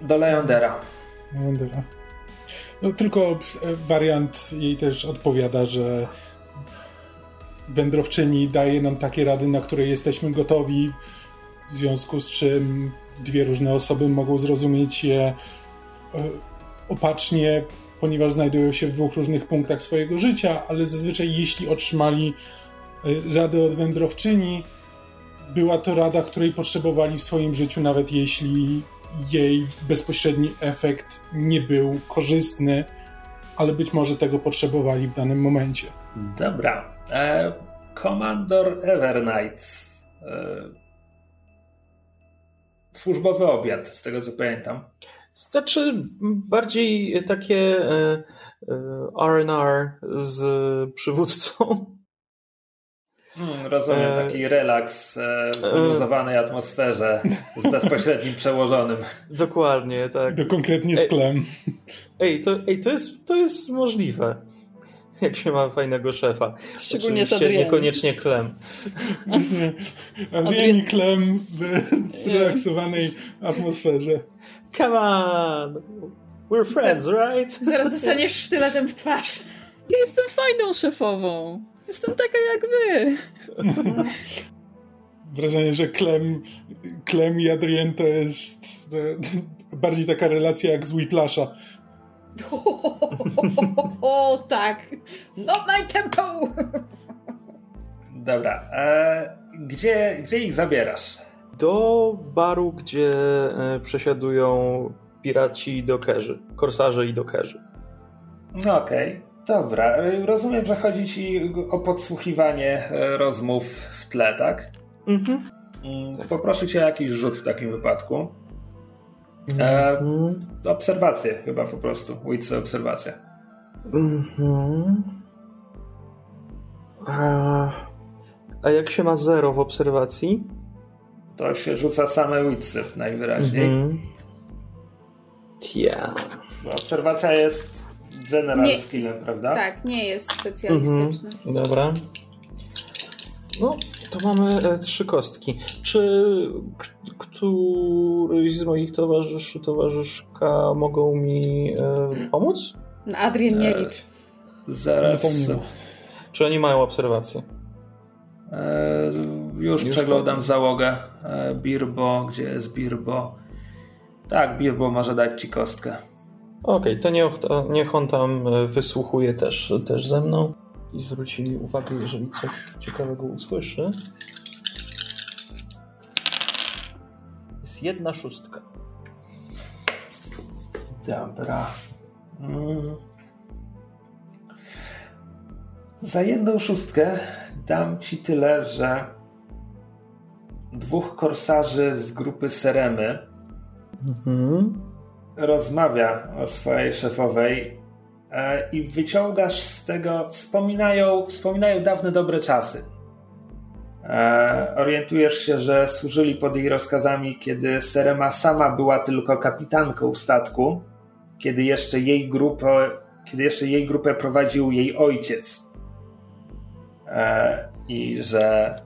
[0.00, 0.80] Do Leondera.
[1.32, 1.82] Wandera.
[2.82, 3.36] No tylko e,
[3.88, 6.06] wariant jej też odpowiada, że
[7.68, 10.92] wędrowczyni daje nam takie rady, na które jesteśmy gotowi,
[11.70, 12.90] w związku z czym
[13.24, 15.34] dwie różne osoby mogą zrozumieć je e,
[16.88, 17.64] opacznie,
[18.00, 22.34] ponieważ znajdują się w dwóch różnych punktach swojego życia, ale zazwyczaj jeśli otrzymali
[23.04, 24.62] e, radę od wędrowczyni,
[25.54, 28.82] była to rada, której potrzebowali w swoim życiu, nawet jeśli
[29.32, 32.84] jej bezpośredni efekt nie był korzystny,
[33.56, 35.86] ale być może tego potrzebowali w danym momencie.
[36.38, 36.94] Dobra.
[37.10, 37.52] E,
[37.94, 39.86] Komandor Evernight.
[40.22, 40.88] E,
[42.92, 44.84] służbowy obiad, z tego co pamiętam.
[45.34, 48.22] Znaczy bardziej takie e,
[48.68, 48.74] e,
[49.20, 51.86] R&R z przywódcą.
[53.38, 57.20] Hmm, rozumiem, E, taki relaks e, w wyluzowanej atmosferze
[57.56, 58.96] z bezpośrednim przełożonym.
[59.30, 60.36] Dokładnie, tak.
[60.36, 61.44] To konkretnie z klem.
[62.20, 64.36] Ej, to, ej to, jest, to jest możliwe.
[65.20, 66.54] Jak się ma fajnego szefa.
[66.78, 67.64] Szczególnie z Oczywiście Adrianem.
[67.66, 68.54] Niekoniecznie klem.
[69.26, 69.72] Właśnie.
[70.32, 73.10] Adrian i klem w zrelaksowanej
[73.42, 74.20] atmosferze.
[74.76, 75.82] Come on!
[76.50, 77.58] We're friends, right?
[77.62, 79.40] Zaraz dostaniesz sztyletem w twarz.
[79.88, 81.64] Ja jestem fajną szefową.
[81.88, 83.16] Jestem taka jak wy.
[85.32, 86.42] Wrażenie, że klem,
[87.04, 88.90] klem i Adrien to jest
[89.72, 91.46] e, bardziej taka relacja jak z Whiplasha.
[94.02, 94.82] O, tak.
[95.36, 96.22] Not my tempo.
[98.14, 98.68] Dobra.
[98.72, 101.18] E, gdzie, gdzie ich zabierasz?
[101.58, 103.14] Do baru, gdzie
[103.74, 104.92] e, przesiadują
[105.22, 106.38] piraci i dokerzy.
[106.56, 107.60] Korsarze i dokerzy.
[108.64, 109.22] No okej.
[109.48, 109.84] Dobra.
[109.84, 114.70] E, Rozumiem, że chodzi ci o podsłuchiwanie e, rozmów w tle, tak?
[115.06, 115.38] Mhm.
[115.84, 118.28] Mm, Poproszę cię o jakiś rzut w takim wypadku.
[119.58, 120.38] E, Mhm.
[120.66, 122.16] obserwację chyba po prostu.
[122.30, 123.12] Wits obserwację.
[123.94, 125.02] Mhm.
[127.06, 127.70] A,
[128.62, 130.44] a jak się ma zero w obserwacji?
[131.36, 133.64] To się rzuca same witsy najwyraźniej.
[133.64, 133.98] Mhm.
[135.60, 136.14] Tja.
[136.64, 137.87] Bo Obserwacja jest
[138.30, 138.80] general Nie.
[138.80, 139.54] skillem, prawda?
[139.54, 141.30] Tak, nie jest specjalistyczny.
[141.46, 141.92] Dobra.
[143.60, 143.76] No,
[144.10, 145.58] to mamy e, trzy kostki.
[145.82, 146.26] Czy
[147.18, 152.74] któryś z moich towarzyszy, towarzyszka mogą mi e, pomóc?
[153.06, 154.04] No, Adrian nie E, licz.
[154.68, 155.50] Zaraz.
[156.32, 157.42] Czy oni mają obserwację?
[158.52, 159.10] E,
[159.58, 160.42] już, Już przeglądam mam.
[160.42, 160.96] załogę.
[161.24, 163.34] E, Birbo, gdzie jest Birbo?
[164.28, 165.96] Tak, Birbo może dać ci kostkę.
[166.62, 167.32] Okej, to niech,
[167.70, 170.52] niech on tam e, wysłuchuje też, też ze mną
[170.92, 173.90] i zwrócili uwagę, jeżeli coś ciekawego usłyszy.
[177.60, 178.60] Jest jedna szóstka.
[181.06, 181.66] Dobra.
[182.40, 182.82] Mm.
[186.00, 187.18] Za jedną szóstkę
[187.66, 189.14] dam ci tyle, że
[190.72, 193.28] dwóch korsarzy z grupy Seremy
[194.06, 194.87] Mhm.
[195.38, 197.78] Rozmawia o swojej szefowej
[198.30, 202.84] e, i wyciągasz z tego, wspominają, wspominają dawne dobre czasy.
[204.04, 210.82] E, orientujesz się, że służyli pod jej rozkazami, kiedy Serema sama była tylko kapitanką statku,
[211.38, 212.90] kiedy jeszcze jej grupę,
[213.24, 215.68] kiedy jeszcze jej grupę prowadził jej ojciec.
[217.06, 218.76] E, I że,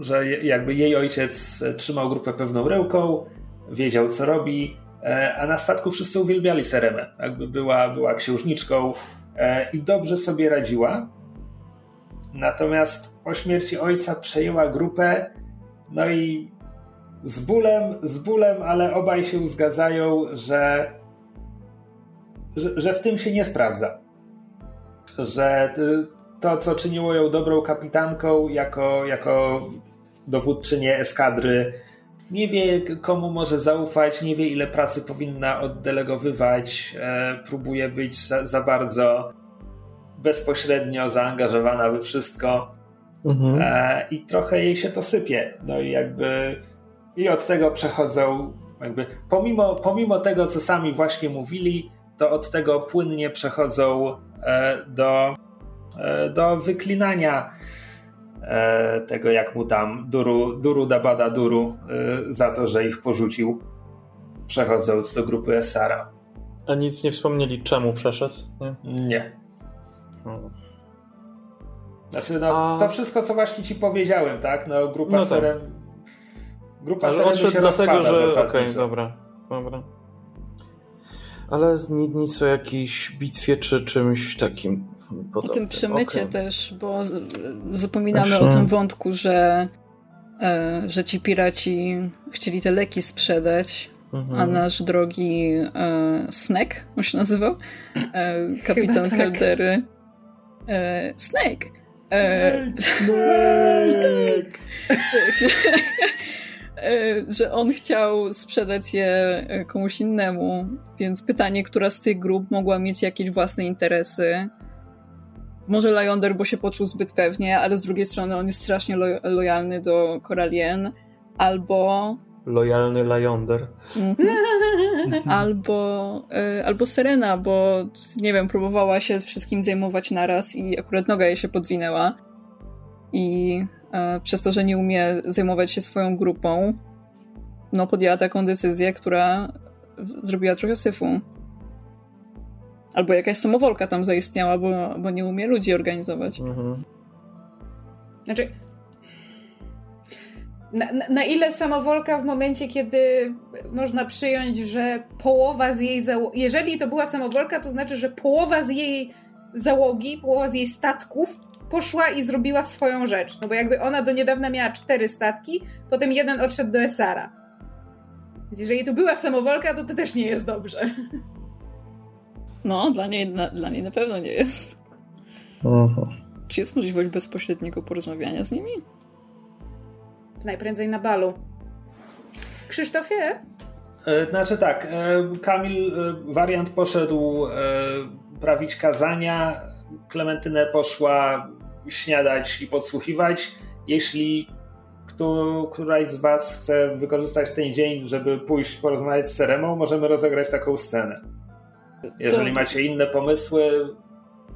[0.00, 3.26] że jakby jej ojciec trzymał grupę pewną ręką,
[3.70, 7.06] wiedział co robi, E, a na statku wszyscy uwielbiali Seremę.
[7.18, 8.92] Jakby była, była księżniczką
[9.36, 11.08] e, i dobrze sobie radziła.
[12.34, 15.30] Natomiast po śmierci ojca przejęła grupę,
[15.90, 16.50] no i
[17.24, 20.92] z bólem, z bólem, ale obaj się zgadzają, że,
[22.56, 23.98] że, że w tym się nie sprawdza.
[25.18, 25.74] Że
[26.40, 29.62] to, co czyniło ją dobrą kapitanką jako, jako
[30.26, 31.72] dowódczynię eskadry,
[32.30, 38.46] nie wie, komu może zaufać, nie wie, ile pracy powinna oddelegowywać, e, próbuje być za,
[38.46, 39.32] za, bardzo
[40.18, 42.74] bezpośrednio zaangażowana we wszystko
[43.24, 43.58] mhm.
[43.62, 45.58] e, i trochę jej się to sypie.
[45.66, 46.60] No i jakby
[47.16, 52.80] i od tego przechodzą, jakby pomimo, pomimo tego, co sami właśnie mówili, to od tego
[52.80, 55.34] płynnie przechodzą e, do,
[56.34, 57.50] do wyklinania
[59.06, 61.76] tego, jak mu tam duru, duru dabada duru
[62.28, 63.58] e, za to, że ich porzucił,
[64.46, 66.10] przechodząc do grupy Esara.
[66.66, 68.34] A nic nie wspomnieli, czemu przeszedł?
[68.60, 68.74] Nie.
[69.06, 69.32] nie.
[72.10, 72.78] Znaczy, no, A...
[72.78, 74.66] to wszystko, co właśnie ci powiedziałem, tak?
[74.66, 75.60] No, grupa no Serem.
[75.60, 75.70] Tak.
[76.82, 78.24] Grupa Ale odszedł się dlatego, że.
[78.24, 79.16] Okej, okay, dobra.
[79.48, 79.82] Dobra.
[81.50, 84.86] Ale nic o jakiejś bitwie czy czymś takim.
[85.34, 86.32] O tym przemycie okay.
[86.32, 87.02] też, bo
[87.70, 89.68] zapominamy o tym wątku, że,
[90.40, 91.96] e, że ci piraci
[92.32, 94.40] chcieli te leki sprzedać, mhm.
[94.40, 97.56] a nasz drogi e, Snake, on się nazywał,
[98.14, 99.12] e, kapitan tak.
[99.18, 99.82] Heldery.
[100.68, 101.66] E, Snake!
[102.10, 103.08] E, Snake!
[103.88, 104.58] Snake!
[106.84, 109.06] E, że on chciał sprzedać je
[109.48, 110.66] e, komuś innemu,
[110.98, 114.48] więc pytanie, która z tych grup mogła mieć jakieś własne interesy,
[115.68, 119.06] może Lyonder, bo się poczuł zbyt pewnie, ale z drugiej strony on jest strasznie lo
[119.22, 120.92] lojalny do Coralien,
[121.38, 122.16] albo...
[122.46, 123.66] Lojalny Lyonder.
[123.96, 124.28] Mhm.
[125.40, 126.22] albo,
[126.58, 127.84] y, albo Serena, bo
[128.16, 132.14] nie wiem, próbowała się wszystkim zajmować naraz i akurat noga jej się podwinęła.
[133.12, 133.58] I
[134.16, 136.72] y, przez to, że nie umie zajmować się swoją grupą,
[137.72, 139.52] no podjęła taką decyzję, która
[140.22, 141.20] zrobiła trochę syfu.
[142.94, 146.40] Albo jakaś samowolka tam zaistniała, bo, bo nie umie ludzi organizować.
[146.40, 146.84] Mhm.
[148.24, 148.48] Znaczy,
[150.72, 153.34] na, na, na, ile samowolka w momencie, kiedy
[153.72, 158.62] można przyjąć, że połowa z jej załogi, jeżeli to była samowolka, to znaczy, że połowa
[158.62, 159.14] z jej
[159.54, 161.40] załogi, połowa z jej statków
[161.70, 163.40] poszła i zrobiła swoją rzecz.
[163.40, 165.60] No bo jakby ona do niedawna miała cztery statki,
[165.90, 167.32] potem jeden odszedł do Esara.
[168.46, 170.90] Więc jeżeli to była samowolka, to to też nie jest dobrze.
[172.64, 174.76] No, dla niej na, dla niej na pewno nie jest.
[175.60, 176.08] Aha.
[176.48, 178.70] Czy jest możliwość bezpośredniego porozmawiania z nimi?
[180.44, 181.34] Najprędzej na balu.
[182.68, 183.40] Krzysztofie?
[184.06, 187.46] E, znaczy tak, e, Kamil, e, wariant poszedł
[188.40, 189.60] prawić kazania,
[190.08, 191.48] Klementynę poszła
[191.88, 193.52] śniadać i podsłuchiwać.
[193.88, 194.48] Jeśli
[195.72, 200.76] któraś z was chce wykorzystać ten dzień, żeby pójść porozmawiać z Seremą, możemy rozegrać taką
[200.76, 201.14] scenę.
[202.18, 202.54] Jeżeli to...
[202.54, 203.88] macie inne pomysły,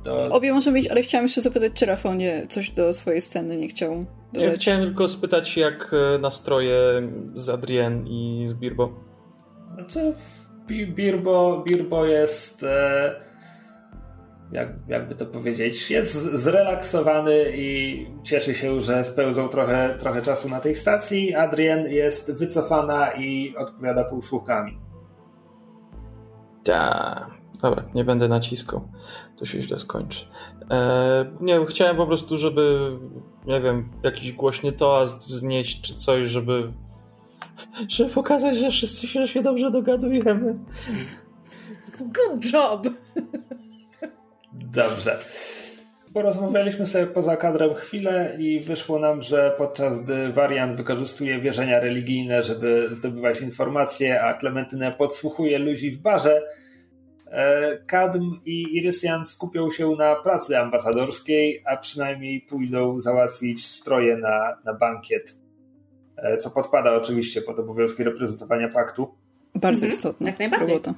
[0.02, 0.28] to...
[0.28, 3.68] Obie może być, ale chciałam jeszcze zapytać, czy Rafał nie, coś do swojej sceny nie
[3.68, 3.94] chciał
[4.32, 4.50] dodać.
[4.50, 6.78] Ja chciałem tylko spytać, jak e, nastroje
[7.34, 8.90] z Adrien i z Birbo.
[9.74, 10.14] Znaczy,
[10.68, 12.62] Birbo, Birbo jest...
[12.62, 13.28] E,
[14.52, 20.60] jak, jakby to powiedzieć, jest zrelaksowany i cieszy się, że spełzał trochę, trochę czasu na
[20.60, 21.34] tej stacji.
[21.34, 24.78] Adrien jest wycofana i odpowiada półsłówkami.
[26.64, 27.37] Tak.
[27.62, 28.88] Dobra, nie będę naciskał.
[29.36, 30.26] To się źle skończy.
[30.70, 32.90] Eee, nie, chciałem po prostu, żeby,
[33.46, 36.72] nie wiem, jakiś głośny toast wznieść czy coś, żeby,
[37.88, 40.58] żeby pokazać, że wszyscy się, się dobrze dogadujemy.
[42.00, 42.86] Good job!
[44.52, 45.18] Dobrze.
[46.14, 52.42] Porozmawialiśmy sobie poza kadrem chwilę i wyszło nam, że podczas gdy Warian wykorzystuje wierzenia religijne,
[52.42, 56.42] żeby zdobywać informacje, a Klementynę podsłuchuje ludzi w barze,
[57.86, 64.74] Kadm i Irysian skupią się na pracy ambasadorskiej, a przynajmniej pójdą załatwić stroje na, na
[64.74, 65.36] bankiet,
[66.16, 69.14] e, co podpada oczywiście pod obowiązki reprezentowania paktu.
[69.54, 69.92] Bardzo mhm.
[69.92, 70.26] istotne.
[70.30, 70.68] Jak najbardziej.
[70.68, 70.94] Robota.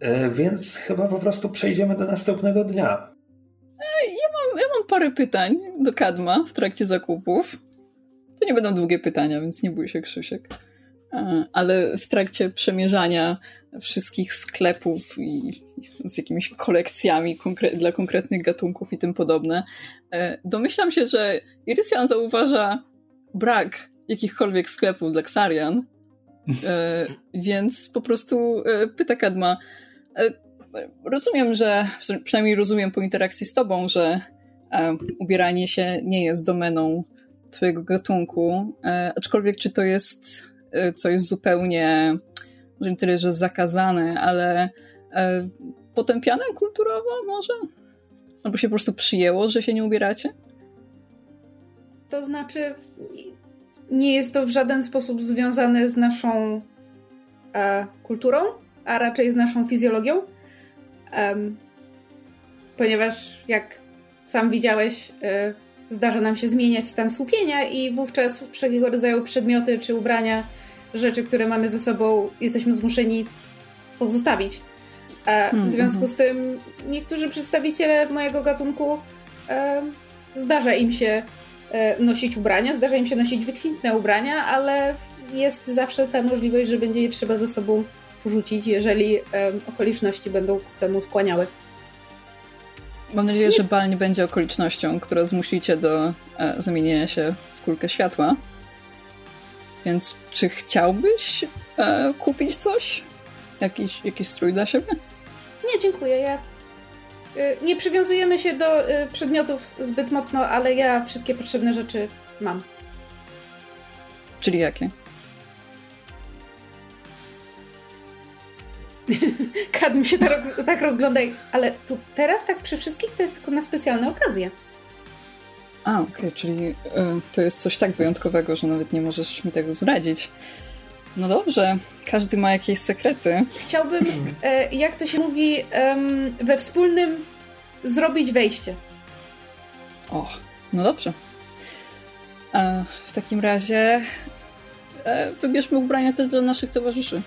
[0.00, 3.12] E, więc chyba po prostu przejdziemy do następnego dnia.
[4.02, 7.56] Ja mam, ja mam parę pytań do Kadma w trakcie zakupów.
[8.40, 10.48] To nie będą długie pytania, więc nie bój się, Krzysiek.
[11.12, 13.36] E, Ale w trakcie przemierzania
[13.80, 15.52] wszystkich sklepów i
[16.04, 19.62] z jakimiś kolekcjami konkre- dla konkretnych gatunków i tym podobne,
[20.12, 22.84] e, domyślam się, że Irysian zauważa
[23.34, 25.86] brak jakichkolwiek sklepów dla Xarian,
[26.64, 29.56] e, więc po prostu e, pyta Kadma.
[31.04, 31.86] Rozumiem, że
[32.24, 34.20] przynajmniej rozumiem po interakcji z tobą, że
[35.18, 37.04] ubieranie się nie jest domeną
[37.50, 38.74] twojego gatunku,
[39.16, 40.42] aczkolwiek czy to jest
[40.94, 42.16] coś zupełnie,
[42.82, 44.70] może tyle, że zakazane, ale
[45.12, 45.48] e,
[45.94, 47.52] potępiane kulturowo może?
[48.44, 50.28] Albo się po prostu przyjęło, że się nie ubieracie?
[52.08, 52.74] To znaczy,
[53.90, 56.60] nie jest to w żaden sposób związane z naszą
[57.54, 58.38] e, kulturą,
[58.84, 60.22] a raczej z naszą fizjologią.
[61.10, 61.56] Em,
[62.76, 63.80] ponieważ, jak
[64.24, 65.54] sam widziałeś, e,
[65.90, 70.44] zdarza nam się zmieniać stan słupienia, i wówczas wszelkiego rodzaju przedmioty czy ubrania,
[70.94, 73.24] rzeczy, które mamy ze sobą, jesteśmy zmuszeni
[73.98, 74.60] pozostawić.
[75.26, 78.98] E, w Hmm, związku z tym, niektórzy przedstawiciele mojego gatunku
[79.48, 79.82] e,
[80.36, 81.22] zdarza im się
[81.70, 84.94] e, nosić ubrania, zdarza im się nosić wykwintne ubrania, ale
[85.32, 87.84] jest zawsze ta możliwość, że będzie je trzeba ze sobą
[88.24, 89.18] porzucić, jeżeli
[89.68, 91.46] okoliczności będą ku temu skłaniały.
[93.14, 96.12] Mam nadzieję, że bal nie będzie okolicznością, która zmusi cię do
[96.58, 98.36] zamienienia się w kulkę światła.
[99.84, 101.44] Więc czy chciałbyś
[101.78, 103.02] e, kupić coś?
[103.60, 104.92] Jakiś, jakiś strój dla siebie?
[105.74, 106.16] Nie, dziękuję.
[106.16, 106.38] Ja
[107.36, 112.08] y, nie przywiązujemy się do y, przedmiotów zbyt mocno, ale ja wszystkie potrzebne rzeczy
[112.40, 112.62] mam.
[114.40, 114.90] Czyli jakie?
[119.80, 123.50] Kadm się tak, tak rozgląda, i- ale tu teraz tak przy wszystkich to jest tylko
[123.50, 124.50] na specjalne okazje.
[125.84, 126.74] A, okej, czyli e,
[127.32, 130.28] to jest coś tak wyjątkowego, że nawet nie możesz mi tego zdradzić.
[131.16, 131.76] No dobrze,
[132.06, 133.44] każdy ma jakieś sekrety.
[133.58, 134.04] Chciałbym,
[134.42, 137.24] e, jak to się mówi, em, we wspólnym
[137.84, 138.74] zrobić wejście.
[140.10, 140.28] O,
[140.72, 141.12] no dobrze.
[142.54, 144.02] E, w takim razie
[145.04, 147.22] e, wybierzmy ubrania też dla naszych towarzyszy.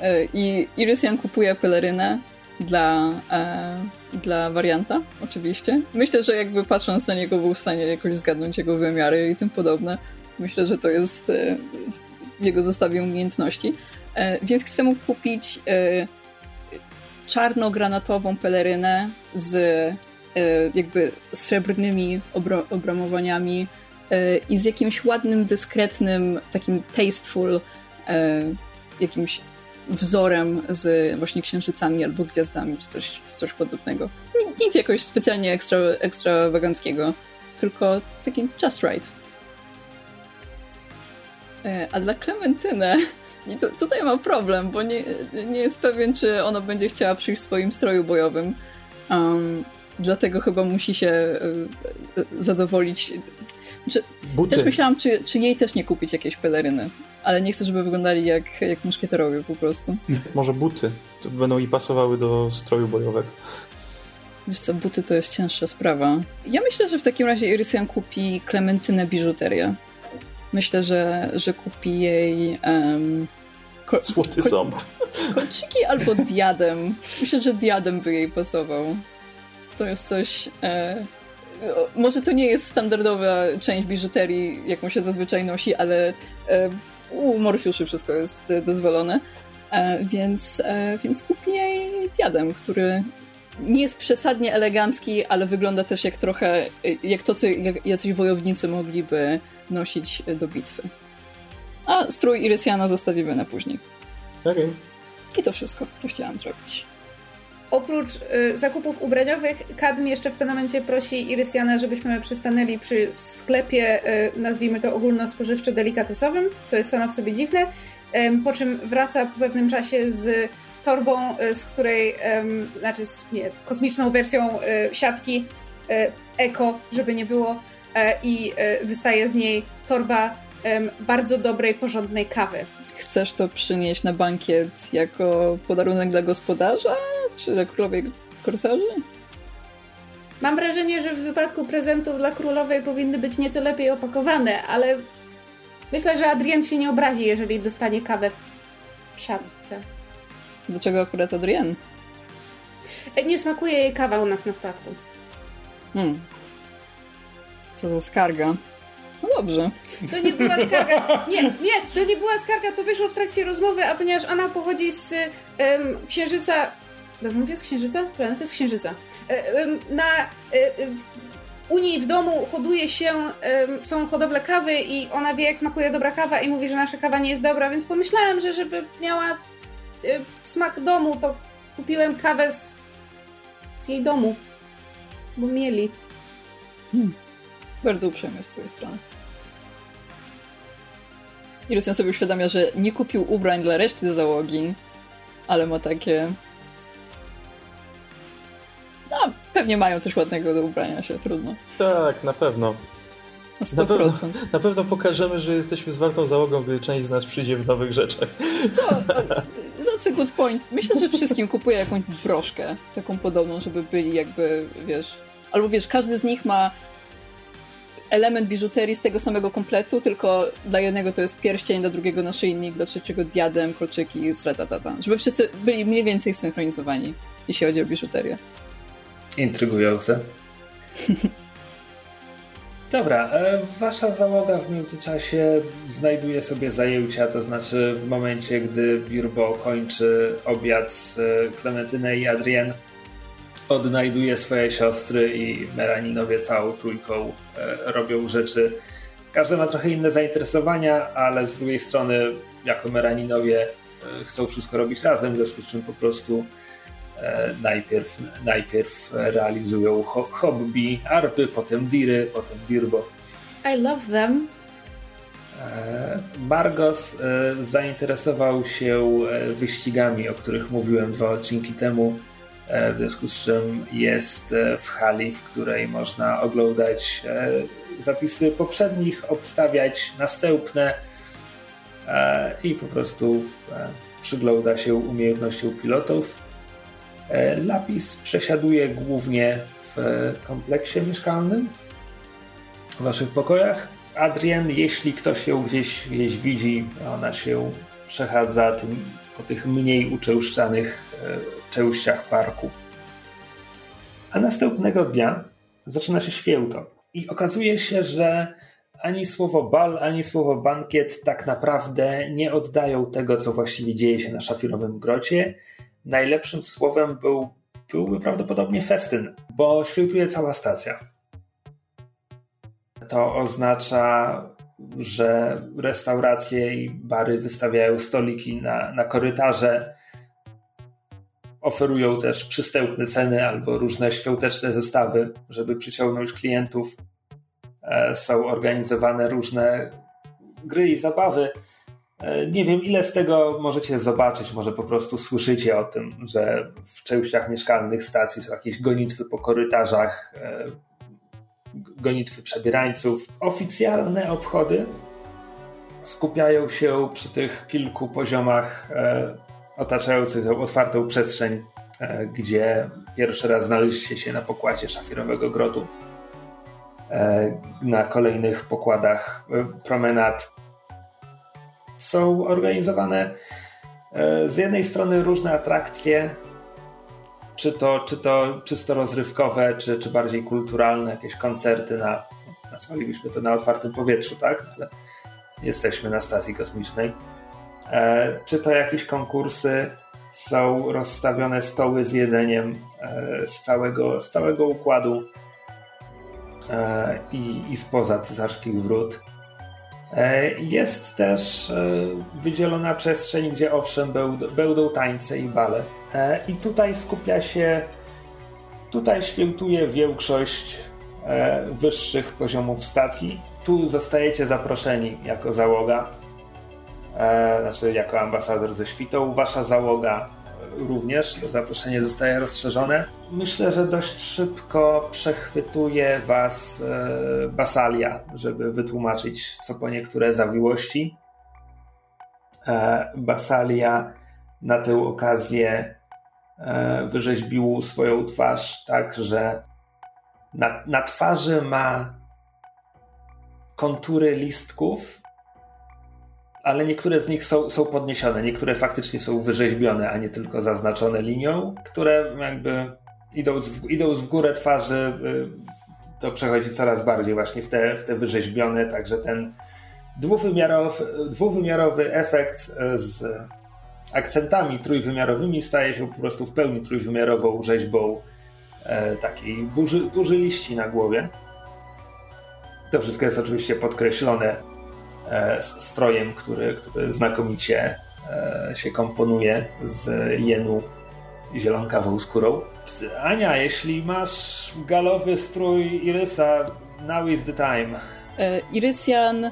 [0.00, 2.18] E, I Irysian kupuje pelerynę
[2.60, 3.78] dla, e,
[4.22, 5.80] dla warianta, oczywiście.
[5.94, 9.50] Myślę, że jakby patrząc na niego był w stanie jakoś zgadnąć jego wymiary i tym
[9.50, 9.98] podobne.
[10.38, 11.56] Myślę, że to jest e,
[12.40, 13.74] jego zestawie umiejętności.
[14.14, 16.06] E, więc chcę mu kupić e,
[17.26, 23.66] czarno-granatową pelerynę z e, jakby srebrnymi obro- obramowaniami
[24.10, 27.60] e, i z jakimś ładnym, dyskretnym, takim tasteful
[29.00, 29.40] jakimś
[29.88, 34.08] wzorem z właśnie księżycami albo gwiazdami, czy coś, czy coś podobnego.
[34.60, 37.14] Nic, jakoś specjalnie ekstra, ekstrawaganckiego,
[37.60, 39.12] tylko taki just right.
[41.64, 42.96] E, A dla Klementyny
[43.46, 45.04] i tu, tutaj ma problem, bo nie,
[45.46, 48.54] nie jest pewien, czy ona będzie chciała przyjść w swoim stroju bojowym.
[49.10, 49.64] Um,
[49.98, 51.40] dlatego chyba musi się e,
[52.20, 53.12] e, zadowolić.
[53.86, 54.02] Znaczy,
[54.34, 54.56] Buty.
[54.56, 56.90] też myślałam, czy, czy jej też nie kupić jakiejś peleryny,
[57.24, 59.96] ale nie chcę, żeby wyglądali jak, jak muszkieterowie po prostu.
[60.34, 60.90] Może buty.
[61.22, 63.28] To będą i pasowały do stroju bojowego.
[64.48, 66.16] Wiesz co, buty to jest cięższa sprawa.
[66.46, 69.74] Ja myślę, że w takim razie Irysian kupi Klementynę biżuterię.
[70.52, 73.26] Myślę, że, że kupi jej um,
[73.86, 74.74] ko- Złoty ko- ząb.
[75.34, 76.94] kolczyki albo diadem.
[77.20, 78.96] Myślę, że diadem by jej pasował.
[79.78, 80.48] To jest coś...
[80.62, 81.04] E,
[81.96, 86.12] może to nie jest standardowa część biżuterii, jaką się zazwyczaj nosi, ale
[86.48, 86.70] e,
[87.10, 89.20] u Morfiuszy wszystko jest e, dozwolone.
[89.70, 93.04] E, więc, e, więc kupi jej diadem, który
[93.60, 96.68] nie jest przesadnie elegancki, ale wygląda też jak trochę, e,
[97.02, 97.46] jak to, co
[97.84, 100.82] jacyś wojownicy mogliby nosić e, do bitwy.
[101.86, 103.78] A strój Irysiana zostawimy na później.
[104.44, 104.72] Okej.
[105.38, 106.84] I to wszystko, co chciałam zrobić.
[107.70, 114.08] Oprócz y, zakupów ubraniowych, Kadm jeszcze w pewnym momencie prosi Irysiana, żebyśmy przystanęli przy sklepie,
[114.36, 117.66] y, nazwijmy to ogólnospożywczo-delikatesowym, co jest samo w sobie dziwne,
[118.12, 120.50] em, po czym wraca po pewnym czasie z
[120.84, 122.14] torbą, y, z której,
[122.78, 125.44] znaczy z, nie, kosmiczną wersją y, siatki
[125.90, 127.62] y, eko, żeby nie było,
[127.94, 128.52] e, i
[128.82, 130.46] y, wystaje z niej torba
[131.00, 132.64] bardzo dobrej, porządnej kawy.
[132.96, 136.96] Chcesz to przynieść na bankiet jako podarunek dla gospodarza,
[137.36, 138.04] czy dla królowej
[138.42, 138.82] korsarzy?
[140.40, 144.98] Mam wrażenie, że w wypadku prezentów dla królowej powinny być nieco lepiej opakowane, ale
[145.92, 148.30] myślę, że Adrien się nie obrazi, jeżeli dostanie kawę
[149.16, 149.80] w siatce.
[150.68, 151.74] Dlaczego akurat Adrienne?
[153.16, 154.94] E, Nie smakuje jej kawa u nas na statku.
[155.94, 156.20] Hmm.
[157.74, 158.54] Co za skarga.
[159.22, 159.70] No dobrze.
[160.10, 161.26] To nie była skarga.
[161.28, 164.92] Nie, nie, to nie była skarga, to wyszło w trakcie rozmowy, a ponieważ ona pochodzi
[164.92, 165.12] z
[165.58, 166.70] em, księżyca.
[167.22, 168.08] Dobrze mówię z księżyca?
[168.08, 168.94] Z planety z księżyca.
[169.28, 170.04] E, na.
[170.22, 170.26] e,
[171.68, 173.12] u niej w domu hoduje się,
[173.82, 177.18] są hodowle kawy i ona wie, jak smakuje dobra kawa i mówi, że nasza kawa
[177.18, 179.36] nie jest dobra, więc pomyślałem, że żeby miała e,
[180.44, 181.34] smak domu, to
[181.76, 182.74] kupiłem kawę z,
[183.80, 184.36] z jej domu.
[185.36, 185.90] Bo mieli.
[187.84, 188.96] Bardzo uprzejme z twojej strony.
[191.68, 194.74] I Lucian sobie uświadamia, że nie kupił ubrań dla reszty załogi,
[195.48, 196.32] ale ma takie...
[199.10, 199.16] No,
[199.54, 201.54] pewnie mają coś ładnego do ubrania się, trudno.
[201.78, 202.74] Tak, na pewno.
[203.60, 204.28] Na Na pewno, 100%.
[204.52, 208.28] na pewno pokażemy, że jesteśmy zwartą załogą, gdy część z nas przyjdzie w nowych rzeczach.
[208.74, 208.82] Co?
[209.86, 210.64] That's a good point.
[210.72, 215.14] Myślę, że wszystkim kupuję jakąś broszkę, taką podobną, żeby byli jakby, wiesz...
[215.52, 216.70] Albo wiesz, każdy z nich ma
[218.10, 222.74] element biżuterii z tego samego kompletu, tylko dla jednego to jest pierścień, dla drugiego naszyjnik,
[222.74, 224.96] dla trzeciego diadem, kolczyki, sratatata.
[225.00, 227.14] Żeby wszyscy byli mniej więcej synchronizowani,
[227.48, 228.38] jeśli chodzi o biżuterię.
[229.36, 230.18] Intrygujące.
[232.92, 239.52] Dobra, e, wasza załoga w międzyczasie znajduje sobie zajęcia, to znaczy w momencie, gdy Birbo
[239.64, 241.22] kończy obiad z e,
[241.60, 242.72] Klementynę i Adrien,
[243.68, 248.72] odnajduje swoje siostry i Meraninowie całą trójką e, robią rzeczy.
[249.32, 252.20] Każdy ma trochę inne zainteresowania, ale z drugiej strony
[252.64, 256.44] jako Meraninowie e, chcą wszystko robić razem, w związku z czym po prostu
[257.18, 263.08] e, najpierw, najpierw realizują ho- hobby arpy, potem diry, potem birbo.
[263.74, 264.48] I love them.
[266.48, 269.20] Margos e, zainteresował się
[269.54, 272.18] wyścigami, o których mówiłem dwa odcinki temu,
[272.68, 277.50] w związku z czym jest e, w hali, w której można oglądać e,
[278.00, 280.94] zapisy poprzednich, obstawiać następne
[282.08, 283.88] e, i po prostu e,
[284.22, 286.38] przygląda się umiejętnościom pilotów.
[287.28, 291.68] E, Lapis przesiaduje głównie w e, kompleksie mieszkalnym,
[293.00, 293.88] w waszych pokojach.
[294.14, 296.84] Adrien, jeśli ktoś ją gdzieś, gdzieś widzi,
[297.14, 297.72] ona się
[298.06, 299.04] przechadza tym,
[299.36, 302.70] po tych mniej uczęszczanych e, częściach parku.
[304.32, 305.44] A następnego dnia
[305.86, 306.90] zaczyna się święto.
[307.14, 308.54] I okazuje się, że
[308.98, 314.32] ani słowo bal, ani słowo bankiet tak naprawdę nie oddają tego, co właściwie dzieje się
[314.32, 315.54] na szafirowym grocie.
[316.04, 317.48] Najlepszym słowem był,
[317.92, 320.94] byłby prawdopodobnie festyn, bo świętuje cała stacja.
[323.08, 324.42] To oznacza,
[324.98, 329.94] że restauracje i bary wystawiają stoliki na, na korytarze.
[331.66, 336.96] Oferują też przystępne ceny albo różne świąteczne zestawy, żeby przyciągnąć klientów.
[337.82, 339.90] E, Są organizowane różne
[340.64, 341.48] gry i zabawy.
[342.20, 344.52] E, Nie wiem, ile z tego możecie zobaczyć.
[344.52, 349.38] Może po prostu słyszycie o tym, że w częściach mieszkalnych stacji są jakieś gonitwy po
[349.38, 350.64] korytarzach, e,
[351.74, 353.26] gonitwy przebierańców.
[353.40, 354.86] Oficjalne obchody
[356.02, 358.88] skupiają się przy tych kilku poziomach
[359.76, 361.64] otaczających tą otwartą przestrzeń,
[362.00, 365.86] e, gdzie pierwszy raz znaleźliście się na pokładzie szafirowego grotu.
[367.10, 370.52] E, na kolejnych pokładach e, promenad
[371.98, 373.30] są organizowane
[374.46, 376.34] z jednej strony różne atrakcje,
[377.56, 382.24] czy to, czy to czysto rozrywkowe, czy, czy bardziej kulturalne, jakieś koncerty na,
[382.72, 384.66] nazwalibyśmy to na otwartym powietrzu, tak?
[384.76, 384.88] Ale
[385.62, 387.12] jesteśmy na stacji kosmicznej.
[387.92, 389.90] E, czy to jakieś konkursy,
[390.30, 395.22] są rozstawione stoły z jedzeniem e, z, całego, z całego układu
[396.70, 399.20] e, i, i spoza cesarskich wrót.
[400.58, 401.72] Jest też
[402.34, 404.12] wydzielona przestrzeń, gdzie owszem
[404.56, 405.82] będą, tańce i bale.
[406.48, 407.82] I tutaj skupia się,
[408.90, 410.78] tutaj świętuje większość
[411.72, 413.40] wyższych poziomów stacji.
[413.64, 416.10] Tu zostajecie zaproszeni jako załoga,
[417.16, 419.32] e, znaczy jako ambasador ze świtą.
[419.32, 420.28] Wasza załoga
[420.76, 423.04] również, to zaproszenie zostaje rozszerzone.
[423.32, 431.16] Myślę, że dość szybko przechwytuje was e, Basalia, żeby wytłumaczyć co po niektóre zawiłości.
[432.66, 434.12] E, Basalia
[434.62, 435.96] na tę okazję
[437.06, 439.62] wyrzeźbił swoją twarz tak, że
[440.54, 442.14] na, na twarzy ma
[443.76, 445.22] kontury listków,
[446.66, 451.22] ale niektóre z nich są, są podniesione, niektóre faktycznie są wyrzeźbione, a nie tylko zaznaczone
[451.22, 452.90] linią, które jakby
[453.34, 458.04] idąc w, idąc w górę twarzy y, to przechodzi coraz bardziej właśnie w te, w
[458.04, 459.52] te wyrzeźbione, także ten
[460.20, 463.24] dwuwymiarowy, dwuwymiarowy efekt z
[464.12, 468.20] akcentami trójwymiarowymi staje się po prostu w pełni trójwymiarową rzeźbą
[468.84, 471.28] e, takiej burzy, burzy liści na głowie.
[472.90, 474.75] To wszystko jest oczywiście podkreślone
[475.60, 477.98] strojem, który, który znakomicie
[478.30, 480.08] e, się komponuje z
[480.40, 480.82] jenu
[481.54, 482.60] zielonkawą skórą.
[483.22, 486.66] Ania, jeśli masz galowy strój Irysa,
[487.06, 488.00] now is the time.
[488.38, 489.50] E, Irysian e,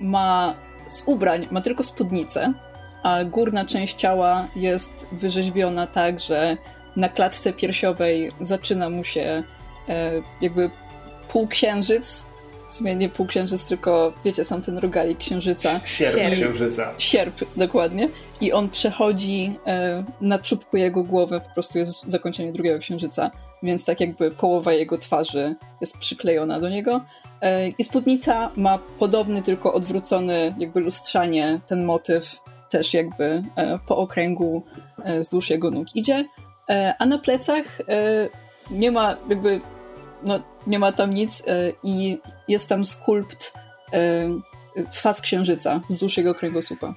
[0.00, 0.54] ma
[0.88, 2.52] z ubrań, ma tylko spódnicę,
[3.02, 6.56] a górna część ciała jest wyrzeźbiona tak, że
[6.96, 9.42] na klatce piersiowej zaczyna mu się
[9.88, 10.70] e, jakby
[11.28, 12.26] półksiężyc,
[12.70, 15.80] w sumie nie półksiężyc, tylko wiecie, sam ten rogalik księżyca.
[15.84, 16.32] Sierp Sierp.
[16.32, 16.94] księżyca.
[16.98, 18.08] Sierp, dokładnie.
[18.40, 23.30] I on przechodzi e, na czubku jego głowy, po prostu jest zakończenie drugiego księżyca,
[23.62, 27.00] więc tak jakby połowa jego twarzy jest przyklejona do niego.
[27.40, 32.38] E, I spódnica ma podobny, tylko odwrócony, jakby lustrzanie, ten motyw
[32.70, 34.62] też jakby e, po okręgu
[35.04, 36.24] e, wzdłuż jego nóg idzie.
[36.70, 38.28] E, a na plecach e,
[38.70, 39.60] nie ma jakby,
[40.22, 42.18] no nie ma tam nic e, i
[42.48, 43.52] jest tam skulpt
[43.92, 44.28] e,
[44.92, 46.94] faz księżyca wzdłuż jego kręgosłupa.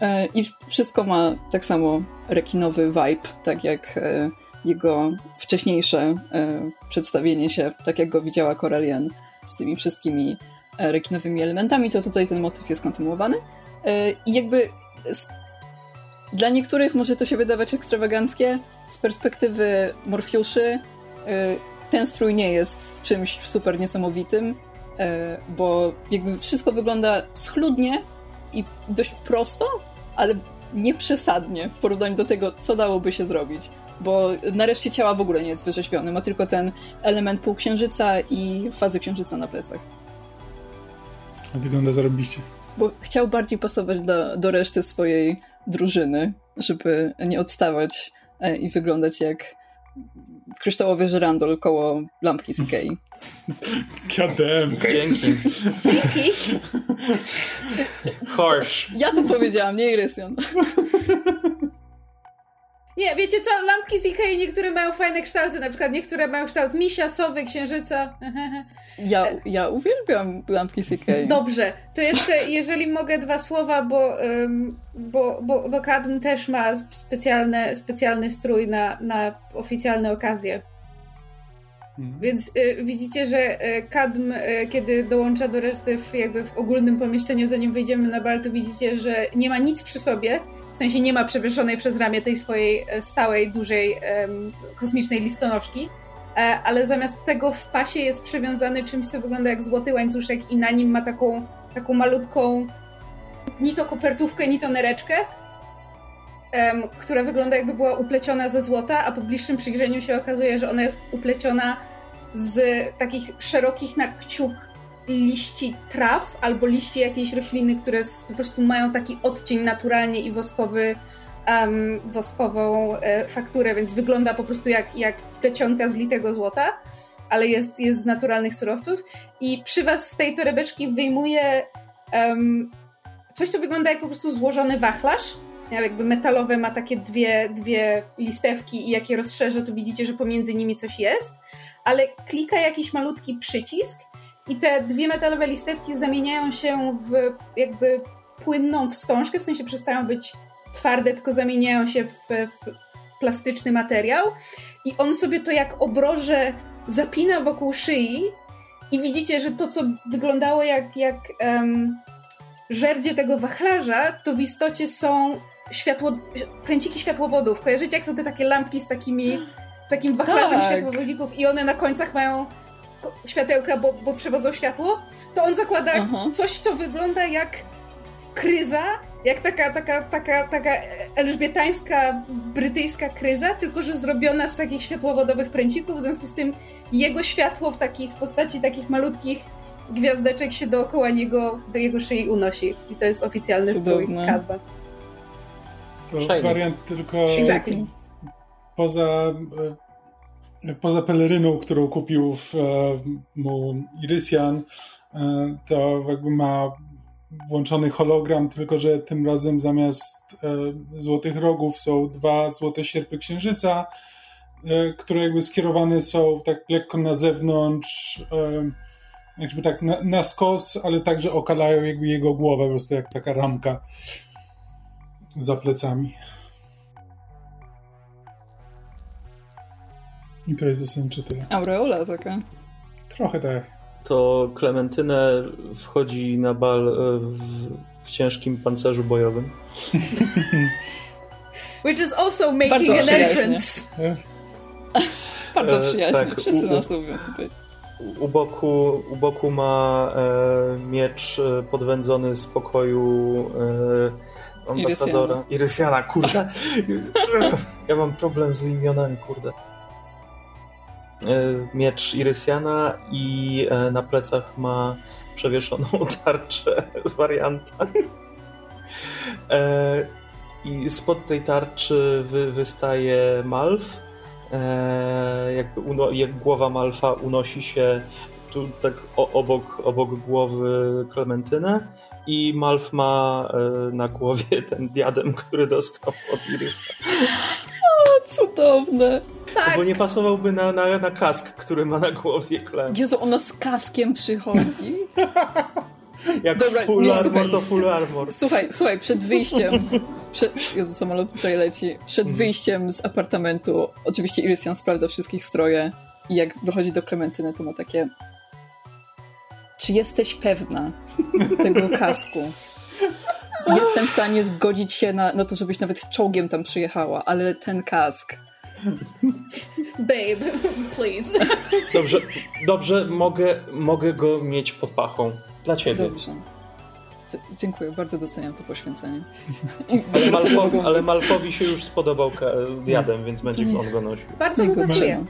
[0.00, 4.00] E, I wszystko ma tak samo rekinowy vibe, tak jak
[4.64, 6.14] jego wcześniejsze
[6.88, 9.08] przedstawienie się, tak jak go widziała Corellian
[9.46, 10.36] z tymi wszystkimi
[10.78, 13.36] rekinowymi elementami, to tutaj ten motyw jest kontynuowany.
[14.26, 14.68] I jakby
[16.32, 20.78] dla niektórych może to się wydawać ekstrawaganckie, z perspektywy Morfiuszy
[21.90, 24.54] ten strój nie jest czymś super niesamowitym,
[24.98, 28.02] e, bo jakby wszystko wygląda schludnie
[28.52, 29.66] i dość prosto,
[30.16, 30.34] ale
[30.74, 33.70] nie przesadnie w porównaniu do tego, co dałoby się zrobić.
[34.00, 39.00] Bo nareszcie ciała w ogóle nie jest wyrzeźbiony, ma tylko ten element półksiężyca i fazy
[39.00, 39.78] księżyca na plecach.
[41.54, 42.40] Wygląda zarobiście.
[42.78, 49.20] Bo chciał bardziej pasować do, do reszty swojej drużyny, żeby nie odstawać e, i wyglądać
[49.20, 49.56] jak
[50.60, 52.96] kryształowy żyrandol koło lampki z Ikei.
[54.18, 54.76] Damn.
[54.92, 55.34] Dzięki.
[55.82, 56.58] Dzięki.
[58.26, 58.90] Harsh.
[58.96, 60.36] Ja to powiedziałam, nie Irysion.
[62.98, 63.50] Nie, wiecie co?
[63.66, 68.08] Lampki z Ikei niektóre mają fajne kształty, na przykład niektóre mają kształt misia, sowy, księżyca.
[68.98, 71.28] Ja, ja uwielbiam lampki z Ikei.
[71.28, 74.12] Dobrze, to jeszcze jeżeli mogę dwa słowa, bo,
[74.94, 80.62] bo, bo, bo Kadm też ma specjalne, specjalny strój na, na oficjalne okazje.
[81.98, 82.20] Mhm.
[82.20, 86.98] Więc y, widzicie, że y, Kadm, y, kiedy dołącza do reszty w, jakby w ogólnym
[86.98, 90.40] pomieszczeniu, zanim wyjdziemy na bal, to widzicie, że nie ma nic przy sobie.
[90.78, 93.96] W sensie nie ma przewieszonej przez ramię tej swojej e, stałej, dużej,
[94.76, 95.88] kosmicznej listonoszki.
[96.36, 100.56] E, ale zamiast tego w pasie jest przywiązany czymś, co wygląda jak złoty łańcuszek i
[100.56, 102.66] na nim ma taką, taką malutką
[103.60, 105.14] ni to kopertówkę, ni to nereczkę,
[106.98, 110.82] która wygląda jakby była upleciona ze złota, a po bliższym przyjrzeniu się okazuje, że ona
[110.82, 111.76] jest upleciona
[112.34, 112.60] z
[112.98, 114.52] takich szerokich na kciuk
[115.08, 120.96] liści traw albo liści jakiejś rośliny, które po prostu mają taki odcień naturalnie i woskowy,
[121.46, 126.72] em, woskową e, fakturę, więc wygląda po prostu jak, jak plecionka z litego złota,
[127.30, 129.04] ale jest, jest z naturalnych surowców.
[129.40, 131.66] I przy was z tej torebeczki wyjmuje
[132.12, 132.70] em,
[133.34, 135.34] coś, co wygląda jak po prostu złożony wachlarz.
[135.70, 140.54] Jakby metalowe, ma takie dwie, dwie listewki i jak je rozszerzę, to widzicie, że pomiędzy
[140.54, 141.34] nimi coś jest,
[141.84, 144.00] ale klika jakiś malutki przycisk
[144.48, 148.00] i te dwie metalowe listewki zamieniają się w jakby
[148.44, 150.32] płynną wstążkę, w sensie przestają być
[150.74, 152.70] twarde, tylko zamieniają się w, w
[153.20, 154.26] plastyczny materiał
[154.84, 156.52] i on sobie to jak obroże
[156.88, 158.22] zapina wokół szyi
[158.92, 159.80] i widzicie, że to, co
[160.10, 161.98] wyglądało jak, jak em,
[162.70, 166.12] żerdzie tego wachlarza, to w istocie są światło,
[166.64, 167.60] kręciki światłowodów.
[167.60, 169.38] Kojarzycie, jak są te takie lampki z takimi
[169.86, 170.72] z takim wachlarzem Tak.
[170.72, 172.46] światłowodników i one na końcach mają
[173.26, 175.02] światełka, bo, bo przewodzą światło?
[175.34, 176.26] To on zakłada Aha.
[176.34, 177.56] coś, co wygląda jak
[178.34, 178.82] kryza,
[179.24, 180.70] jak taka, taka, taka, taka
[181.16, 186.52] elżbietańska, brytyjska kryza, tylko że zrobiona z takich światłowodowych pręcików, w związku z tym
[186.92, 189.38] jego światło w, takich, w postaci takich malutkich
[189.90, 192.74] gwiazdeczek się dookoła niego, do jego szyi unosi.
[192.90, 194.26] I to jest oficjalny strój Cudowne.
[194.26, 194.54] Kadba.
[196.10, 196.42] To Shiny.
[196.42, 197.86] wariant tylko Exactly.
[198.76, 199.87] poza, e,
[200.80, 202.58] poza peleryną, którą kupił w, e,
[203.36, 204.62] mu Irysian,
[205.14, 206.72] e, to jakby ma
[207.48, 210.48] włączony hologram, tylko że tym razem zamiast e,
[211.00, 213.86] złotych rogów są dwa złote sierpy księżyca,
[214.98, 218.24] które jakby skierowane są tak lekko na zewnątrz,
[219.38, 223.32] jakby tak na, na skos, ale także okalają jakby jego głowę, po prostu jak taka
[223.32, 223.80] ramka
[225.36, 226.14] za plecami.
[230.48, 231.46] I to jest zasadniczo tyle.
[231.50, 232.38] Aureola taka.
[233.08, 233.66] Trochę tak.
[234.04, 235.32] To Klementynę
[235.74, 237.38] wchodzi na bal e, w,
[238.02, 239.50] w ciężkim pancerzu bojowym.
[241.84, 243.42] Which is also making Bardzo an przyjaźnie.
[243.42, 243.80] entrance.
[245.54, 246.20] Bardzo E, przyjaźnie.
[246.26, 247.50] tak, Wszyscy u- nas lubią tutaj.
[248.00, 253.50] U- U boku, u boku ma e, miecz e, podwędzony z pokoju
[254.66, 255.44] e, ambasadora.
[255.50, 256.48] Irysiana, kurde.
[257.88, 259.50] ja mam problem z imionami, kurde.
[261.26, 264.96] E, miecz Irysiana i e, na plecach ma
[265.34, 265.86] przewieszoną
[266.24, 267.86] tarczę z warianta.
[269.50, 270.06] E,
[270.64, 273.96] I spod tej tarczy wy, wystaje Malf.
[275.56, 278.00] Jakby uno, jak głowa Malfa unosi się
[278.52, 281.86] tu tak obok, obok głowy Klementynę
[282.26, 283.48] i Malf ma
[283.92, 286.94] na głowie ten diadem, który dostał od Irysa.
[288.26, 289.20] Cudowne.
[289.54, 292.94] Tak, Bo nie pasowałby na, na, na kask, który ma na głowie Klem.
[292.96, 294.94] Jezu, ona z kaskiem przychodzi.
[296.44, 297.50] Jak Dobra, full nie, armor słuchaj.
[297.50, 298.32] to full armor.
[298.32, 299.88] Słuchaj, słuchaj, przed wyjściem.
[300.32, 301.98] Przed, Jezu, samolot tutaj leci.
[302.06, 302.36] Przed Mhm.
[302.38, 305.92] wyjściem z apartamentu, oczywiście Irysian sprawdza wszystkich stroje
[306.28, 308.08] i jak dochodzi do Klementyny, to ma takie.
[309.78, 310.90] Czy jesteś pewna
[311.62, 312.38] tego kasku?
[313.66, 317.82] Jestem w stanie zgodzić się na, na to, żebyś nawet czołgiem tam przyjechała, ale ten
[317.82, 318.36] kask.
[319.98, 320.50] babe,
[320.96, 321.32] please.
[321.94, 322.18] Dobrze,
[322.66, 325.32] dobrze mogę, mogę go mieć pod pachą.
[325.64, 326.04] Dla ciebie.
[326.04, 326.32] Dobrze.
[327.28, 329.20] C- Dziękuję, bardzo doceniam to poświęcenie.
[330.14, 331.02] Ale, Malfo, ale.
[331.02, 332.30] Malfowi się już spodobał
[332.84, 333.78] diadem, więc będzie nie.
[333.80, 334.26] on go nosił.
[334.38, 334.86] Bardzo Dziękuję.
[334.86, 335.24] pasuje.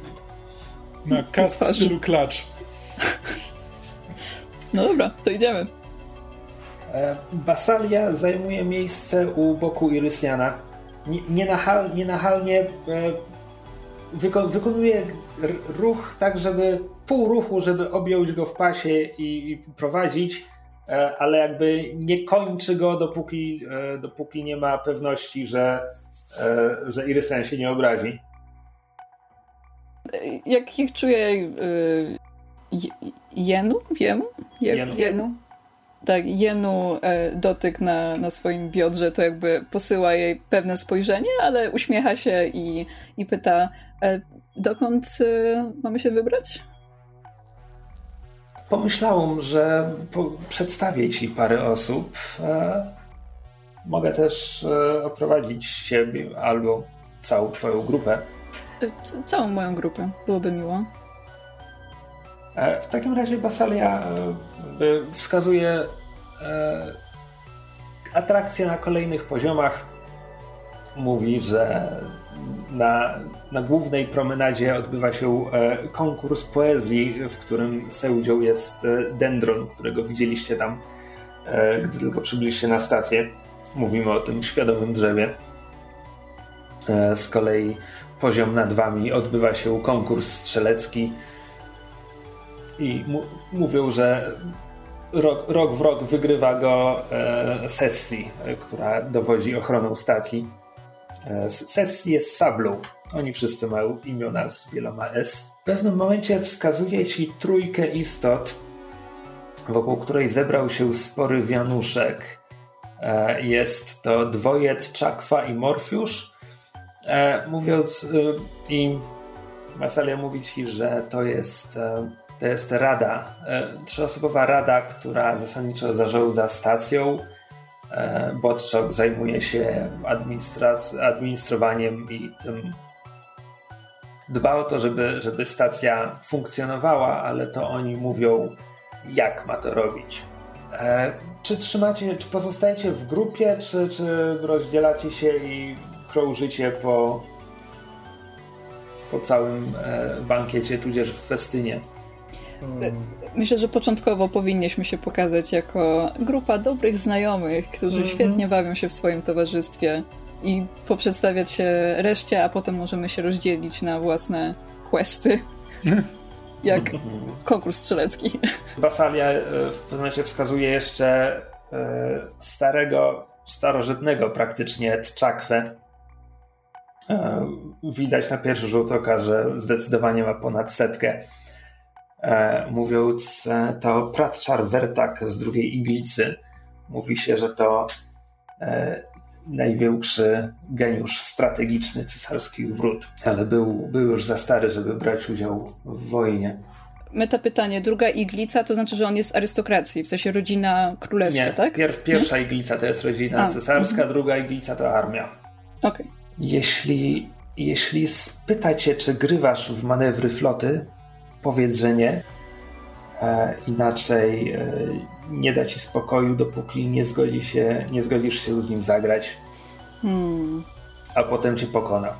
[1.06, 2.46] Na kask w stylu klacz.
[4.72, 5.66] No dobra, to idziemy.
[6.94, 10.54] E, Basalia zajmuje miejsce u boku Irysjana.
[11.06, 12.66] Nie- Nienachal, nienachalnie e,
[14.12, 15.02] wyko, wykonuje
[15.78, 20.44] ruch tak, żeby pół ruchu, żeby objąć go w pasie i, i prowadzić,
[20.88, 23.60] e, ale jakby nie kończy go, dopóki,
[24.00, 25.80] dopóki nie ma pewności, że,
[26.88, 28.18] że Irysjan się nie obrazi.
[30.46, 32.18] Jak ich czuję y,
[32.72, 33.76] je- jenu?
[34.00, 34.24] Jemu?
[34.60, 34.94] Je, Jenu.
[34.98, 35.30] Jenu.
[36.08, 41.70] Tak, jenu e, dotyk na, na swoim biodrze to jakby posyła jej pewne spojrzenie, ale
[41.70, 42.86] uśmiecha się i,
[43.16, 43.68] i pyta,
[44.02, 44.20] e,
[44.56, 46.62] dokąd e, mamy się wybrać?
[48.68, 49.90] Pomyślałam, że
[50.48, 52.18] przedstawię ci parę osób.
[53.86, 54.66] Mogę też
[55.04, 56.82] oprowadzić siebie albo
[57.22, 58.18] całą twoją grupę.
[59.26, 60.84] Całą moją grupę, byłoby miło.
[62.82, 64.02] W takim razie Basalia
[65.12, 65.84] wskazuje
[66.42, 66.94] e,
[68.14, 69.86] atrakcje na kolejnych poziomach.
[70.96, 71.90] Mówi, że
[72.70, 73.18] na,
[73.52, 80.04] na głównej promenadzie odbywa się e, konkurs poezji, w którym sędzią jest e, Dendron, którego
[80.04, 80.80] widzieliście tam,
[81.84, 83.28] gdy tylko przybyliście na stację.
[83.74, 85.34] Mówimy o tym świadomym drzewie.
[87.14, 87.76] Z kolei
[88.20, 91.12] poziom nad wami odbywa się konkurs strzelecki
[92.78, 93.04] i
[93.52, 94.32] mówią, że
[95.12, 98.30] rok, rok w rok wygrywa go e, Sessi,
[98.60, 100.50] która dowodzi ochroną stacji.
[101.26, 102.80] E, Sessi jest sablą.
[103.14, 105.52] Oni wszyscy mają imiona z wieloma S.
[105.62, 108.54] W pewnym momencie wskazuje ci trójkę istot,
[109.68, 112.38] wokół której zebrał się spory wianuszek.
[113.00, 116.32] E, jest to dwojet Czakwa i Morfiusz.
[117.06, 118.98] E, mówiąc e, i
[119.76, 121.78] Masalia mówi ci, że to jest,
[122.38, 127.18] to jest rada, e, trzyosobowa rada, która zasadniczo zarządza stacją.
[127.90, 129.90] E, Botczok zajmuje się
[131.10, 132.72] administrowaniem i tym
[134.28, 138.56] dba o to, żeby, żeby stacja funkcjonowała, ale to oni mówią,
[139.14, 140.22] jak ma to robić.
[140.72, 141.12] E,
[141.42, 145.76] czy trzymacie, czy pozostajecie w grupie, czy, czy rozdzielacie się i
[146.12, 147.22] krążycie po,
[149.10, 151.80] po całym e, bankiecie, tudzież w festynie?
[153.34, 158.14] Myślę, że początkowo powinniśmy się pokazać jako grupa dobrych znajomych, którzy Mhm.
[158.14, 160.02] świetnie bawią się w swoim towarzystwie
[160.42, 164.54] i poprzedstawiać się reszcie, a potem możemy się rozdzielić na własne
[164.90, 165.38] questy.
[166.64, 166.90] Jak
[167.44, 168.38] konkurs strzelecki.
[168.78, 169.40] Basalia e,
[169.70, 171.36] w pewnym momencie wskazuje jeszcze
[171.72, 175.76] e, starego, starożytnego praktycznie Tczakwę.
[177.10, 177.46] E,
[177.82, 181.22] widać na pierwszy rzut oka, że zdecydowanie ma ponad setkę.
[182.22, 186.34] E, mówiąc, e, to Pratczar Wertak z drugiej iglicy.
[186.88, 187.86] Mówi się, że to
[188.60, 189.02] e,
[189.46, 196.08] największy geniusz strategiczny cesarskich wrót, ale był, był już za stary, żeby brać udział w
[196.08, 196.58] wojnie.
[197.12, 201.44] Meta pytanie, druga iglica to znaczy, że on jest z arystokracji, w sensie rodzina królewska,
[201.44, 201.74] Nie, tak?
[201.74, 204.08] Pierw, pierwsza iglica to jest rodzina A, cesarska, mhm.
[204.08, 205.28] druga iglica to armia.
[205.82, 206.06] Okej.
[206.38, 210.86] Jeśli, jeśli spyta cię, czy grywasz w manewry floty,
[211.48, 212.22] powiedz, że nie.
[213.22, 214.72] E, inaczej e,
[215.30, 219.36] nie da ci spokoju, dopóki nie, zgodzi się, nie zgodzisz się z nim zagrać,
[220.02, 220.64] Hmm.
[221.14, 222.14] a potem cię pokona.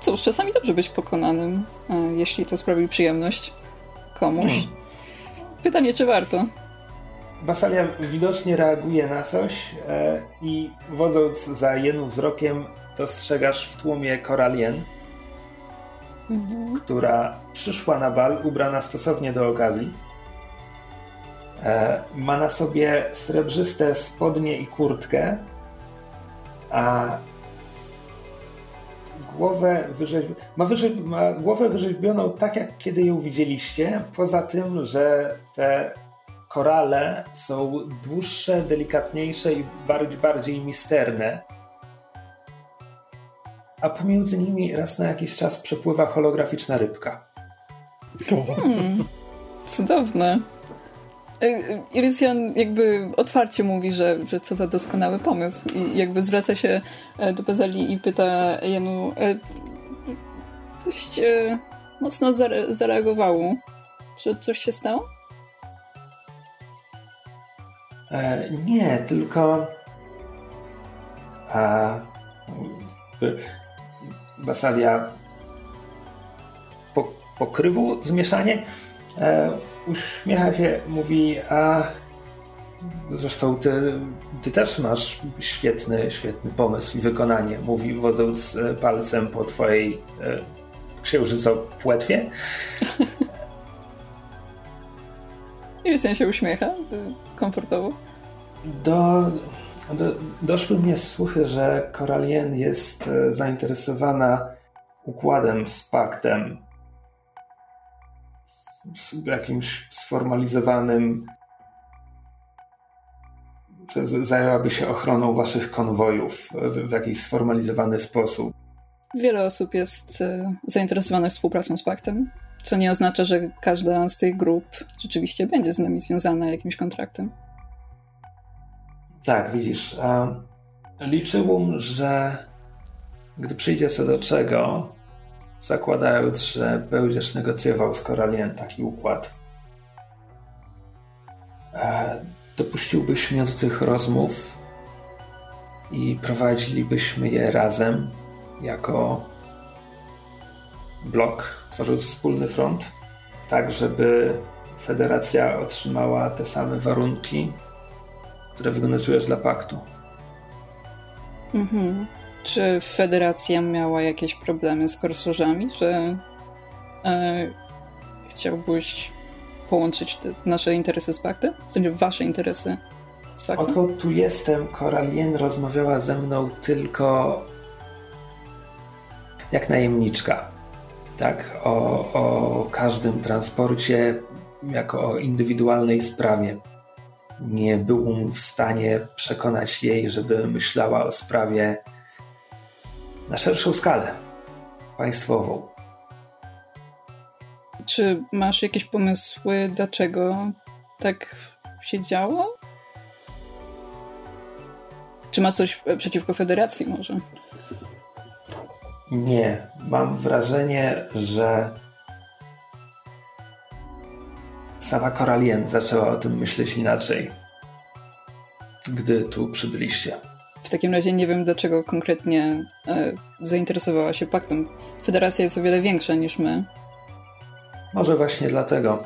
[0.00, 3.52] Cóż, czasami dobrze być pokonanym, e, jeśli to sprawi przyjemność
[4.20, 4.52] komuś.
[4.52, 4.68] Hmm.
[5.62, 6.44] Pytanie, czy warto?
[7.42, 9.54] Basalia widocznie reaguje na coś
[10.42, 12.64] i wodząc za jednym wzrokiem
[12.98, 14.82] dostrzegasz w tłumie Koralien,
[16.76, 19.92] która przyszła na bal ubrana stosownie do okazji.
[21.62, 25.38] E, ma na sobie srebrzyste spodnie i kurtkę,
[26.70, 27.16] a
[29.36, 30.30] głowę wyrzeźb...
[30.56, 31.04] ma, wyrzeźb...
[31.04, 35.94] ma głowę wyrzeźbioną tak, jak kiedy ją widzieliście, poza tym, że te
[36.48, 37.72] korale są
[38.04, 41.42] dłuższe, delikatniejsze i bardziej, bardziej misterne.
[43.82, 47.24] A pomiędzy nimi raz na jakiś czas przepływa holograficzna rybka.
[48.28, 49.04] Hmm.
[49.66, 50.38] Cudowne.
[51.42, 56.54] E, e, Irysian jakby otwarcie mówi, że, że co za doskonały pomysł i jakby zwraca
[56.54, 56.80] się
[57.18, 58.24] e, do Bazali i pyta
[58.62, 59.30] Janu e,
[61.22, 61.58] e,
[62.00, 63.54] mocno zare- zareagowało.
[64.22, 65.08] Czy coś się stało?
[68.10, 69.66] E, nie, tylko.
[71.54, 71.94] A.
[74.42, 75.10] Basalia.
[76.94, 78.62] Po, pokrywu zmieszanie.
[79.18, 79.50] E,
[79.86, 81.82] uśmiecha się, mówi, a.
[83.10, 84.00] Zresztą ty,
[84.42, 90.38] ty też masz świetny, świetny pomysł i wykonanie, mówi, wodząc e, palcem po twojej e,
[91.02, 92.30] księżycopłetwie.
[95.84, 96.70] Irysian się uśmiecha
[97.36, 97.92] komfortowo.
[98.84, 99.22] Do,
[99.94, 104.48] do, doszły mnie słuchy, że Koralien jest e, zainteresowana
[105.04, 106.58] układem z paktem.
[108.94, 111.26] Z jakimś sformalizowanym.
[113.96, 118.52] że zajęłaby się ochroną waszych konwojów w, w jakiś sformalizowany sposób.
[119.14, 122.30] Wiele osób jest e, zainteresowanych współpracą z paktem,
[122.62, 124.64] co nie oznacza, że każda z tych grup
[124.98, 127.30] rzeczywiście będzie z nami związana jakimś kontraktem.
[129.24, 129.98] Tak, widzisz.
[129.98, 130.34] A
[131.00, 132.36] liczyłbym, że
[133.38, 134.88] gdy przyjdzie co do czego,
[135.60, 139.34] zakładając, że będziesz negocjował z Koralien taki układ,
[141.74, 142.24] e,
[142.56, 144.58] dopuściłbyś mnie do tych rozmów
[145.90, 148.10] i prowadzilibyśmy je razem
[148.60, 149.24] jako
[151.04, 152.92] blok, tworząc wspólny front,
[153.48, 154.38] tak żeby
[154.80, 157.52] Federacja otrzymała te same warunki,
[158.54, 159.78] które wynaczujesz dla paktu.
[161.54, 162.06] Mhm.
[162.44, 166.16] Czy Federacja miała jakieś problemy z korsarzami, że
[167.04, 167.50] e,
[168.30, 169.10] chciałbyś
[169.70, 171.54] połączyć te nasze interesy z paktem?
[171.68, 172.76] W sensie wasze interesy
[173.36, 173.66] z paktem?
[173.66, 177.40] Odkąd tu jestem, Koralien rozmawiała ze mną tylko
[179.52, 180.50] jak najemniczka.
[181.18, 181.72] Tak, o,
[182.12, 184.14] o każdym transporcie
[184.62, 186.56] jako o indywidualnej sprawie.
[187.48, 191.76] Nie byłem w stanie przekonać jej, żeby myślała o sprawie
[193.28, 194.12] na szerszą skalę
[194.98, 195.68] państwową.
[197.86, 200.52] Czy masz jakieś pomysły, dlaczego
[200.98, 201.36] tak
[201.82, 202.54] się działo?
[205.30, 207.20] Czy ma coś przeciwko Federacji może?
[209.10, 211.70] Nie, mam wrażenie, że
[214.92, 217.30] sama Koralien zaczęła o tym myśleć inaczej,
[218.88, 220.16] gdy tu przybyliście.
[220.62, 224.68] W takim razie nie wiem, dlaczego konkretnie e, zainteresowała się paktem.
[225.02, 226.64] Federacja jest o wiele większa niż my.
[227.94, 229.02] Może właśnie dlatego.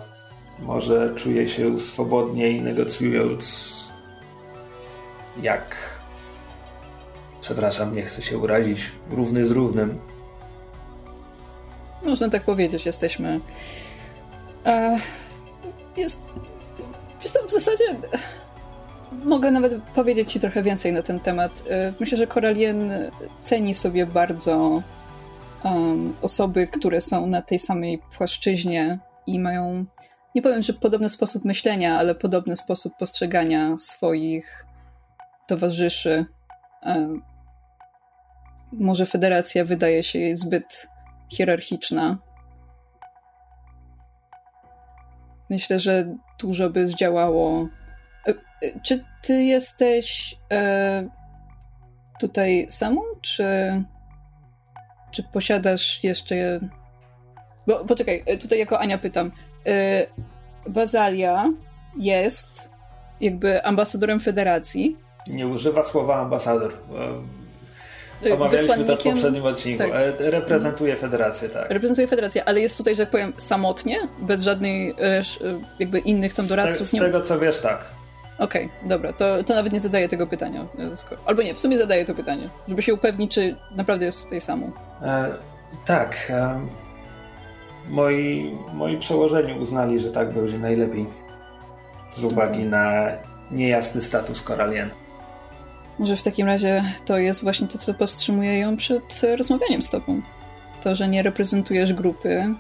[0.58, 3.84] Może czuje się swobodniej negocjując
[5.42, 5.76] jak.
[7.40, 8.92] Przepraszam, nie chcę się urazić.
[9.10, 9.98] Równy z równym.
[12.04, 13.40] Można tak powiedzieć, jesteśmy.
[14.64, 14.98] E,
[15.98, 16.22] jest.
[17.22, 17.84] Wiesz, w zasadzie.
[19.24, 21.62] mogę nawet powiedzieć Ci trochę więcej na ten temat.
[21.70, 22.92] E, myślę, że Koralien
[23.42, 24.82] ceni sobie bardzo
[25.64, 29.84] um, osoby, które są na tej samej płaszczyźnie i mają,
[30.34, 34.66] nie powiem, że podobny sposób myślenia, ale podobny sposób postrzegania swoich
[35.48, 36.26] towarzyszy.
[36.82, 37.22] Um,
[38.72, 40.86] może federacja wydaje się jej zbyt
[41.28, 42.18] hierarchiczna.
[45.50, 47.68] Myślę, że dużo by zdziałało.
[48.26, 51.08] E, e, czy ty jesteś e,
[52.20, 53.44] tutaj samą, czy,
[55.10, 56.60] czy posiadasz jeszcze.
[57.66, 59.32] Bo poczekaj, e, tutaj jako Ania pytam.
[59.66, 60.06] E,
[60.68, 61.52] Bazalia
[61.98, 62.70] jest
[63.20, 64.96] jakby ambasadorem federacji.
[65.32, 66.72] Nie używa słowa ambasador.
[68.34, 69.82] Omawialiśmy to w poprzednim odcinku.
[69.82, 69.92] Tak.
[70.18, 71.70] Reprezentuje federację, tak.
[71.70, 74.94] Reprezentuje federację, ale jest tutaj, że tak powiem, samotnie, bez żadnej
[75.78, 76.86] jakby innych tam doradców.
[76.86, 77.84] Z, te, z tego co wiesz, tak.
[78.38, 80.66] Okej, okay, dobra, to, to nawet nie zadaję tego pytania.
[81.26, 84.72] Albo nie, w sumie zadaję to pytanie, żeby się upewnić, czy naprawdę jest tutaj samą.
[85.02, 85.34] E,
[85.86, 86.16] tak.
[86.30, 86.60] E,
[87.88, 91.06] moi, moi przełożeni uznali, że tak będzie najlepiej.
[92.14, 92.70] Z uwagi okay.
[92.70, 93.08] na
[93.50, 94.90] niejasny status Koralien.
[95.98, 100.22] Może w takim razie to jest właśnie to, co powstrzymuje ją przed rozmawianiem z tobą.
[100.82, 102.54] To, że nie reprezentujesz grupy.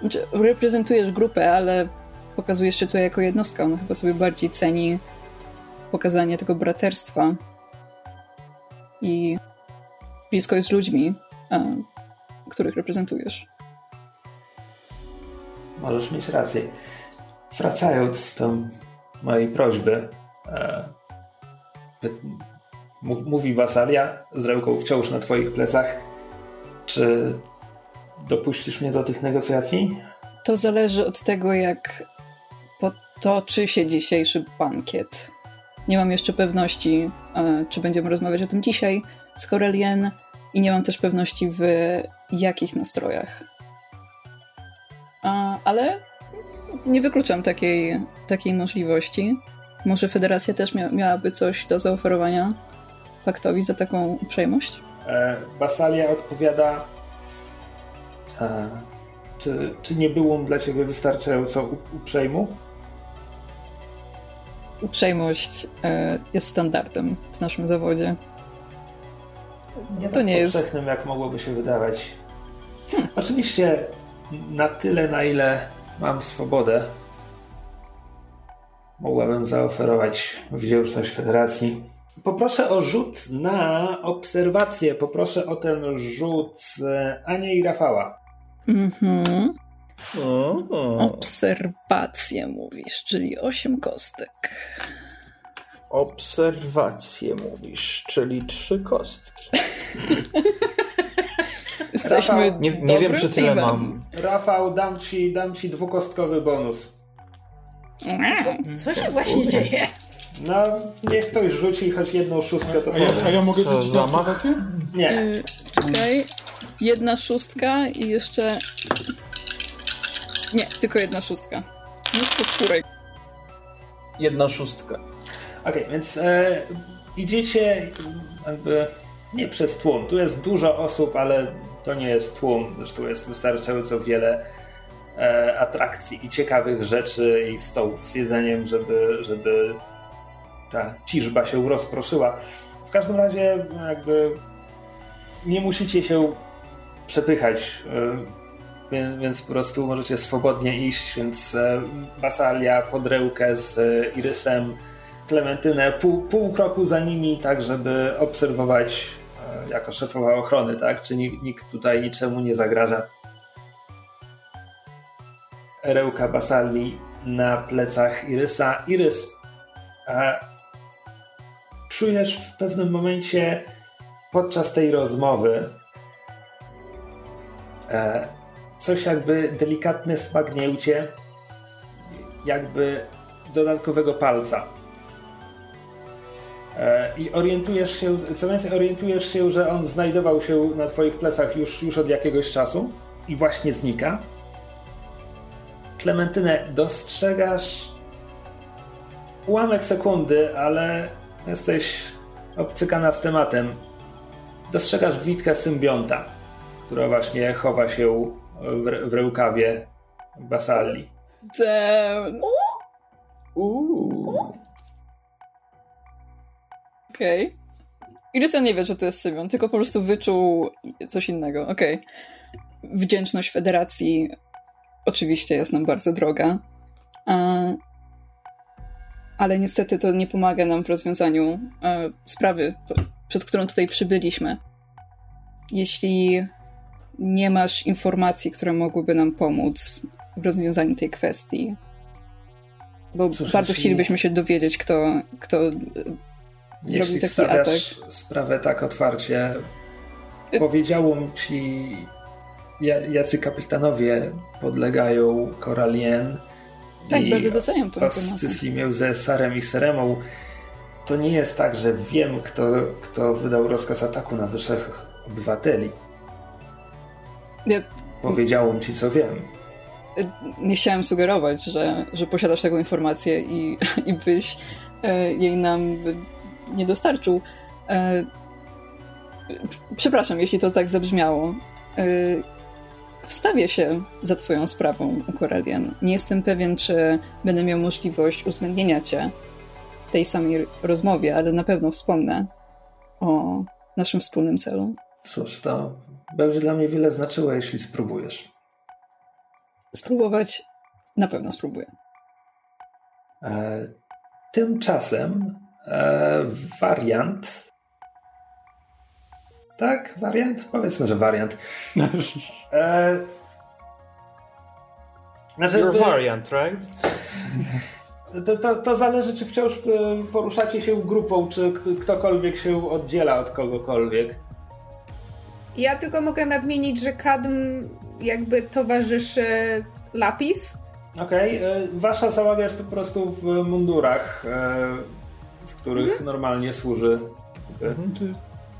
[0.00, 1.88] Znaczy, reprezentujesz grupę, ale
[2.36, 3.64] pokazujesz się tutaj jako jednostka.
[3.64, 4.98] Ona chyba sobie bardziej ceni
[5.92, 7.34] pokazanie tego braterstwa
[9.00, 9.38] i
[10.30, 11.14] blisko jest z ludźmi,
[11.50, 11.60] a,
[12.50, 13.46] których reprezentujesz.
[15.78, 16.62] Możesz mieć rację.
[17.58, 18.56] Wracając do
[19.22, 20.08] mojej prośby,
[20.46, 20.88] e,
[23.02, 26.00] mówi Basalia z ręką wciąż na twoich plecach,
[26.86, 27.34] czy
[28.28, 29.96] dopuścisz mnie do tych negocjacji?
[30.44, 32.02] To zależy od tego, jak
[32.80, 35.30] potoczy się dzisiejszy bankiet.
[35.88, 39.02] Nie mam jeszcze pewności, e, czy będziemy rozmawiać o tym dzisiaj
[39.36, 40.10] z Corelien
[40.54, 41.60] i nie mam też pewności w
[42.30, 43.44] jakich nastrojach.
[45.64, 45.98] Ale
[46.86, 49.36] nie wykluczam takiej, takiej możliwości.
[49.86, 52.52] Może Federacja też mia miałaby coś do zaoferowania
[53.24, 54.80] faktowi za taką uprzejmość?
[55.06, 56.84] E, Basalia odpowiada
[58.40, 58.68] e,
[59.38, 62.48] czy, czy nie było dla ciebie wystarczająco uprzejmu?
[64.82, 68.16] uprzejmość e, jest standardem w naszym zawodzie.
[70.00, 70.54] Nie to tak nie jest.
[70.56, 72.10] powszechnym, jak mogłoby się wydawać.
[72.90, 73.08] Hmm.
[73.16, 73.86] Oczywiście
[74.50, 75.60] na tyle, na ile
[76.00, 76.82] mam swobodę,
[79.00, 81.84] mogłabym zaoferować wdzięczność Federacji.
[82.24, 84.94] Poproszę o rzut na obserwację.
[84.94, 86.62] Poproszę o ten rzut
[87.24, 88.18] Ania i Rafała.
[88.68, 89.50] Mhm.
[90.98, 94.30] Obserwacje mówisz, czyli 8 kostek.
[95.90, 99.50] Obserwacje mówisz, czyli trzy kostki.
[101.92, 103.64] Jesteśmy nie, nie wiem, czy tyle teamem.
[103.64, 104.02] mam.
[104.12, 106.88] Rafał, dam ci, dam ci dwukostkowy bonus.
[107.98, 109.86] Co, co się właśnie dzieje?
[110.46, 110.64] No,
[111.10, 114.44] niech ktoś rzuci choć jedną szóstkę, to a, ja, a ja mogę rzucić zamach?
[114.94, 115.12] Nie.
[115.12, 115.42] Yy,
[115.74, 116.24] czekaj.
[116.80, 118.58] Jedna szóstka i jeszcze
[120.54, 121.62] nie, tylko jedna szóstka.
[122.14, 122.84] Mnóstwo czwórek.
[124.18, 124.94] Jedna szóstka.
[125.64, 126.62] Okej, okay, więc e,
[127.16, 127.90] idziecie
[128.46, 128.86] jakby
[129.34, 130.06] nie przez tłum.
[130.06, 131.46] Tu jest dużo osób, ale
[131.84, 132.74] to nie jest tłum.
[132.78, 134.46] Zresztą jest wystarczająco wiele
[135.18, 139.74] e, atrakcji i ciekawych rzeczy i stołów z jedzeniem, żeby, żeby
[140.72, 142.36] ta ciżba się rozproszyła.
[142.86, 144.34] W każdym razie jakby
[145.46, 146.32] nie musicie się
[147.06, 147.82] przepychać.
[147.86, 148.40] E,
[149.18, 151.82] więc po prostu możecie swobodnie iść, więc e,
[152.22, 154.76] Basalia, Podrełkę z e, Irysem,
[155.28, 159.06] Klementynę pół, pół kroku za nimi, tak żeby obserwować
[159.66, 161.02] e, jako szefowa ochrony, tak?
[161.02, 163.02] Czy nikt tutaj niczemu nie zagraża.
[165.84, 168.82] Erełka Basali na plecach Irysa.
[168.86, 169.26] Irys,
[170.06, 170.40] a
[171.90, 173.64] czujesz w pewnym momencie
[174.32, 175.68] podczas tej rozmowy
[178.78, 181.08] coś jakby delikatne smagnięcie,
[182.46, 183.06] jakby
[183.54, 184.66] dodatkowego palca.
[186.78, 191.56] E, I orientujesz się, co więcej, orientujesz się, że on znajdował się na twoich plecach
[191.56, 192.90] już, już od jakiegoś czasu
[193.28, 194.18] i właśnie znika.
[195.98, 197.88] Klementynę, dostrzegasz
[199.46, 201.08] ułamek sekundy, ale
[201.46, 202.02] jesteś
[202.56, 203.74] obcykana z tematem.
[204.72, 206.24] Dostrzegasz witkę symbionta,
[206.86, 208.30] która właśnie chowa się
[208.60, 209.86] w, w rękawie
[210.40, 211.08] Basalli.
[211.58, 212.40] Damn.
[213.54, 214.54] Uuu.
[217.10, 217.46] Okej.
[217.46, 217.60] Okay.
[218.34, 220.70] Irysen nie wie, że to jest Symion, tylko po prostu wyczuł
[221.08, 221.68] coś innego.
[221.68, 221.94] Okej.
[221.94, 222.96] Okay.
[222.96, 224.30] Wdzięczność Federacji
[225.06, 226.58] oczywiście jest nam bardzo droga.
[229.40, 232.74] Ale niestety to nie pomaga nam w rozwiązaniu e, sprawy,
[233.28, 234.56] przed którą tutaj przybyliśmy.
[235.72, 236.46] Jeśli
[237.18, 240.06] nie masz informacji, które mogłyby nam pomóc
[240.36, 241.76] w rozwiązaniu tej kwestii,
[243.14, 245.60] bo Cóż, bardzo chcielibyśmy się dowiedzieć, kto, kto
[246.86, 248.12] jeśli zrobił taki atak.
[248.12, 249.54] sprawę tak otwarcie,
[250.54, 251.96] y- powiedziałam ci,
[253.10, 256.36] jacy kapitanowie podlegają Koralien.
[257.10, 258.10] Tak, bardzo doceniam to.
[258.10, 260.20] Z ze Sarem i Seremą.
[261.06, 262.62] To nie jest tak, że wiem, kto,
[263.02, 264.90] kto wydał rozkaz ataku na wyższych
[265.26, 265.90] obywateli.
[267.66, 267.82] Nie.
[268.22, 269.28] Powiedziałam ci, co wiem.
[270.58, 274.56] Nie chciałem sugerować, że, że posiadasz taką informację i, i byś
[275.02, 275.96] e, jej nam
[276.74, 277.40] nie dostarczył.
[277.88, 278.24] E,
[279.96, 281.54] przepraszam, jeśli to tak zabrzmiało.
[281.98, 282.04] E,
[283.30, 285.94] wstawię się za Twoją sprawą, Corelian.
[286.02, 289.30] Nie jestem pewien, czy będę miał możliwość uwzględnienia Cię
[290.06, 292.46] w tej samej rozmowie, ale na pewno wspomnę
[293.20, 293.62] o
[293.96, 294.94] naszym wspólnym celu.
[295.24, 295.92] Cóż, to
[296.36, 298.52] będzie dla mnie wiele znaczyło, jeśli spróbujesz.
[299.96, 300.62] Spróbować
[301.16, 301.86] na pewno spróbuję.
[303.42, 303.86] E,
[304.52, 306.44] tymczasem e,
[306.80, 307.69] wariant.
[309.80, 310.64] Tak, wariant?
[310.72, 311.56] Powiedzmy, że wariant.
[312.72, 313.18] E,
[315.56, 316.88] znaczy, You're variant, right?
[318.46, 319.80] To, to, to, zależy, czy wciąż e,
[320.32, 324.34] poruszacie się grupą, czy ktokolwiek się oddziela od kogokolwiek.
[325.76, 327.88] Ja tylko mogę nadmienić, że Kadm
[328.20, 329.44] jakby towarzyszy
[330.14, 330.74] Lapis.
[331.20, 331.68] Okej, okay.
[331.68, 334.76] E, wasza załoga jest po prostu w mundurach, e,
[335.66, 336.24] w których mhm.
[336.24, 337.18] normalnie służy.
[337.82, 338.14] Mhm.
[338.14, 338.32] Czy...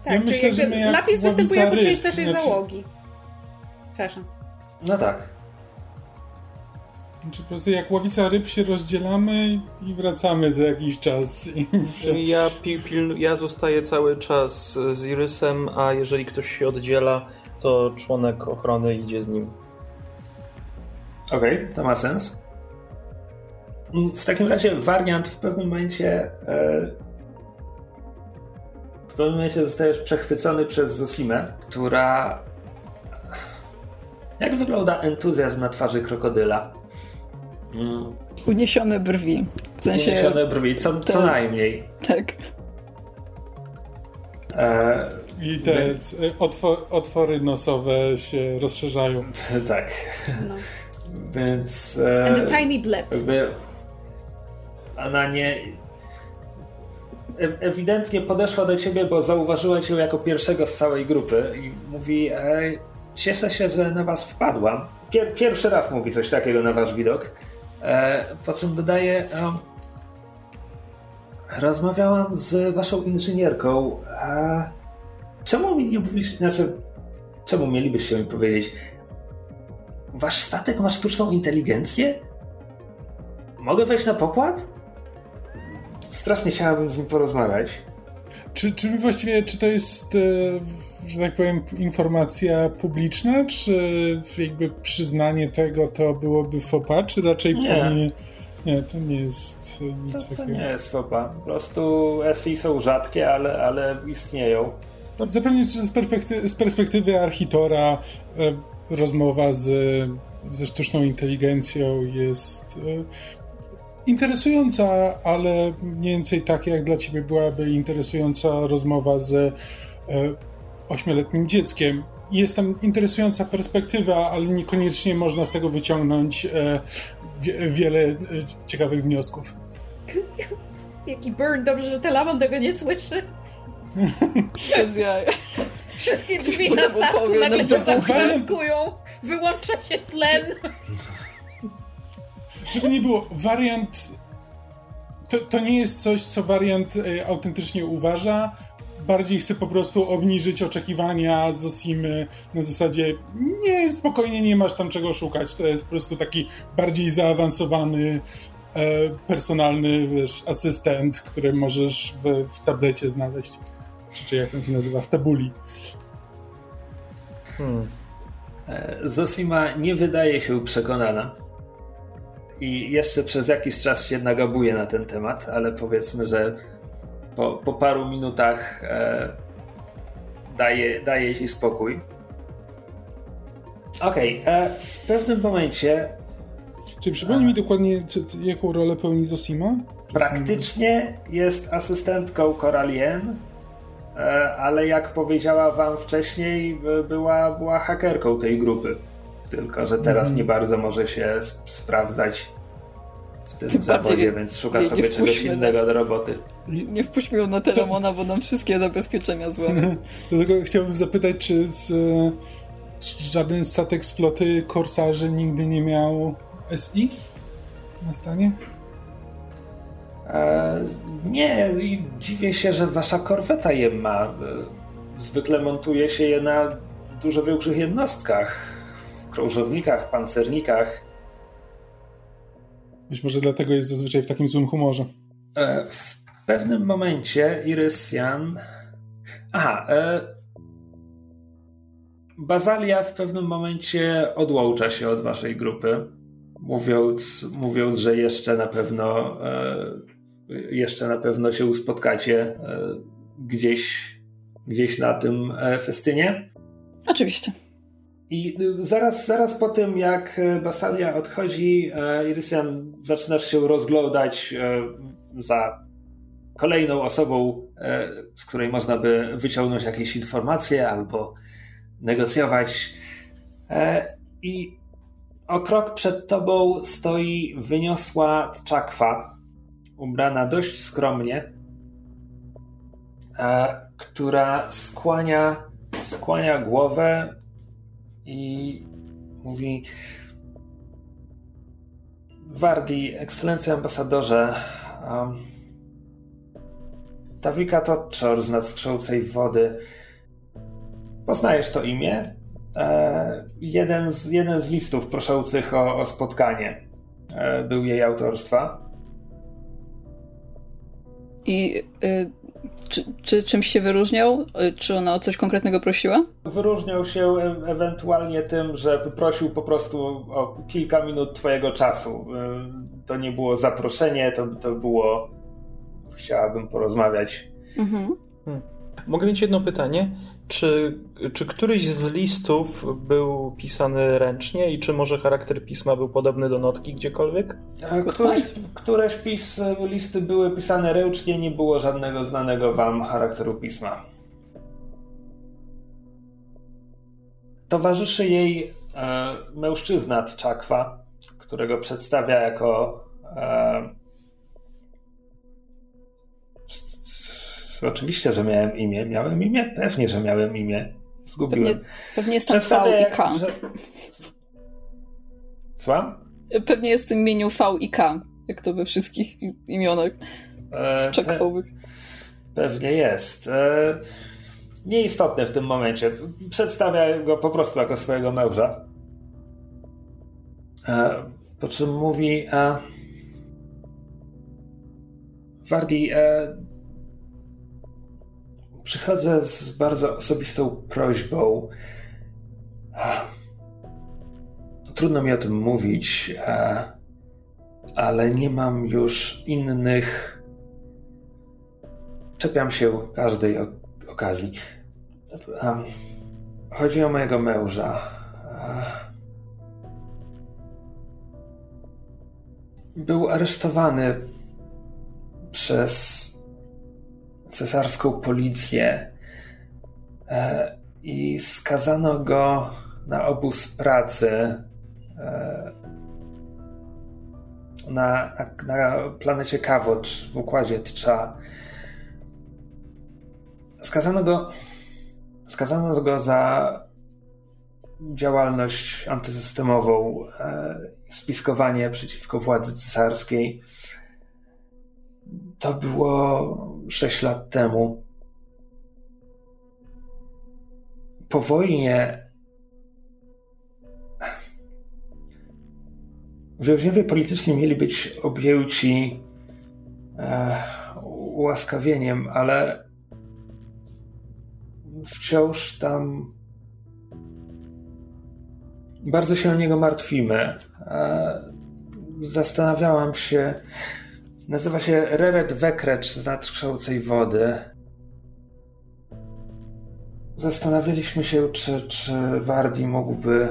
[0.05, 2.45] Tak, ja myślę, że Lapis występuje jako część naszej znaczy...
[2.45, 2.85] załogi.
[3.93, 4.25] Przepraszam.
[4.83, 5.29] No tak.
[7.31, 11.49] Czy po prostu jak ławica ryb się rozdzielamy i wracamy za jakiś czas.
[12.15, 17.27] Ja, pil, ja zostaję cały czas z Irysem, a jeżeli ktoś się oddziela,
[17.61, 19.51] to członek ochrony idzie z nim.
[21.33, 22.41] Okej, okay, to ma sens.
[24.17, 26.91] W takim razie wariant w pewnym momencie e,
[29.11, 32.39] w pewnym momencie zostajesz przechwycony przez Zosimę, która
[34.41, 36.73] jak wygląda entuzjazm na twarzy krokodyla?
[37.75, 38.17] Mm.
[38.47, 39.47] Uniesione brwi.
[39.81, 40.11] W sensie...
[40.11, 41.85] Uniesione brwi, co, co najmniej.
[42.07, 42.33] Tak.
[44.57, 45.09] E,
[45.43, 45.75] I te
[46.19, 46.33] my...
[46.91, 49.25] otwory nosowe się rozszerzają.
[49.69, 49.91] tak.
[50.49, 50.55] No.
[51.35, 51.99] Więc...
[51.99, 53.07] E, And a tiny blip.
[54.97, 55.57] Ona nie...
[57.41, 62.31] Ewidentnie podeszła do ciebie, bo zauważyła cię jako pierwszego z całej grupy i mówi
[63.15, 64.87] cieszę się, że na was wpadłam.
[65.11, 67.31] Pier pierwszy raz mówi coś takiego na wasz widok.
[67.83, 69.25] E, po czym dodaje
[71.59, 74.01] rozmawiałam z waszą inżynierką.
[74.23, 74.63] A
[75.45, 76.73] czemu mi nie mówisz, znaczy
[77.45, 78.73] czemu mielibyście mi powiedzieć
[80.15, 82.19] wasz statek ma sztuczną inteligencję?
[83.59, 84.67] Mogę wejść na pokład?
[86.11, 87.71] Strasznie chciałabym z nim porozmawiać.
[88.55, 95.49] Czy, czy właściwie, czy to jest, e, że tak powiem, informacja publiczna, czy jakby przyznanie
[95.49, 97.75] tego to byłoby FOPA, czy raczej nie.
[97.75, 98.11] powinien...
[98.67, 100.43] Nie, to nie jest nic to, takiego.
[100.43, 101.25] To nie jest FOPA.
[101.25, 104.73] Po prostu SI są rzadkie, ale, ale istnieją.
[105.29, 107.99] Zapewne, że z perspektywy, z perspektywy architora
[108.39, 109.71] e, rozmowa z,
[110.51, 113.05] ze sztuczną inteligencją jest e,
[114.07, 114.89] interesująca,
[115.25, 119.53] ale mniej więcej tak jak dla ciebie byłaby interesująca rozmowa z e,
[120.89, 122.03] ośmioletnim dzieckiem.
[122.33, 126.81] Jest tam interesująca perspektywa, ale niekoniecznie można z tego wyciągnąć e,
[127.71, 128.17] wiele e,
[128.67, 129.57] ciekawych wniosków.
[131.07, 133.23] Jaki burn, dobrze, że Telamon tego nie słyszy.
[134.77, 134.99] Bez.
[135.97, 138.75] Wszystkie drzwi na statku nagle się zatrzaskują,
[139.23, 140.43] wyłącza się tlen.
[142.75, 144.13] Żeby nie było, wariant.
[145.29, 148.57] To, to nie jest coś, co wariant y, autentycznie uważa.
[149.07, 153.15] Bardziej chce po prostu obniżyć oczekiwania z Osimy na zasadzie
[153.63, 155.55] nie, spokojnie, nie masz tam czego szukać.
[155.55, 158.21] To jest po prostu taki bardziej zaawansowany,
[158.75, 163.59] e, personalny wiesz, asystent, który możesz w, w tablecie znaleźć.
[164.27, 165.01] Czy jak on się nazywa?
[165.01, 165.53] W tabuli.
[167.59, 167.87] Hmm.
[169.05, 171.35] Zosima nie wydaje się przekonana
[172.61, 176.57] i jeszcze przez jakiś czas się nagabuje na ten temat, ale powiedzmy, że
[177.37, 179.29] po, po paru minutach e,
[180.57, 182.01] daje, daje ci spokój.
[184.01, 186.09] Okej, okay, w pewnym momencie.
[187.01, 189.75] Czy przypomnij mi dokładnie, co, jaką rolę pełni Zosima?
[190.13, 193.37] Praktycznie jest asystentką Coralien,
[194.17, 198.97] e, ale jak powiedziała wam wcześniej, była, była hakerką tej grupy.
[199.51, 200.37] Tylko, że teraz mm.
[200.37, 202.49] nie bardzo może się sprawdzać
[203.45, 205.87] w tym Tym zawodzie, bardziej, więc szuka nie, sobie nie czegoś innego na...
[205.87, 206.39] do roboty.
[206.69, 209.97] Nie wpuśćmy ją na Telemona, bo nam wszystkie zabezpieczenia złamy.
[210.31, 211.93] Dlatego chciałbym zapytać, czy z,
[213.19, 216.35] żaden statek z floty korsarzy nigdy nie miał
[216.77, 217.11] SI
[218.07, 218.53] na stanie?
[220.27, 220.85] E,
[221.25, 221.71] nie,
[222.19, 224.25] dziwię się, że wasza korweta je ma.
[224.25, 224.31] E,
[225.19, 226.77] zwykle montuje się je na
[227.23, 228.70] dużo większych jednostkach.
[229.31, 231.05] Krążownikach, pancernikach.
[233.11, 235.05] Być może dlatego jest zazwyczaj w takim złym humorze.
[235.57, 238.59] E, w pewnym momencie Irysian.
[239.53, 240.21] Aha, e...
[242.39, 246.07] Bazalia w pewnym momencie odłącza się od waszej grupy,
[246.61, 250.01] mówiąc, mówiąc że jeszcze na pewno e...
[250.71, 252.57] jeszcze na pewno się spotkacie e...
[253.39, 254.15] gdzieś,
[254.67, 256.51] gdzieś na tym e, festynie.
[257.07, 257.53] Oczywiście.
[258.31, 264.83] I zaraz, zaraz po tym, jak Basalia odchodzi, e, Irysian zaczynasz się rozglądać e,
[265.43, 265.85] za
[266.59, 271.35] kolejną osobą, e, z której można by wyciągnąć jakieś informacje albo
[272.01, 272.95] negocjować.
[274.43, 274.79] I
[275.49, 279.37] o krok przed tobą stoi wyniosła czakwa,
[279.97, 281.53] ubrana dość skromnie,
[283.97, 285.57] która skłania,
[286.01, 287.40] skłania głowę
[288.27, 288.87] i
[289.45, 289.85] mówi
[292.47, 294.55] Wardi, ekscelencjo ambasadorze,
[295.11, 295.35] um,
[297.41, 299.79] Tawika Totczor z nadskrzącej wody.
[301.27, 302.23] Poznajesz to imię?
[302.77, 306.89] E, jeden, z, jeden z listów proszących o, o spotkanie
[307.35, 308.91] e, był jej autorstwa.
[311.45, 312.31] I y,
[312.89, 314.41] czy, czy, czymś się wyróżniał?
[314.41, 316.25] Y, czy ona o coś konkretnego prosiła?
[316.45, 322.27] Wyróżniał się e ewentualnie tym, że prosił po prostu o kilka minut Twojego czasu.
[323.01, 325.31] Y, to nie było zaproszenie, to, to było.
[326.15, 327.49] Chciałabym porozmawiać.
[327.79, 328.17] Mhm.
[328.45, 328.63] Hmm.
[329.07, 330.11] Mogę mieć jedno pytanie.
[330.51, 330.99] Czy,
[331.33, 336.59] czy któryś z listów był pisany ręcznie i czy może charakter pisma był podobny do
[336.59, 337.57] notki gdziekolwiek?
[337.83, 338.41] E, któreś,
[338.75, 344.05] któreś pis, listy były pisane ręcznie, nie było żadnego znanego wam charakteru pisma.
[347.69, 351.05] Towarzyszy jej e, mężczyzna Tczakwa,
[351.39, 353.05] którego przedstawia jako
[353.37, 354.00] e,
[357.83, 359.07] Oczywiście, że miałem imię.
[359.07, 359.75] Miałem imię?
[359.77, 360.95] Pewnie, że miałem imię.
[361.25, 361.75] Zgubiłem.
[361.75, 363.35] Pewnie, pewnie jest tam V i K.
[363.35, 363.47] Że...
[365.77, 366.15] Słucham?
[366.67, 369.37] Pewnie jest w tym imieniu V i K, jak to we wszystkich
[369.69, 370.13] imionach
[370.73, 371.67] e, czekwowych.
[371.67, 371.81] Pe
[372.55, 373.49] pewnie jest.
[373.49, 373.99] E,
[374.87, 376.11] nieistotne w tym momencie.
[376.51, 378.85] Przedstawia go po prostu jako swojego męża.
[380.89, 381.15] E,
[381.61, 382.47] po czym mówi...
[382.53, 382.77] E,
[385.71, 386.57] Wardi, e,
[388.91, 391.69] przychodzę z bardzo osobistą prośbą.
[394.95, 396.85] Trudno mi o tym mówić, e,
[397.97, 400.43] ale nie mam już innych.
[402.39, 403.57] Czepiam się każdej
[404.09, 404.53] okazji.
[406.71, 408.01] Chodzi o mojego męża.
[412.97, 414.21] Był aresztowany
[415.51, 416.40] przez
[417.51, 419.13] cesarską policję
[420.29, 422.71] e, i skazano go
[423.07, 424.31] na obóz pracy
[425.19, 425.73] e,
[427.91, 428.33] na,
[428.67, 431.37] na, na planecie Kawocz w układzie Trza.
[433.81, 434.51] Skazano go,
[435.49, 436.91] skazano go za
[438.15, 443.63] działalność antysystemową, e, spiskowanie przeciwko władzy cesarskiej.
[445.61, 446.57] To było
[446.89, 448.03] 6 lat temu.
[451.29, 452.27] Po wojnie
[456.61, 459.23] więźniowie polityczni mieli być objęci
[460.19, 460.57] e,
[462.33, 462.85] ale
[465.07, 466.33] wciąż tam
[469.03, 470.59] bardzo się o niego martwimy.
[470.81, 471.53] E,
[472.21, 473.55] zastanawiałam się,
[474.51, 477.55] Nazywa się Reret Wekrecz z nadkształcej wody.
[480.37, 483.49] Zastanawialiśmy się, czy, czy Wardi mógłby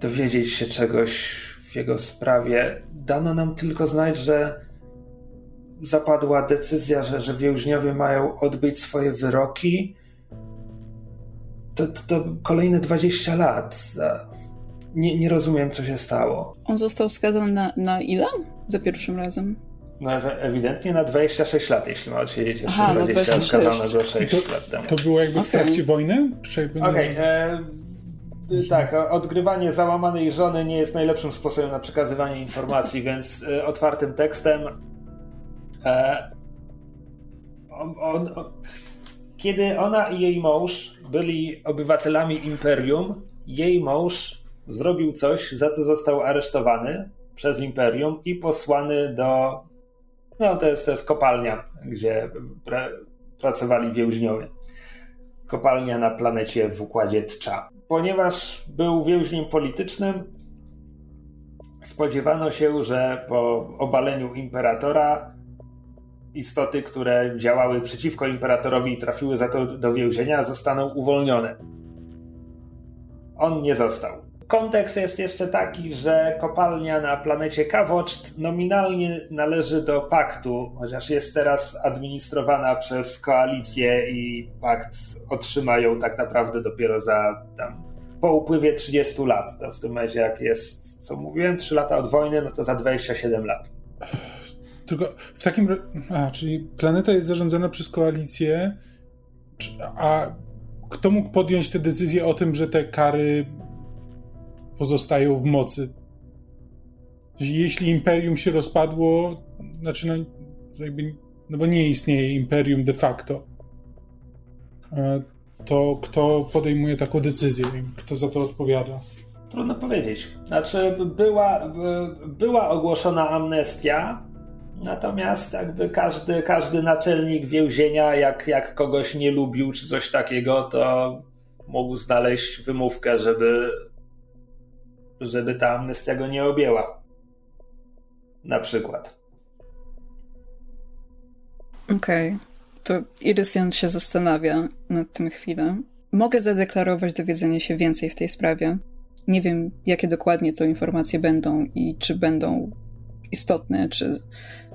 [0.00, 1.36] dowiedzieć się czegoś
[1.70, 2.82] w jego sprawie.
[2.92, 4.60] Dano nam tylko znać, że
[5.82, 9.96] zapadła decyzja, że, że więźniowie mają odbyć swoje wyroki.
[11.74, 13.92] To, to, to kolejne 20 lat.
[14.94, 16.54] Nie, nie rozumiem, co się stało.
[16.64, 18.26] On został skazany na, na ile?
[18.70, 19.56] Za pierwszym razem.
[20.00, 20.10] No
[20.40, 23.46] ewidentnie na 26 lat, jeśli ma jeszcze Aha, no 20, 26.
[23.48, 24.84] skazano go 6 To- lat temu.
[24.88, 26.30] To było jakby w trakcie wojny?
[26.42, 27.58] Czy jakby Okej, e,
[28.52, 34.14] y, tak, odgrywanie załamanej żony nie jest najlepszym sposobem na przekazywanie informacji, więc e, otwartym
[34.14, 34.60] tekstem
[35.84, 36.30] e,
[37.70, 38.52] on, on, on,
[39.36, 46.20] kiedy ona i jej mąż byli obywatelami imperium, jej mąż zrobił coś, za co został
[46.20, 47.10] aresztowany
[47.40, 49.60] przez imperium i posłany do.
[50.40, 52.30] No, to jest, to jest kopalnia, gdzie
[52.64, 52.88] pra,
[53.40, 54.48] pracowali więźniowie
[55.46, 57.68] kopalnia na planecie w układzie Tcza.
[57.88, 60.24] Ponieważ był więźniem politycznym,
[61.82, 65.34] spodziewano się, że po obaleniu imperatora
[66.34, 71.56] istoty, które działały przeciwko imperatorowi i trafiły za to do więzienia, zostaną uwolnione.
[73.36, 74.29] On nie został.
[74.50, 81.34] Kontekst jest jeszcze taki, że kopalnia na planecie Kawoczt nominalnie należy do paktu, chociaż jest
[81.34, 84.96] teraz administrowana przez koalicję i pakt
[85.28, 87.82] otrzymają tak naprawdę dopiero za tam
[88.20, 89.58] po upływie 30 lat.
[89.58, 92.74] To w tym momencie, jak jest, co mówiłem, 3 lata od wojny, no to za
[92.74, 93.70] 27 lat.
[94.86, 95.04] Tylko
[95.34, 95.68] w takim.
[96.10, 98.76] A, czyli planeta jest zarządzana przez koalicję.
[99.80, 100.26] A
[100.88, 103.46] kto mógł podjąć tę decyzję o tym, że te kary
[104.80, 105.92] pozostają w mocy?
[107.40, 109.42] Jeśli imperium się rozpadło,
[109.80, 110.14] znaczy, no,
[110.78, 111.14] jakby,
[111.50, 113.42] no bo nie istnieje imperium de facto,
[114.92, 115.22] e,
[115.64, 117.66] to kto podejmuje taką decyzję?
[117.96, 119.00] Kto za to odpowiada?
[119.50, 120.28] Trudno powiedzieć.
[120.46, 121.72] Znaczy, była,
[122.26, 124.22] była ogłoszona amnestia,
[124.84, 131.22] natomiast jakby każdy, każdy naczelnik więzienia, jak, jak kogoś nie lubił czy coś takiego, to
[131.68, 133.70] mógł znaleźć wymówkę, żeby,
[135.20, 137.02] żeby ta amnestia go nie objęła.
[138.44, 139.20] Na przykład.
[141.96, 142.38] Okej.
[142.84, 145.76] To Irysian się zastanawia nad tym chwilę.
[146.12, 148.78] Mogę zadeklarować dowiedzenie się więcej w tej sprawie.
[149.28, 152.70] Nie wiem, jakie dokładnie to informacje będą i czy będą
[153.32, 154.10] istotne, czy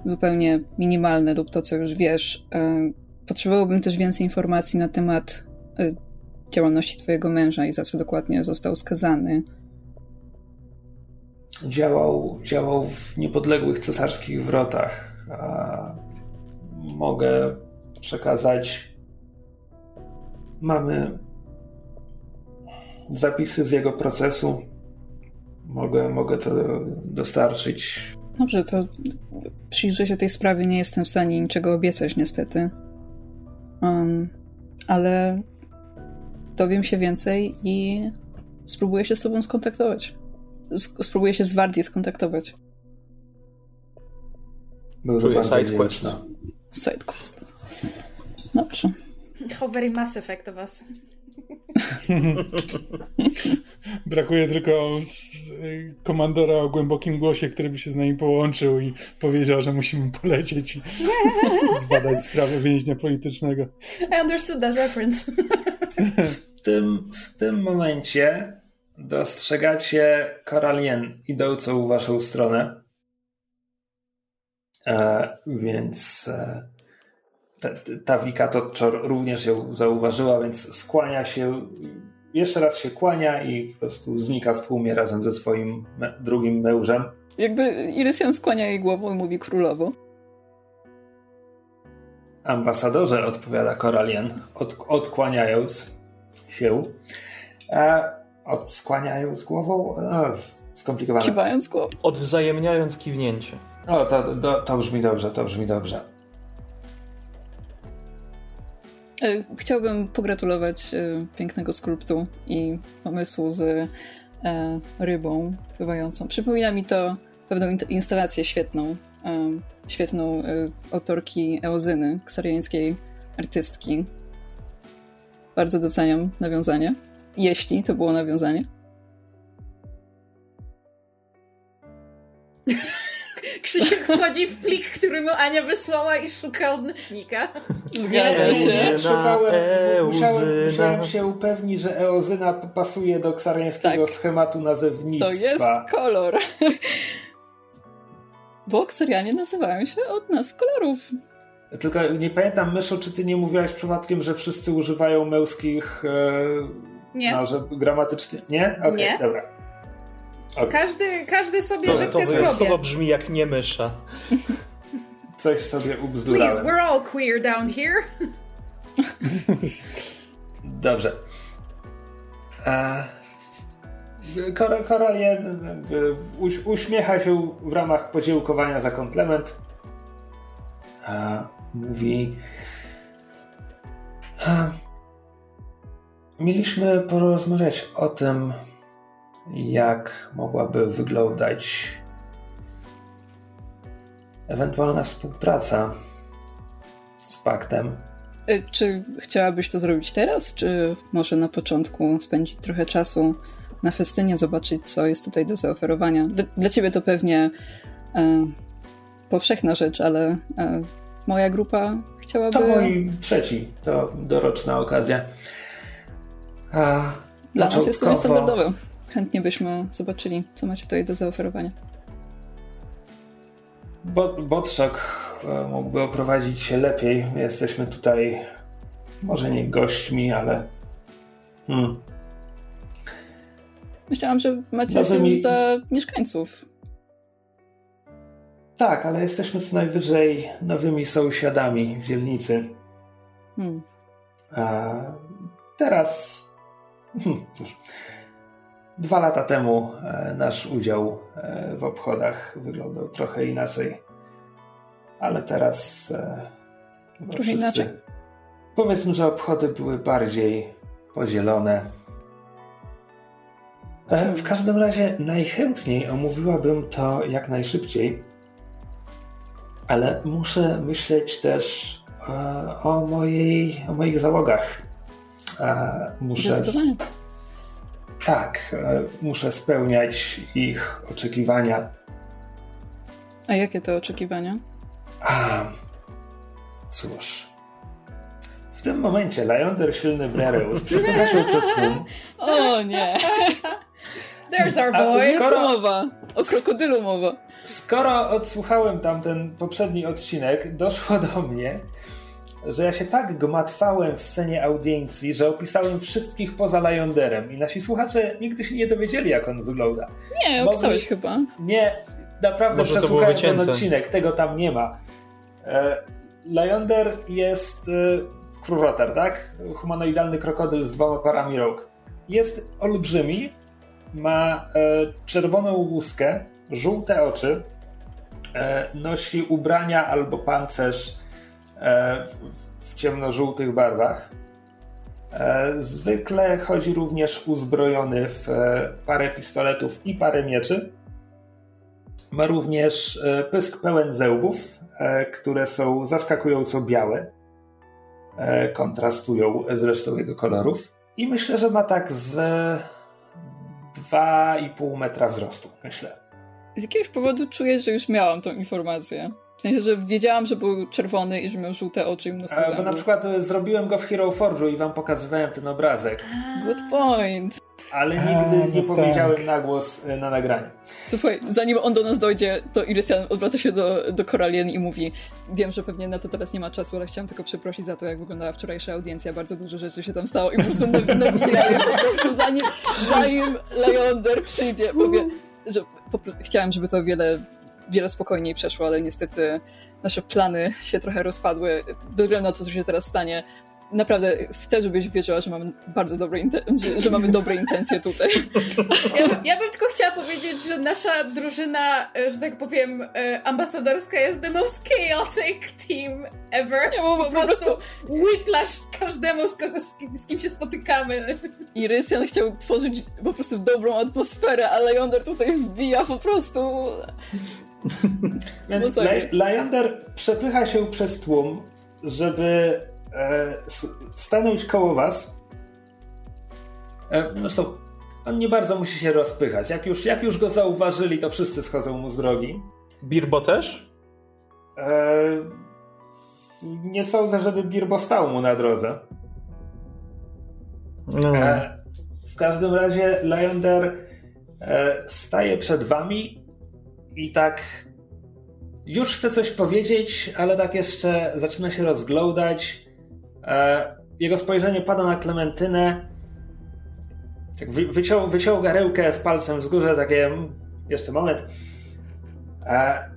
[0.06, 2.46] zupełnie minimalne lub to, co już wiesz.
[2.54, 2.92] E,
[3.28, 5.44] Potrzebowałbym też więcej informacji na temat
[5.80, 5.96] e,
[6.52, 9.44] działalności twojego męża i za co dokładnie został skazany.
[11.64, 15.16] Działał, działał w niepodległych cesarskich wrotach.
[15.32, 15.96] A
[16.82, 17.56] mogę
[18.02, 18.96] przekazać.
[20.62, 21.20] Mamy
[23.10, 24.62] zapisy z jego procesu.
[25.66, 26.52] Mogę, mogę to
[27.06, 28.02] dostarczyć.
[28.40, 28.88] Dobrze, to
[29.70, 30.66] przyjrzę się tej sprawie.
[30.66, 32.70] Nie jestem w stanie niczego obiecać, niestety.
[33.82, 34.30] Um,
[34.88, 35.42] ale
[36.56, 38.02] dowiem się więcej i
[38.66, 40.16] spróbuję się z tobą skontaktować.
[41.02, 42.54] Spróbuję się z Wardi skontaktować.
[45.22, 46.02] Czuję bardzo side quest.
[46.02, 46.20] wdzięczny.
[46.74, 47.54] Sidequest.
[48.54, 48.92] Dobrze.
[49.60, 50.84] How very Mass Effect of us.
[54.06, 55.00] Brakuje tylko
[55.64, 60.12] y, komandora o głębokim głosie, który by się z nami połączył i powiedział, że musimy
[60.12, 60.82] polecieć i
[61.88, 63.66] zbadać sprawę więźnia politycznego.
[64.02, 65.32] I understood that reference.
[66.58, 68.54] W tym, w tym momencie
[68.98, 72.82] dostrzegacie Koralien idącą w waszą stronę.
[74.88, 76.68] E, więc e,
[77.60, 77.70] ta,
[78.06, 81.68] ta Wika Totczor również ją zauważyła, więc skłania się,
[82.34, 86.60] jeszcze raz się kłania i po prostu znika w tłumie razem ze swoim me, drugim
[86.60, 87.04] mężem.
[87.38, 89.92] Jakby Irysian skłania jej głową i mówi królowo.
[92.44, 95.96] Ambasadorze, odpowiada Koralien, od, odkłaniając
[96.50, 96.82] się.
[97.70, 99.96] E, od, skłaniając głową?
[100.76, 101.26] Skomplikowane.
[101.26, 101.90] Kiwając głową.
[102.04, 103.58] Odwzajemniając kiwnięcie.
[103.88, 106.02] O, to, to, to brzmi dobrze, to brzmi dobrze.
[109.22, 113.88] E, Chciałbym pogratulować e, pięknego skulptu i pomysłu z e,
[115.00, 116.28] rybą pływającą.
[116.28, 117.16] Przypomina mi to
[117.50, 118.96] pewną in- instalację świetną,
[119.88, 120.44] świetną
[120.92, 122.96] autorki Eozyny, ksariańskiej
[123.38, 124.06] artystki.
[125.56, 126.94] Bardzo doceniam nawiązanie.
[127.38, 128.64] Jeśli to było nawiązanie.
[133.62, 137.48] Krzysiek wchodzi w plik, który mu Ania wysłała i szuka odnośnika.
[137.86, 138.66] Zgadza się.
[138.66, 139.54] nie, Szukałem,
[140.06, 144.16] musiałem, musiałem się upewnić, że eozyna pasuje do ksariańskiego Tak.
[144.16, 145.28] schematu To nazewnictwa.
[145.34, 146.38] jest kolor.
[148.68, 151.00] Bo kserianie nazywają się od nazw kolorów.
[151.80, 156.10] Tylko nie pamiętam, Myszu, czy ty nie mówiłaś przypadkiem, że wszyscy używają męskich e,
[157.16, 157.32] Nie.
[157.32, 158.40] No, że gramatycznie...
[158.50, 158.76] Nie?
[158.80, 159.18] Okej, Nie.
[159.22, 159.42] dobra.
[160.56, 160.70] Okej.
[160.70, 162.82] Każdy, każdy sobie To, to rzepkę wyjątkowo skrobie.
[162.84, 163.92] brzmi jak nie mysza.
[165.38, 166.66] Coś sobie Please, ubzdurałem.
[166.66, 167.96] we're all queer down here.
[170.64, 171.12] Dobrze.
[172.66, 173.04] E,
[174.58, 179.56] Kor- Koralien jakby uś, uśmiecha się w ramach podziękowania za komplement.
[181.08, 181.44] E,
[181.74, 182.36] mówi.
[184.48, 184.72] E,
[186.40, 188.54] mieliśmy porozmawiać o tym,
[189.54, 191.88] jak mogłaby wyglądać
[194.48, 195.94] ewentualna współpraca
[197.18, 197.96] z paktem.
[198.50, 203.36] Y, Czy chciałabyś to zrobić teraz, czy może na początku spędzić trochę czasu
[203.84, 206.28] na festynie, zobaczyć, co jest tutaj do zaoferowania?
[206.28, 207.50] Dla, dla ciebie to pewnie
[208.16, 208.46] e,
[209.30, 210.82] powszechna rzecz, ale e,
[211.28, 212.54] moja grupa chciałaby.
[212.54, 215.22] To mój trzeci, to doroczna okazja.
[216.76, 217.12] A,
[217.56, 218.72] Dla nas jest to niestandardowe.
[219.10, 221.72] Chętnie byśmy zobaczyli, co macie tutaj do zaoferowania.
[224.06, 227.26] Bo, Botrzak e, mógłby oprowadzić się lepiej.
[227.36, 228.40] My Jesteśmy tutaj
[229.24, 230.68] może nie gośćmi, ale
[231.68, 232.00] hmm,
[234.10, 236.66] Myślałam, że macie Może się mi- za mieszkańców.
[238.78, 242.70] tak, ale jesteśmy co najwyżej nowymi sąsiadami w dzielnicy.
[243.56, 243.82] Hmm.
[244.52, 244.94] A
[245.78, 246.45] teraz, hmm,
[247.54, 247.78] cóż,
[248.98, 254.02] dwa lata temu e, nasz udział e, w obchodach wyglądał trochę inaczej.
[255.20, 256.42] Ale teraz e,
[257.32, 257.86] Trochę inaczej?
[258.76, 260.74] Powiedzmy, że obchody były bardziej
[261.14, 261.82] podzielone.
[264.10, 268.24] E, W każdym razie najchętniej omówiłabym to jak najszybciej,
[269.88, 271.96] ale muszę myśleć też
[272.84, 274.82] o, mojej, o moich załogach.
[275.60, 276.62] E, Muszę,
[278.26, 281.90] tak, e, muszę spełniać ich oczekiwania.
[283.48, 284.58] A jakie to oczekiwania?
[285.22, 285.66] A,
[286.90, 287.48] cóż.
[288.74, 290.80] W tym momencie Lajonder Silny Brereus
[291.32, 292.06] się przez tłum.
[292.38, 293.18] O nie!
[294.52, 295.22] There's our boy.
[295.36, 296.06] skoro- mowa!
[296.36, 297.36] O krokodylu mowa.
[297.64, 301.80] Skoro odsłuchałem tamten poprzedni odcinek, doszło do mnie,
[302.68, 307.82] że ja się tak gmatwałem w scenie audiencji, że opisałem wszystkich poza Lajonderem i nasi
[307.82, 310.08] słuchacze nigdy się nie dowiedzieli, jak on wygląda.
[310.44, 311.38] Nie, Mogli- opisałeś chyba.
[311.60, 311.96] Nie,
[312.42, 314.98] naprawdę Może przesłuchałem ten odcinek, tego tam nie ma.
[315.66, 315.98] E,
[316.46, 317.92] Lajonder jest e,
[318.64, 319.52] krurotar, tak?
[319.76, 321.88] Humanoidalny krokodyl z dwoma parami rąk.
[322.30, 323.54] Jest olbrzymi,
[324.14, 324.80] ma e,
[325.26, 327.64] czerwoną łuskę, żółte oczy,
[328.56, 331.18] e, nosi ubrania albo pancerz
[331.82, 334.30] w- w ciemnożółtych barwach.
[335.34, 340.92] E, Zwykle chodzi również uzbrojony w e, parę pistoletów i parę mieczy.
[342.32, 344.56] Ma również e, pysk pełen zębów,
[345.00, 347.32] e, które są zaskakująco białe.
[348.38, 350.92] E, Kontrastują z resztą jego kolorów.
[351.18, 352.36] I myślę, że ma tak z
[354.12, 356.18] 2,5 metra wzrostu, myślę.
[356.78, 359.30] Z jakiegoś powodu czuję, że już miałam tą informację.
[359.58, 362.76] W sensie, że wiedziałam, że był czerwony i że miał żółte oczy i mnóstwo E,
[362.76, 366.26] Bo na przykład e, zrobiłem go w Hero Forge'u i wam pokazywałem ten obrazek,
[366.66, 367.60] Good point.
[367.92, 369.46] ale A, nigdy nie no powiedziałem tak.
[369.46, 370.68] na głos e, na nagraniu.
[371.12, 374.80] To słuchaj, zanim on do nas dojdzie, to Irysian odwraca się do, do Koralien i
[374.80, 375.12] mówi
[375.54, 378.06] wiem, że pewnie na to teraz nie ma czasu, ale chciałam tylko przeprosić za to,
[378.06, 379.34] jak wyglądała wczorajsza audiencja.
[379.34, 382.62] Bardzo dużo rzeczy się tam stało i po prostu naw- nawijają po prostu zanim,
[383.10, 384.94] zanim Leander przyjdzie.
[384.94, 385.28] Powie,
[385.68, 387.40] że po, chciałam, żeby to wiele,
[387.90, 389.60] wiele spokojniej przeszło, ale niestety
[390.04, 391.84] nasze plany się trochę rozpadły.
[392.10, 393.44] Bez względu na to, co się teraz stanie,
[393.92, 396.62] naprawdę chcę, żebyś wierzyła, że mamy bardzo dobre, inte-
[397.00, 398.30] że, mamy dobre intencje tutaj.
[399.20, 403.42] Ja, bym- ja bym tylko chciała powiedzieć, że nasza drużyna, e, że tak powiem, e,
[403.44, 406.92] ambasadorska jest the most chaotic team ever.
[407.02, 409.80] Bo po, po prostu prostu- whiplash z każdemu, z, kogo,
[410.16, 411.38] z kim się spotykamy.
[411.76, 416.86] I Rysian chciał tworzyć po prostu dobrą atmosferę, ale Yonder tutaj wbija po prostu.
[418.70, 418.98] Więc.
[418.98, 421.62] La- Lyander przepycha się przez tłum,
[422.04, 422.82] żeby
[423.14, 423.54] e,
[424.12, 425.36] stanąć koło was.
[427.12, 427.66] E, zresztą
[428.26, 429.70] on nie bardzo musi się rozpychać.
[429.70, 432.62] Jak już, jak już go zauważyli, to wszyscy schodzą mu z drogi.
[433.04, 433.90] Birbo też?
[434.78, 435.22] E,
[436.64, 439.00] nie sądzę, żeby Birbo stał mu na drodze.
[441.08, 441.38] No.
[441.38, 441.78] E,
[442.28, 443.98] w każdym razie Leander
[444.62, 446.45] e, staje przed wami
[447.16, 447.62] i tak
[448.86, 452.86] już chce coś powiedzieć, ale tak jeszcze zaczyna się rozglądać.
[453.44, 456.10] E, jego spojrzenie pada na Klementynę.
[457.60, 460.56] Tak wy, wyciął, wyciął garełkę z palcem wzgórze, takie mm,
[460.90, 461.46] jeszcze moment.
[462.66, 463.10] E,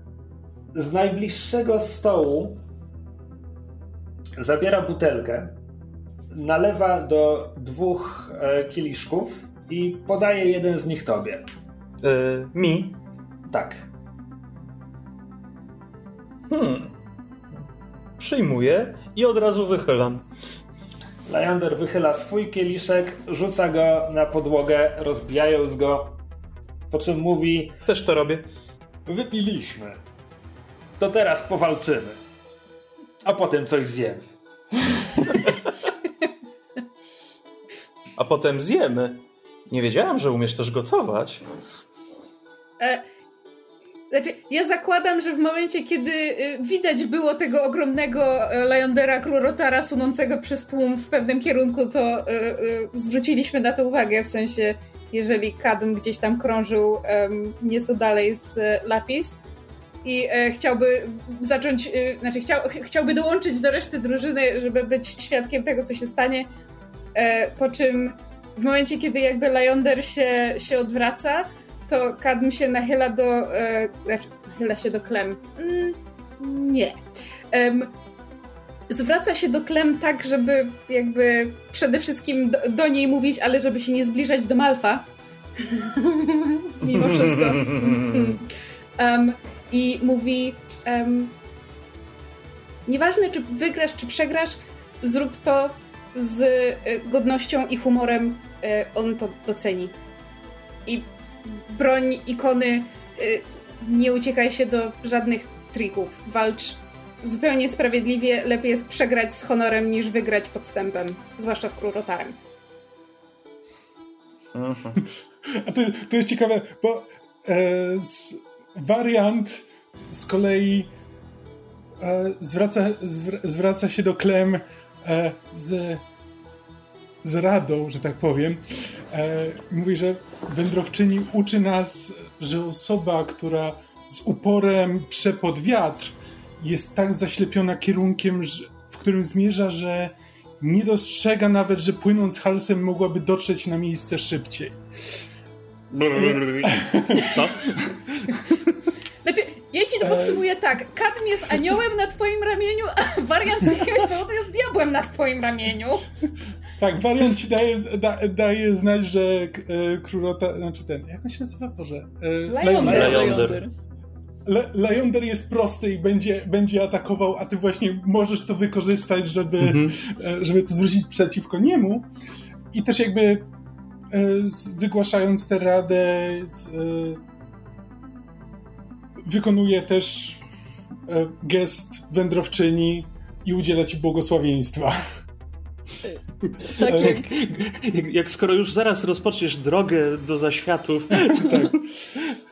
[0.74, 2.56] z najbliższego stołu
[4.38, 5.48] zabiera butelkę,
[6.30, 11.36] nalewa do dwóch e, kieliszków i podaje jeden z nich tobie.
[11.36, 11.44] E,
[12.54, 12.94] mi?
[13.52, 13.87] Tak.
[16.50, 16.90] Hmm.
[18.18, 20.20] Przyjmuję i od razu wychylam.
[21.32, 26.06] Leander wychyla swój kieliszek, rzuca go na podłogę, rozbijając go,
[26.90, 28.42] po czym mówi: Też to robię.
[29.06, 29.92] Wypiliśmy.
[30.98, 32.08] To teraz powalczymy.
[33.24, 34.20] A potem coś zjemy.
[38.16, 39.16] A potem zjemy.
[39.72, 41.40] Nie wiedziałam, że umiesz też gotować.
[42.80, 43.02] E,
[44.10, 49.82] znaczy, ja zakładam, że w momencie, kiedy y, widać było tego ogromnego e, Leondera Krurotara
[49.82, 54.74] sunącego przez tłum w pewnym kierunku, to y, y, zwróciliśmy na to uwagę, w sensie,
[55.12, 56.98] jeżeli Kadm gdzieś tam krążył
[57.62, 59.34] nieco dalej z e, Lapis.
[60.04, 61.02] I e, chciałby
[61.40, 66.06] zacząć, znaczy chciał, ch- chciałby dołączyć do reszty drużyny, żeby być świadkiem tego, co się
[66.06, 66.44] stanie,
[67.58, 68.12] po czym
[68.56, 71.44] w momencie, kiedy jakby Leonder się, się odwraca,
[71.90, 73.56] to Kadm się nachyla do.
[73.56, 75.36] E, znaczy, nachyla się do Klem.
[75.58, 76.92] Mm, nie.
[77.50, 77.86] Em,
[78.88, 83.80] zwraca się do Klem tak, żeby jakby przede wszystkim do, do niej mówić, ale żeby
[83.80, 85.04] się nie zbliżać do Malfa.
[86.82, 87.44] Mimo wszystko.
[88.98, 89.32] Em,
[89.72, 90.54] I mówi.
[90.84, 91.28] em,
[92.88, 94.50] Nieważne, czy wygrasz, czy przegrasz,
[95.02, 95.70] zrób to
[96.16, 98.38] z e, godnością i humorem.
[98.64, 99.88] e, On to doceni.
[100.86, 101.02] I
[101.78, 102.84] broń ikony,
[103.22, 103.40] y,
[103.88, 106.22] nie uciekaj się do żadnych trików.
[106.26, 106.74] Walcz
[107.22, 108.44] zupełnie sprawiedliwie.
[108.44, 111.06] Lepiej jest przegrać z honorem niż wygrać podstępem,
[111.38, 112.32] zwłaszcza z Krurotarem.
[115.66, 117.06] A to, to jest ciekawe, bo
[117.48, 117.54] e,
[117.98, 118.34] z,
[118.76, 119.62] wariant
[120.12, 120.88] z kolei
[122.02, 124.60] e, zwraca, zwr, zwraca się do Klem
[125.06, 125.98] e, z,
[127.24, 128.56] z radą, że tak powiem.
[129.12, 130.14] E, mówi, że
[130.48, 133.72] wędrowczyni uczy nas, że osoba, która
[134.06, 136.12] z uporem prze pod wiatr,
[136.64, 140.10] jest tak zaślepiona kierunkiem, że, w którym zmierza, że
[140.62, 144.72] nie dostrzega nawet, że płynąc halsem mogłaby dotrzeć na miejsce szybciej.
[147.34, 147.48] Co?
[149.22, 150.94] Znaczy, ja ci to E, podsumuję tak.
[150.94, 155.42] Kadm jest aniołem na twoim ramieniu, a wariant z jakiegoś powodu jest diabłem na twoim
[155.42, 155.88] ramieniu.
[156.80, 159.48] Tak, wariant ci daje, da, daje znać, że e,
[160.02, 161.68] królota, znaczy ten, jak on się nazywa?
[161.68, 161.96] Boże.
[162.22, 162.54] E.
[164.46, 169.58] Le, Leander jest prosty i będzie, będzie atakował, a ty właśnie możesz to wykorzystać, żeby,
[169.58, 169.88] Mhm.
[170.24, 172.02] e, żeby to zwrócić przeciwko niemu.
[172.74, 173.38] I też jakby e,
[174.42, 176.70] z, wygłaszając tę radę z, e,
[179.26, 180.36] wykonuje też
[181.08, 183.06] e, gest wędrowczyni
[183.46, 184.92] i udziela ci błogosławieństwa.
[186.80, 187.18] Tak E, jak
[187.94, 191.28] Jak, jak skoro już zaraz rozpoczniesz drogę do zaświatów, E,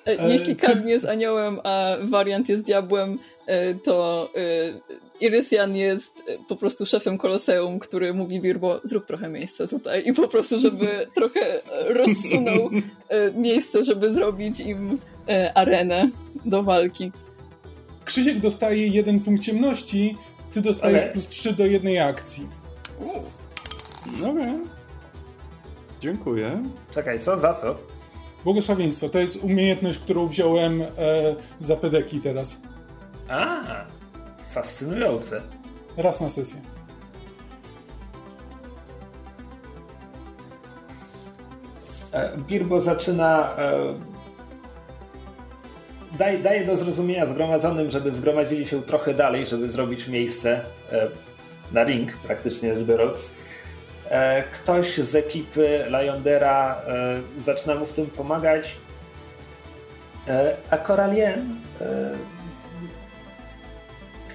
[0.06, 6.56] E, Jeśli Kadm jest aniołem, a wariant jest diabłem, e, to e, Irysian jest po
[6.56, 11.60] prostu szefem koloseum, który mówi Birbo, zrób trochę miejsca tutaj i po prostu, żeby trochę
[11.86, 12.70] rozsunął
[13.34, 14.98] miejsce, żeby zrobić im
[15.54, 16.08] arenę
[16.44, 17.12] do walki.
[18.04, 20.16] Krzysiek dostaje jeden punkt ciemności,
[20.52, 21.12] ty dostajesz Okej.
[21.12, 22.46] plus 3 do jednej akcji.
[24.30, 24.58] Okej.
[26.00, 26.62] Dziękuję.
[26.90, 27.38] Czekaj, co?
[27.38, 27.78] Za co?
[28.44, 30.86] Błogosławieństwo to jest umiejętność, którą wziąłem e,
[31.60, 32.60] za pedeki teraz.
[33.28, 33.62] A,
[34.50, 35.42] fascynujące.
[35.96, 36.60] Raz na sesję.
[42.12, 43.56] E, Birbo zaczyna.
[43.58, 43.94] E,
[46.18, 50.60] daje, daje do zrozumienia zgromadzonym, żeby zgromadzili się trochę dalej, żeby zrobić miejsce
[50.92, 51.08] e,
[51.72, 53.34] na ring, praktycznie rzecz biorąc.
[54.10, 58.76] E, ktoś z ekipy Liondera e, zaczyna mu w tym pomagać.
[60.28, 61.56] E, a Coralien.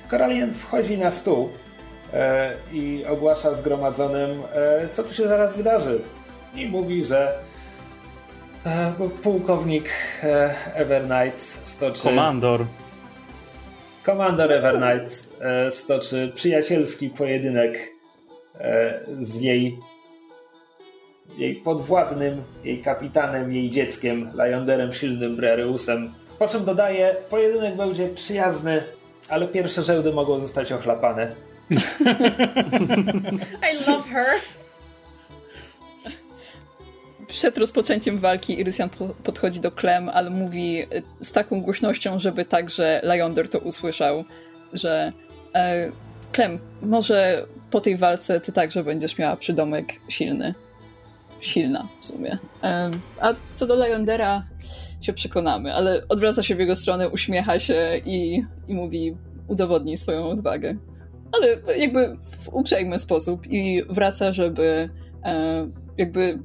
[0.09, 1.49] Coralien wchodzi na stół
[2.71, 4.43] i ogłasza zgromadzonym,
[4.93, 6.01] co tu się zaraz wydarzy.
[6.55, 7.39] I mówi, że
[9.23, 9.89] pułkownik
[10.73, 12.65] Evernight stoczy Komandor.
[14.03, 15.29] Komandor Evernight
[15.69, 17.91] stoczy przyjacielski pojedynek
[19.19, 19.79] z jej
[21.37, 26.13] jej podwładnym, jej kapitanem, jej dzieckiem, Lionderem Silnym Brereusem.
[26.39, 28.83] Po czym dodaje, pojedynek będzie przyjazny,
[29.29, 31.35] ale pierwsze żełdy mogą zostać ochlapane.
[33.71, 34.25] I love her.
[37.27, 38.89] Przed rozpoczęciem walki Irysian
[39.23, 40.85] podchodzi do Klem, ale mówi
[41.19, 44.23] z taką głośnością, żeby także Lyonder to usłyszał,
[44.73, 45.11] że
[45.55, 45.91] e,
[46.31, 50.53] Klem, może po tej walce ty także będziesz miała przydomek silny.
[51.41, 52.37] Silna w sumie.
[52.63, 52.91] E,
[53.21, 54.45] a co do Lyondera
[55.01, 59.15] się przekonamy, ale odwraca się w jego stronę, uśmiecha się i, i mówi
[59.47, 60.75] udowodnij swoją odwagę.
[61.31, 64.89] Ale jakby w uprzejmy sposób i wraca, żeby
[65.23, 65.67] e,
[65.97, 66.39] jakby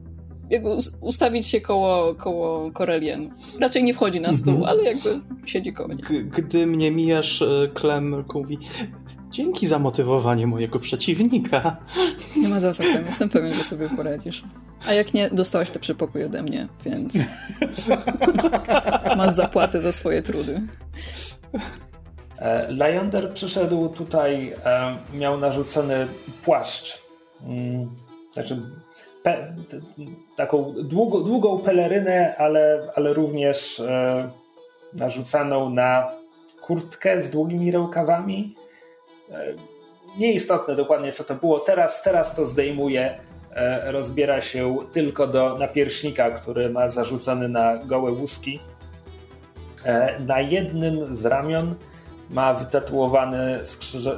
[0.50, 0.68] jakby
[1.00, 3.30] ustawić się koło, koło Corelien.
[3.60, 4.70] Raczej nie wchodzi na stół, mhm.
[4.70, 6.24] ale jakby siedzi koło niej.
[6.24, 8.58] Gdy mnie mijasz, Klem mówi
[9.30, 11.76] dzięki za motywowanie mojego przeciwnika.
[12.36, 12.82] Nie ma za co.
[12.82, 14.44] Jestem pewien, że sobie poradzisz.
[14.88, 17.14] A jak nie, dostałaś lepszy pokój ode mnie, więc
[19.16, 20.60] masz zapłatę za swoje trudy.
[22.38, 26.06] E, Lyonder przyszedł tutaj, e, miał narzucony
[26.44, 27.02] płaszcz.
[27.42, 27.90] Mm,
[28.32, 28.62] znaczy
[29.22, 29.55] pe,
[30.36, 34.30] taką długo, długą pelerynę, ale, ale również e,
[34.94, 36.10] narzucaną na
[36.62, 38.55] kurtkę z długimi rękawami.
[39.30, 39.55] E,
[40.18, 41.58] nieistotne dokładnie co to było.
[41.58, 43.18] Teraz, teraz to zdejmuje.
[43.55, 48.60] E, rozbiera się tylko do napierśnika, który ma zarzucony na gołe łuski.
[49.84, 51.74] E, na jednym z ramion
[52.30, 53.60] ma wytatuowany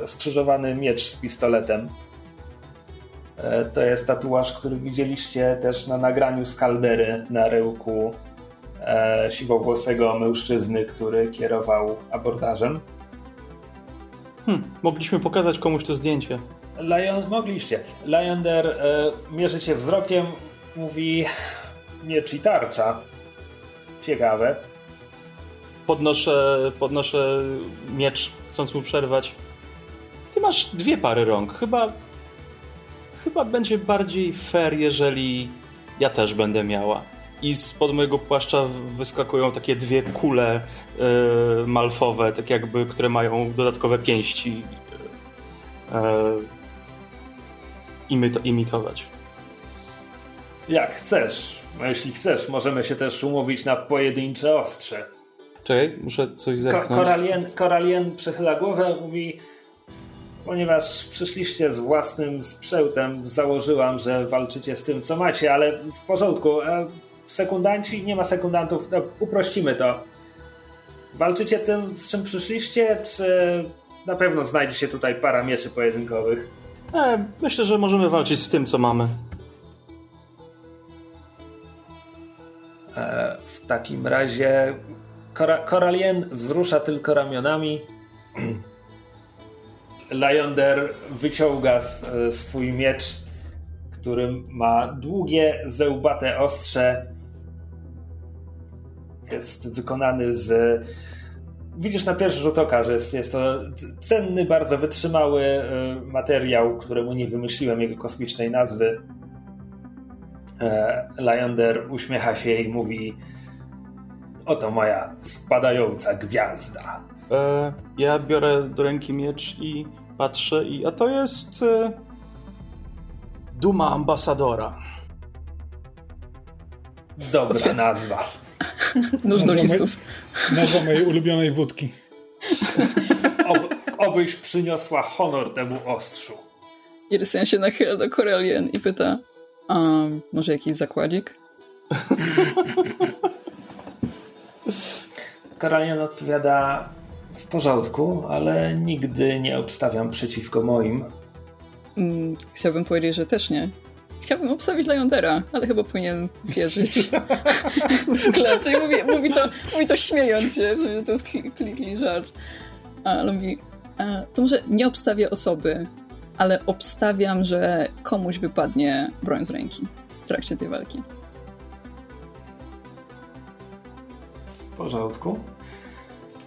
[0.06, 1.88] skrzyżowany miecz z pistoletem.
[3.72, 8.14] To jest tatuaż, który widzieliście też na nagraniu z kaldery na ryłku
[9.30, 12.80] siwowłosego mężczyzny, który kierował abordażem.
[14.48, 16.38] Hmm, mogliśmy pokazać komuś to zdjęcie.
[16.80, 17.80] Lion, mogliście.
[18.06, 20.26] Lionder e, mierzy cię wzrokiem,
[20.76, 21.24] mówi
[22.04, 23.00] miecz i tarcza.
[24.02, 24.56] Ciekawe.
[25.86, 27.42] Podnoszę, podnoszę
[27.96, 29.34] miecz, chcąc mu przerwać.
[30.34, 31.54] Ty masz dwie pary rąk.
[31.54, 31.92] Chyba
[33.24, 35.48] chyba będzie bardziej fair, jeżeli
[36.00, 37.02] ja też będę miała.
[37.42, 38.64] I spod mojego płaszcza
[38.96, 40.60] wyskakują takie dwie kule
[40.98, 41.04] yy,
[41.66, 44.62] malfowe, tak jakby, które mają dodatkowe pięści.
[48.10, 49.06] Yy, imitować.
[50.68, 51.58] Jak chcesz.
[51.80, 55.04] No jeśli chcesz, możemy się też umówić na pojedyncze ostrze.
[55.64, 56.88] Czekaj, muszę coś zerknąć.
[56.88, 59.38] Koralien, Koralien przechyla głowę, mówi
[60.48, 66.60] ponieważ przyszliście z własnym sprzętem, założyłam, że walczycie z tym, co macie, ale w porządku.
[67.28, 70.04] Sekundanci, nie ma sekundantów, no, uprościmy to.
[71.14, 73.64] Walczycie tym, z czym przyszliście, czy
[74.06, 76.48] na pewno znajdzie się tutaj para mieczy pojedynkowych?
[76.94, 79.08] E, myślę, że możemy walczyć z tym, co mamy.
[82.96, 84.74] E, w takim razie
[85.66, 87.80] Koralien wzrusza tylko ramionami.
[90.10, 93.16] Lyonder wyciąga e, swój miecz,
[93.92, 97.06] którym ma długie, zełbate ostrze.
[99.32, 100.82] Jest wykonany z.
[101.78, 103.60] Widzisz na pierwszy rzut oka, że jest, jest to
[104.00, 109.02] cenny, bardzo wytrzymały e, materiał, któremu nie wymyśliłem jego kosmicznej nazwy.
[110.60, 113.16] E, Lyonder uśmiecha się i mówi:
[114.46, 117.00] Oto moja spadająca gwiazda.
[117.30, 119.86] E, ja biorę do ręki miecz i
[120.18, 121.92] patrzę i a to jest e,
[123.52, 124.78] Duma Ambasadora.
[127.32, 128.24] Dobra nazwa.
[129.24, 129.96] Nóż do listów.
[130.52, 131.88] Nazwa mojej ulubionej wódki.
[133.46, 136.32] Ob, obyś przyniosła honor temu ostrzu.
[137.10, 139.18] Irsen się nachyla do Corelien i pyta,
[139.68, 139.80] a
[140.32, 141.34] może jakiś zakładzik?
[145.60, 146.88] Corelien odpowiada,
[147.38, 151.04] w porządku, ale nigdy nie obstawiam przeciwko moim.
[151.96, 153.68] Mm, chciałbym powiedzieć, że też nie.
[154.20, 156.98] Chciałbym obstawić Lyondera, ale chyba powinien wierzyć
[158.08, 158.72] w klepce.
[158.72, 161.24] I mówi, mówi, to, mówi to śmiejąc się, że to jest
[161.56, 162.32] klikli żart.
[163.04, 163.58] Ale mówi,
[164.34, 165.86] to może nie obstawię osoby,
[166.38, 169.86] ale obstawiam, że komuś wypadnie broń z ręki
[170.22, 171.02] w trakcie tej walki.
[174.46, 175.38] W porządku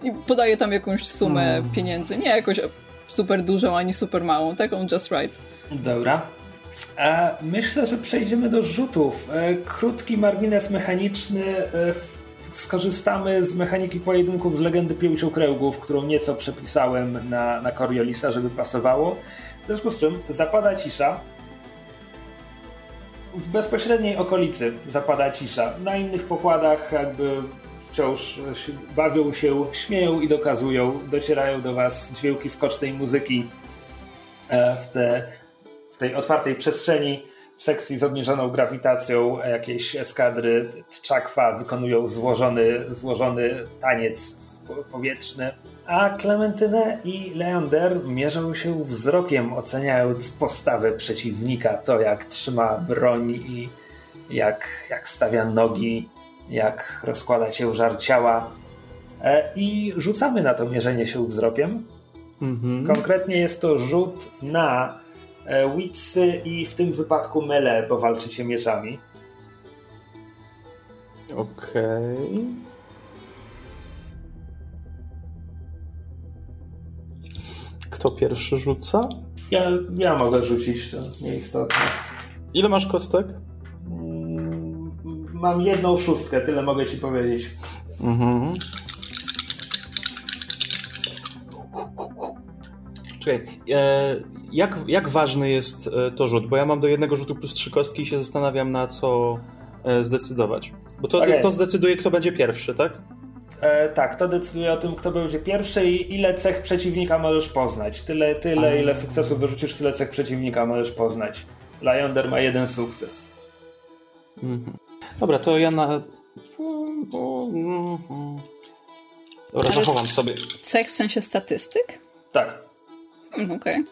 [0.02, 1.70] i podaje tam jakąś sumę hmm.
[1.70, 2.16] pieniędzy.
[2.16, 2.60] Nie jakąś
[3.08, 5.38] super dużą, ani super małą, taką just right.
[5.70, 6.22] Dobra.
[7.42, 9.28] Myślę, że przejdziemy do rzutów.
[9.32, 11.56] E, krótki margines mechaniczny.
[11.56, 11.94] E,
[12.52, 19.16] skorzystamy z mechaniki pojedynków z legendy pięciokręgów, którą nieco przepisałem na, na Coriolisa, żeby pasowało.
[19.62, 21.20] W związku z czym zapada cisza.
[23.34, 25.74] W bezpośredniej okolicy zapada cisza.
[25.84, 27.42] Na innych pokładach jakby
[27.90, 28.40] wciąż
[28.96, 31.08] bawią się, śmieją i dokazują.
[31.08, 33.46] Docierają do was dźwięki skocznej muzyki
[34.48, 35.32] e, w, te,
[36.02, 37.22] tej otwartej przestrzeni
[37.56, 44.38] w sekcji z obniżoną grawitacją jakieś eskadry Tczakwa wykonują złożony, złożony taniec
[44.92, 45.52] powietrzny,
[45.86, 53.68] a Klementynę i Leander mierzą się wzrokiem, oceniając postawę przeciwnika, to jak trzyma broń i
[54.30, 56.08] jak, jak stawia nogi,
[56.48, 58.50] jak rozkłada ciężar ciała.
[59.24, 61.86] E, I rzucamy na to mierzenie się wzrokiem.
[62.42, 62.86] Mhm.
[62.86, 65.01] Konkretnie jest to rzut na
[65.76, 68.98] Witsy i w tym wypadku mele, bo walczycie mieczami.
[71.36, 72.16] Okej.
[72.16, 72.72] Okay.
[77.90, 79.08] Kto pierwszy rzuca?
[79.50, 81.76] Ja, ja mogę rzucić, to nieistotne.
[82.54, 83.26] Ile masz kostek?
[83.90, 84.92] Mm,
[85.32, 87.50] mam jedną szóstkę, tyle mogę ci powiedzieć.
[88.00, 88.52] Mhm.
[93.24, 94.16] Czekaj, e,
[94.52, 96.48] jak, jak ważny jest e, to rzut?
[96.48, 99.38] Bo ja mam do jednego rzutu plus trzy kostki i się zastanawiam na co
[99.84, 100.72] e, zdecydować.
[101.00, 101.40] Bo to, okay.
[101.40, 102.92] to zdecyduje, kto będzie pierwszy, tak?
[103.60, 108.02] E, tak, to decyduje o tym, kto będzie pierwszy i ile cech przeciwnika możesz poznać.
[108.02, 111.46] Tyle, tyle ile sukcesów wyrzucisz, tyle cech przeciwnika możesz poznać.
[111.82, 113.32] Lionder ma jeden sukces.
[114.42, 114.76] Mhm.
[115.20, 116.02] Dobra, to ja na...
[119.52, 120.34] Dobra, zachowam sobie.
[120.62, 121.98] Cech w sensie statystyk?
[122.32, 122.61] Tak.
[123.36, 123.80] Mm, okej.
[123.80, 123.84] Okay.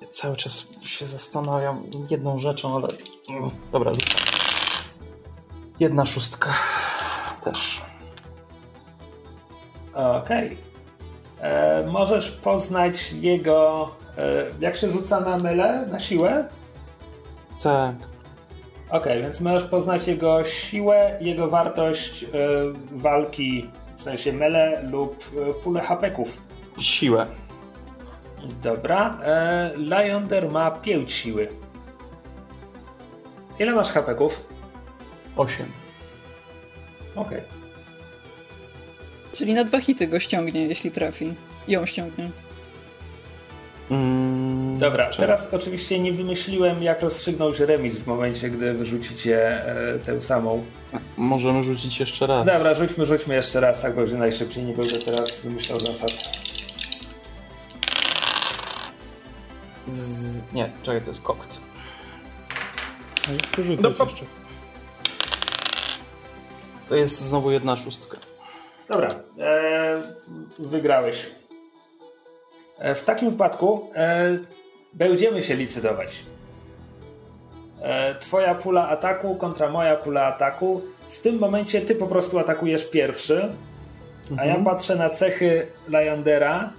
[0.00, 2.88] Ja cały czas się zastanawiam jedną rzeczą, ale.
[3.30, 3.92] Mm, dobra,
[5.80, 6.54] Jedna szóstka
[7.44, 7.82] też.
[9.94, 10.46] Okej.
[10.46, 10.56] Okay.
[11.40, 13.90] E, możesz poznać jego.
[14.18, 16.48] E, jak się rzuca na mylę, na siłę?
[17.62, 17.94] Tak.
[18.88, 22.28] Okej, okay, więc możesz poznać jego siłę, jego wartość e,
[22.92, 26.42] walki, w sensie mele lub e, pulę hapeków.
[26.78, 27.26] Siłę.
[28.62, 29.18] Dobra.
[29.22, 31.48] E, Lionder ma 5 siły.
[33.58, 34.46] Ile masz hapeków?
[35.36, 35.66] 8.
[37.16, 37.38] Okej.
[37.38, 37.56] Okay.
[39.32, 41.34] Czyli na dwa hity go ściągnie, jeśli trafi.
[41.68, 42.30] Ją ściągnie.
[43.90, 45.18] Mm, Dobra, czy...
[45.18, 50.64] teraz oczywiście nie wymyśliłem, jak rozstrzygnąć remis w momencie, gdy wyrzucicie e, tę samą.
[51.16, 52.46] Możemy rzucić jeszcze raz.
[52.46, 56.10] Dobra, rzućmy, rzućmy jeszcze raz, tak będzie najszybciej, nie będę teraz wymyślał zasad.
[60.52, 61.60] Nie, czekaj, to jest kokt.
[63.58, 64.24] Rzucać no, jeszcze.
[66.88, 68.16] To jest znowu jedna szóstka.
[68.88, 70.02] Dobra, e,
[70.58, 71.26] wygrałeś.
[72.78, 74.38] E, w takim wypadku e,
[74.92, 76.22] będziemy się licytować.
[77.82, 80.82] E, twoja pula ataku kontra moja pula ataku.
[81.08, 83.54] W tym momencie ty po prostu atakujesz pierwszy,
[84.30, 84.40] mhm.
[84.40, 84.64] a ja mhm.
[84.64, 86.72] patrzę na cechy Lyandera.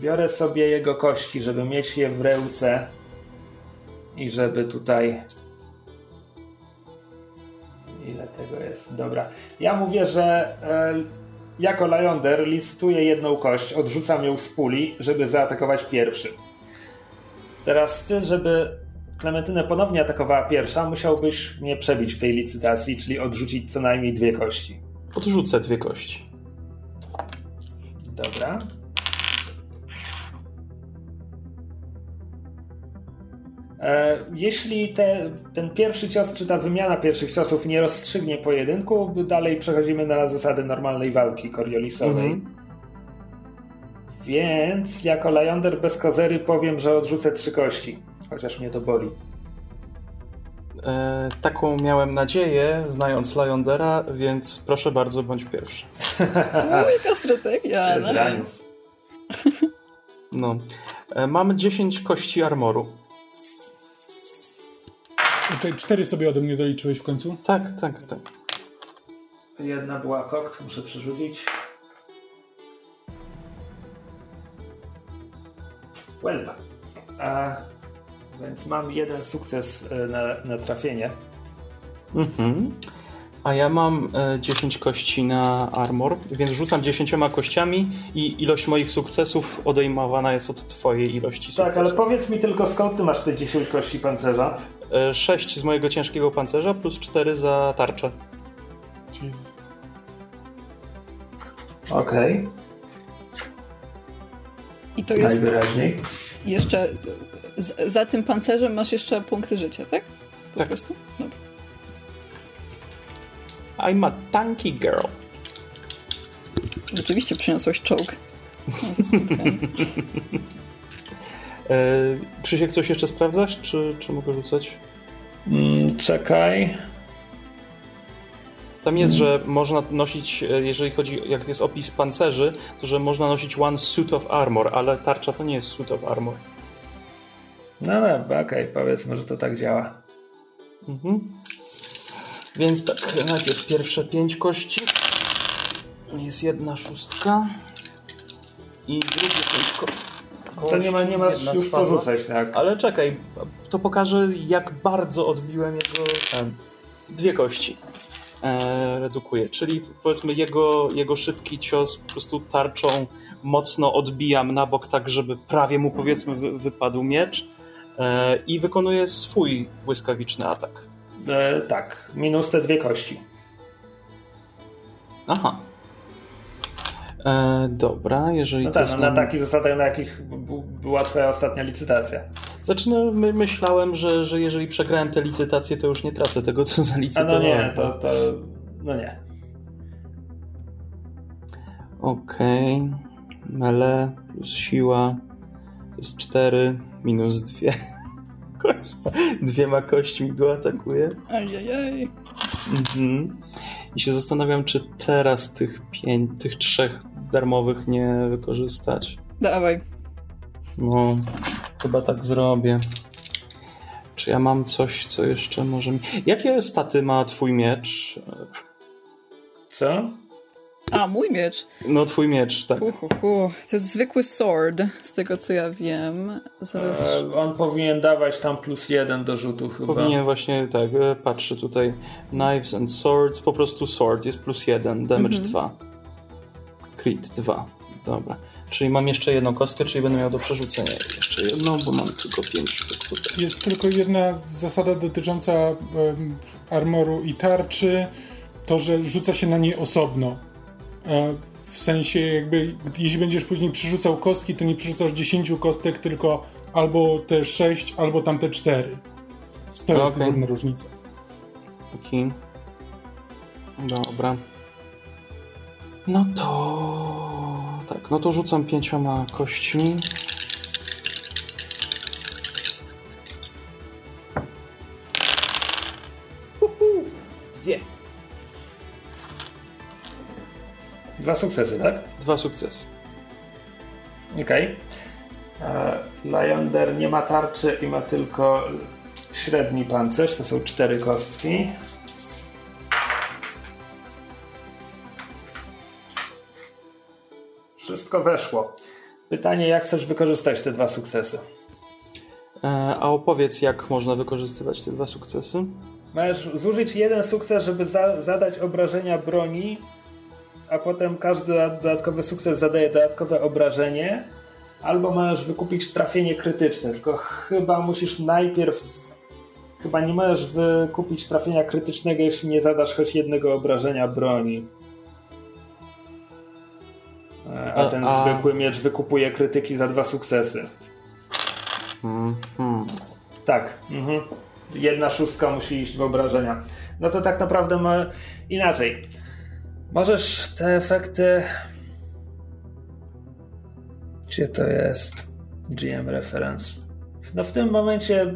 [0.00, 2.86] Biorę sobie jego kości, żeby mieć je w ręce
[4.16, 5.22] i żeby tutaj.
[8.06, 8.96] Ile tego jest?
[8.96, 9.28] Dobra.
[9.60, 10.94] Ja mówię, że e,
[11.58, 16.28] jako Lyonder licytuję jedną kość, odrzucam ją z puli, żeby zaatakować pierwszy.
[17.64, 18.82] Teraz ty, żeby
[19.22, 24.32] Klementynę ponownie atakowała pierwsza, musiałbyś mnie przebić w tej licytacji, czyli odrzucić co najmniej dwie
[24.32, 24.80] kości.
[25.14, 26.26] Odrzucę dwie kości.
[28.12, 28.58] Dobra.
[34.34, 40.06] Jeśli te, ten pierwszy cios, czy ta wymiana pierwszych ciosów nie rozstrzygnie pojedynku, dalej przechodzimy
[40.06, 42.26] na zasady normalnej walki Coriolisowej.
[42.32, 42.54] Mhm.
[44.24, 47.98] Więc jako Lyonder bez kozery powiem, że odrzucę trzy kości.
[48.30, 49.08] Chociaż mnie to boli.
[50.82, 55.84] E, taką miałem nadzieję, znając Lyondera, więc proszę bardzo, bądź pierwszy.
[57.04, 58.64] Jaka strategia, nice.
[60.32, 60.56] No.
[61.14, 62.86] E, mamy 10 kości armoru.
[65.52, 67.36] Tutaj cztery sobie ode mnie doliczyłeś w końcu?
[67.44, 68.18] Tak, tak, tak.
[69.58, 71.44] Jedna była kokt, muszę przerzucić.
[76.22, 76.50] Well.
[77.18, 77.56] A,
[78.40, 81.10] więc mam jeden sukces e, na, na trafienie.
[82.14, 82.74] Mhm.
[83.44, 88.90] A ja mam 10 e, kości na armor, więc rzucam 10 kościami i ilość moich
[88.90, 91.74] sukcesów odejmowana jest od twojej ilości sukcesów.
[91.74, 94.58] Tak, ale powiedz mi tylko skąd ty masz te 10 kości pancerza?
[95.12, 98.10] 6 z mojego ciężkiego pancerza plus 4 za tarczę.
[99.22, 99.56] Jesus.
[101.90, 102.48] Okej,
[104.96, 105.96] I to jest najwyraźniej.
[106.46, 106.88] jeszcze...
[107.56, 110.02] Z, za tym pancerzem masz jeszcze punkty życia, tak?
[110.52, 110.68] Po Tak.
[110.68, 110.94] prostu?
[111.18, 111.36] Dobra.
[113.78, 115.06] I'm a tanky girl.
[116.94, 118.16] Rzeczywiście przyniosłeś czołg.
[119.12, 119.44] No.
[119.44, 119.52] E,
[122.42, 124.76] Krzysiek, coś jeszcze sprawdzasz, czy, czy mogę rzucać?
[125.46, 126.76] Mm, czekaj.
[128.84, 133.28] Tam jest, że można nosić, e, jeżeli chodzi, jak jest opis pancerzy, to że można
[133.28, 136.34] nosić one suit of armor, ale tarcza to nie jest suit of armor.
[137.80, 139.94] No dobra, okej, powiedzmy, że to tak działa.
[140.88, 141.32] Mhm.
[142.56, 144.80] Więc tak, najpierw pierwsze pięć kości.
[146.18, 147.46] Jest jedna szóstka.
[148.88, 149.86] I drugie pięć ko-
[150.56, 150.70] kości.
[150.70, 152.50] To nie, ma, nie masz już co rzucać, tak?
[152.54, 153.16] Ale czekaj,
[153.68, 156.52] to pokaże jak bardzo odbiłem jego ten,
[157.08, 157.76] dwie kości.
[158.42, 163.06] E, redukuje, czyli powiedzmy jego, jego szybki cios po prostu tarczą
[163.42, 167.48] mocno odbijam na bok tak, żeby prawie mu powiedzmy wy, wypadł miecz
[167.98, 170.70] e, i wykonuje swój błyskawiczny atak.
[171.28, 173.20] E, tak, minus te dwie kości.
[175.26, 175.58] Aha.
[177.26, 180.22] E, dobra, jeżeli No tak, no, na nam- takich zasadach, na jakich
[180.82, 182.20] była twoja ostatnia licytacja.
[182.62, 186.64] Znaczy, no, my, myślałem, że, że jeżeli przegrałem tę licytację, to już nie tracę tego,
[186.64, 187.42] co A zalicytowałem.
[187.42, 188.08] no nie, to, to...
[188.82, 189.16] No nie.
[192.00, 192.90] Okej.
[193.50, 195.16] Mele plus siła
[195.90, 197.72] to jest 4 minus 2.
[199.42, 201.10] Dwiema kośćmi go atakuje.
[201.28, 202.08] Ajajaj.
[202.78, 203.36] Mhm.
[203.96, 207.02] I się zastanawiam, czy teraz tych pięć, tych trzech
[207.32, 209.18] darmowych nie wykorzystać.
[209.40, 209.80] Dawaj.
[210.78, 211.16] No,
[211.82, 212.78] chyba tak zrobię.
[214.16, 215.98] Czy ja mam coś, co jeszcze może mi...
[216.26, 218.20] Jakie staty ma twój miecz?
[219.68, 220.02] Co?
[220.90, 221.66] A, mój miecz.
[221.88, 222.78] No, twój miecz, tak.
[222.80, 223.50] Hu, hu, hu.
[223.70, 226.40] To jest zwykły sword, z tego co ja wiem.
[226.60, 227.06] Zaraz.
[227.06, 229.94] E, on powinien dawać tam plus jeden do rzutu chyba.
[229.94, 231.94] Powinien właśnie, tak, e, patrzę tutaj.
[232.30, 235.91] Knives and swords, po prostu sword jest plus jeden, damage 2.
[237.02, 237.66] Crit 2.
[238.06, 238.36] Dobra.
[238.70, 242.42] Czyli mam jeszcze jedną kostkę, czyli będę miał do przerzucenia jeszcze jedną, bo mam tylko
[242.52, 243.42] 5 sztuk tutaj.
[243.42, 246.36] Jest tylko jedna zasada dotycząca em,
[246.70, 248.06] armoru i tarczy,
[248.66, 250.36] to, że rzuca się na nie osobno.
[251.06, 256.46] E, w sensie jakby, jeśli będziesz później przerzucał kostki, to nie przerzucasz 10 kostek, tylko
[256.72, 258.98] albo te 6, albo tamte 4.
[259.86, 260.26] To jest Okej.
[260.26, 260.86] drobna różnica.
[261.92, 262.30] Taki.
[263.78, 264.36] Dobra.
[266.06, 267.82] No to.
[267.88, 269.96] Tak, no to rzucam pięcioma kośćmi.
[276.60, 277.04] Uhu,
[277.62, 277.80] Dwie.
[281.18, 281.94] Dwa sukcesy, tak?
[282.20, 282.86] Dwa sukcesy.
[284.42, 284.76] Okej.
[285.60, 288.68] E, Lyander nie ma tarczy i ma tylko
[289.32, 291.66] średni pancerz, to są cztery kostki.
[297.82, 298.72] Wszystko weszło.
[299.28, 301.38] Pytanie, jak chcesz wykorzystać te dwa sukcesy?
[302.64, 302.68] E,
[303.00, 305.64] A opowiedz, jak można wykorzystywać te dwa sukcesy?
[306.14, 309.78] Możesz zużyć jeden sukces, żeby za zadać obrażenia broni,
[310.70, 311.52] a potem każdy
[311.82, 314.24] dodatkowy sukces zadaje dodatkowe obrażenie,
[314.82, 318.84] albo możesz wykupić trafienie krytyczne, tylko chyba musisz najpierw
[319.82, 324.66] chyba nie możesz wykupić trafienia krytycznego, jeśli nie zadasz choć jednego obrażenia broni.
[327.50, 330.64] E, A ten a- zwykły miecz wykupuje krytyki za dwa sukcesy.
[332.04, 332.86] Mhm.
[333.44, 333.72] Tak.
[333.90, 334.20] Mhm.
[334.74, 336.62] Jedna szóstka musi iść w obrażenia.
[337.00, 338.06] No to tak naprawdę ma
[338.50, 339.02] inaczej.
[339.92, 341.42] Możesz te efekty.
[344.28, 345.32] Gdzie to jest?
[345.70, 346.72] GM reference.
[347.34, 348.34] No w tym momencie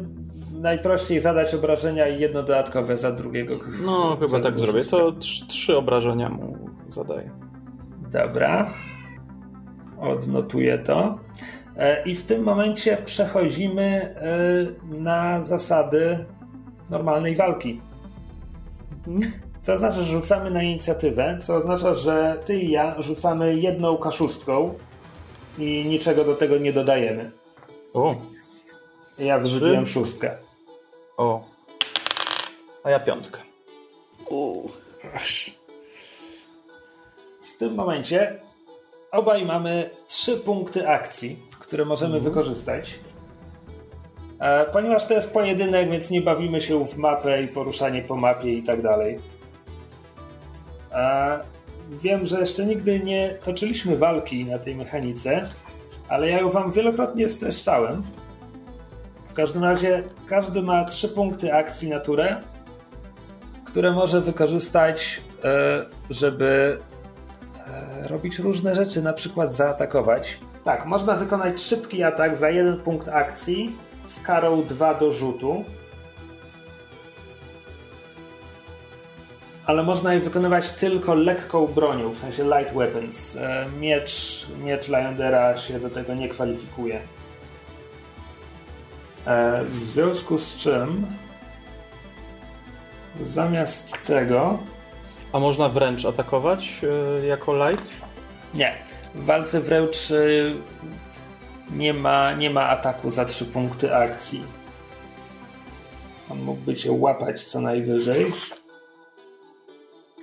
[0.53, 3.55] najprościej zadać obrażenia i jedno dodatkowe za drugiego.
[3.85, 4.81] No, chyba tak zrobię.
[4.81, 4.97] szóstkę.
[4.97, 7.31] To trz- trzy obrażenia mu zadaję.
[8.11, 8.73] Dobra.
[10.01, 11.19] Odnotuję to.
[11.77, 16.25] E, I w tym momencie przechodzimy e, na zasady
[16.89, 17.81] normalnej walki.
[19.61, 24.73] Co oznacza, że rzucamy na inicjatywę, co oznacza, że ty i ja rzucamy jedną kaszustką
[25.59, 27.31] i niczego do tego nie dodajemy.
[27.93, 28.15] O,
[29.19, 29.93] Ja wyrzuciłem Trzy.
[29.93, 30.37] szóstkę.
[31.17, 31.45] o.
[32.83, 33.39] A ja piątkę.
[34.29, 34.67] U.
[37.41, 38.39] W tym momencie
[39.11, 42.99] obaj mamy trzy punkty akcji, które możemy wykorzystać.
[44.39, 48.53] E, ponieważ to jest pojedynek, więc nie bawimy się w mapę i poruszanie po mapie
[48.53, 49.19] i tak dalej.
[50.91, 51.39] E,
[51.89, 55.49] wiem, że jeszcze nigdy nie toczyliśmy walki na tej mechanice,
[56.09, 58.03] ale ja ją wam wielokrotnie streszczałem.
[59.27, 62.41] W każdym razie każdy ma trzy punkty akcji na turę,
[63.65, 66.77] które może wykorzystać, e, żeby
[68.07, 70.39] robić różne rzeczy, na przykład zaatakować.
[70.63, 75.65] Tak, można wykonać szybki atak za jeden punkt akcji z karą 2 do rzutu.
[79.65, 83.35] Ale można je wykonywać tylko lekką bronią, w sensie light weapons.
[83.35, 86.99] E, Miecz, miecz Lyandera się do tego nie kwalifikuje.
[89.27, 91.05] E, W związku z czym
[93.21, 94.59] zamiast tego
[95.33, 96.81] A można wręcz atakować
[97.21, 97.91] e, jako light?
[98.53, 98.75] Nie.
[99.15, 100.55] W walce wręcz y,
[101.71, 104.43] nie ma, nie ma ataku za trzy punkty akcji.
[106.31, 108.33] On mógłby cię łapać co najwyżej.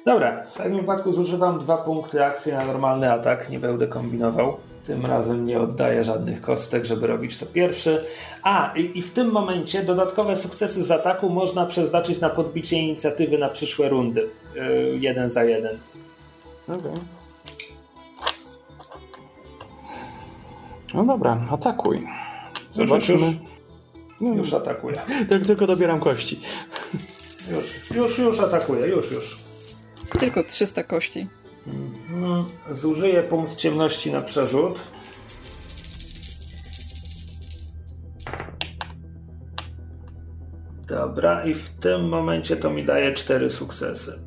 [0.06, 3.50] Dobra, w takim wypadku zużywam dwa punkty akcji na normalny atak.
[3.50, 4.56] Nie będę kombinował.
[4.86, 8.04] Tym razem nie oddaję żadnych kostek, żeby robić to pierwszy.
[8.42, 13.38] A, i, i w tym momencie dodatkowe sukcesy z ataku można przeznaczyć na podbicie inicjatywy
[13.38, 14.28] na przyszłe rundy.
[14.54, 15.78] Yy, jeden za jeden.
[16.68, 17.00] Okej.
[20.94, 22.06] No dobra, atakuj.
[22.70, 23.26] Zobaczymy.
[23.26, 23.34] Już,
[24.20, 25.00] No, już atakuję.
[25.28, 26.40] Tak, tylko dobieram kości.
[27.50, 29.36] Już, już, już atakuję, już, już.
[30.20, 31.28] Tylko 300 kości.
[31.66, 32.44] Mhm.
[32.70, 34.80] Zużyję punkt ciemności na przerzut.
[40.88, 44.18] Dobra, i w tym momencie to mi daje cztery sukcesy.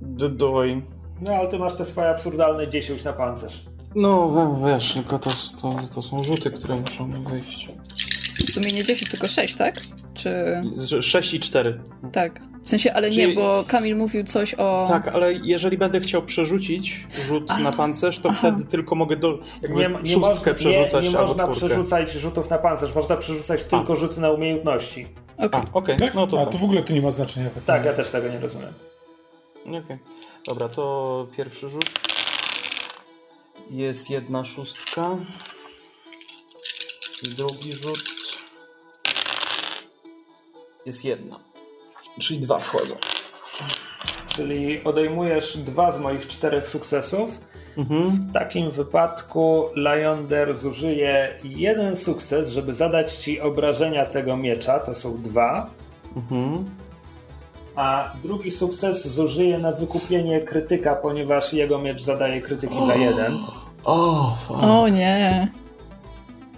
[0.00, 0.82] Dodoj.
[1.20, 3.64] No ale ty masz te swoje absurdalne 10 na pancerz.
[3.94, 5.30] No we- wiesz, tylko to,
[5.62, 7.68] to, to są rzuty, które muszą wyjść.
[8.46, 9.80] W sumie nie 10, tylko 6, tak?
[10.14, 10.60] Czy...
[11.02, 11.80] 6 i 4.
[12.12, 12.40] Tak.
[12.64, 14.84] W sensie, ale Czyli- nie, bo Kamil mówił coś o...
[14.88, 18.38] Tak, ale jeżeli będę chciał przerzucić rzut A, na pancerz, to aha.
[18.38, 21.66] wtedy tylko mogę do, jakby Nie, nie, szóstkę można, nie, przerzucać nie albo można czwórkę.
[21.66, 25.06] przerzucać rzutów na pancerz, można przerzucać tylko rzuty na umiejętności.
[25.38, 25.60] Okej.
[25.72, 26.14] A, okej, Tak?
[26.14, 26.58] no to A to.
[26.58, 27.50] w ogóle to nie ma znaczenia.
[27.50, 27.88] Tak, razie.
[27.88, 28.72] ja też tego nie rozumiem.
[29.66, 29.98] Okej.
[30.46, 31.84] Dobra, to pierwszy rzut.
[33.70, 35.16] Jest jedna szóstka.
[37.36, 38.04] Drugi rzut.
[40.86, 41.51] Jest jedna.
[42.20, 42.94] Czyli dwa wchodzą.
[44.28, 47.30] Czyli odejmujesz dwa z moich czterech sukcesów.
[47.78, 48.10] Mhm.
[48.10, 55.22] W takim wypadku Lyonder zużyje jeden sukces, żeby zadać ci obrażenia tego miecza, to są
[55.22, 55.70] dwa,
[56.16, 56.70] Mhm.
[57.76, 63.38] a drugi sukces zużyje na wykupienie krytyka, ponieważ jego miecz zadaje krytyki za jeden.
[63.84, 64.62] O, fuck.
[64.62, 65.48] O nie.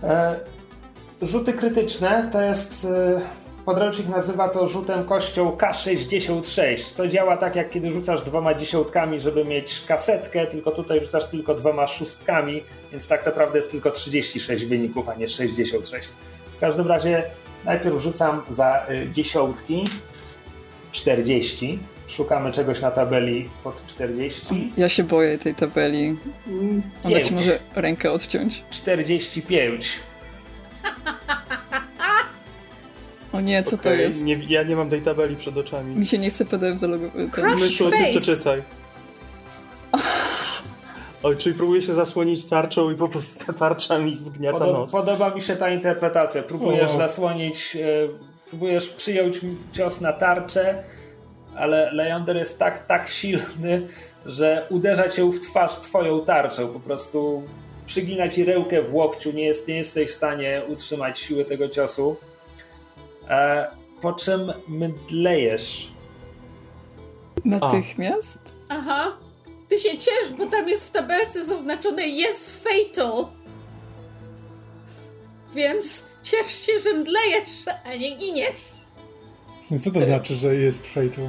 [0.03, 0.37] E,
[1.23, 2.85] rzuty krytyczne to jest.
[2.85, 3.21] E,
[3.65, 6.97] podręcznik nazywa to rzutem kością K66.
[6.97, 11.55] To działa tak, jak kiedy rzucasz dwoma dziesiątkami, żeby mieć kasetkę, tylko tutaj rzucasz tylko
[11.55, 12.63] dwoma szóstkami,
[12.93, 16.09] więc tak naprawdę jest tylko 36 wyników, a nie 66.
[16.57, 17.23] W każdym razie
[17.65, 19.85] najpierw rzucam za y, dziesiątki
[20.93, 21.79] 40.
[22.07, 24.73] Szukamy czegoś na tabeli pod 40.
[24.77, 26.17] Ja się boję tej tabeli.
[27.05, 27.29] Ona Pięć.
[27.29, 28.65] ci może rękę odciąć.
[28.71, 29.99] 45.
[33.35, 34.25] O nie, co to Okej, jest?
[34.25, 35.97] Nie, ja nie mam tej tabeli przed oczami.
[35.97, 37.31] Mi się nie chce PDF zalogować.
[37.33, 38.11] Crush Myszu, ty face.
[38.21, 38.63] przeczytaj.
[41.23, 44.93] Oj, czyli próbuję się zasłonić tarczą i po prostu ta tarcza mi wgniata Podoba, nos.
[44.93, 46.43] podoba mi się ta interpretacja.
[46.43, 46.97] Próbujesz O.
[46.97, 48.09] zasłonić, e,
[48.49, 49.41] próbujesz przyjąć
[49.73, 50.83] cios na tarczę,
[51.57, 53.87] ale Leander jest tak, tak silny,
[54.27, 56.69] że uderza cię w twarz twoją tarczą.
[56.69, 57.43] Po prostu
[57.87, 62.17] przygina ci rełkę w łokciu, nie, jest, nie jesteś w stanie utrzymać siły tego ciosu.
[63.31, 63.67] E,
[64.01, 65.93] po czym mdlejesz.
[67.45, 68.39] Natychmiast?
[68.69, 69.13] Aha.
[69.69, 73.27] Ty się ciesz, bo tam jest w tabelce zaznaczone jest fatal.
[75.55, 77.49] Więc ciesz się, że mdlejesz,
[77.85, 78.75] a nie giniesz.
[79.85, 81.29] Co to znaczy, że jest fatal?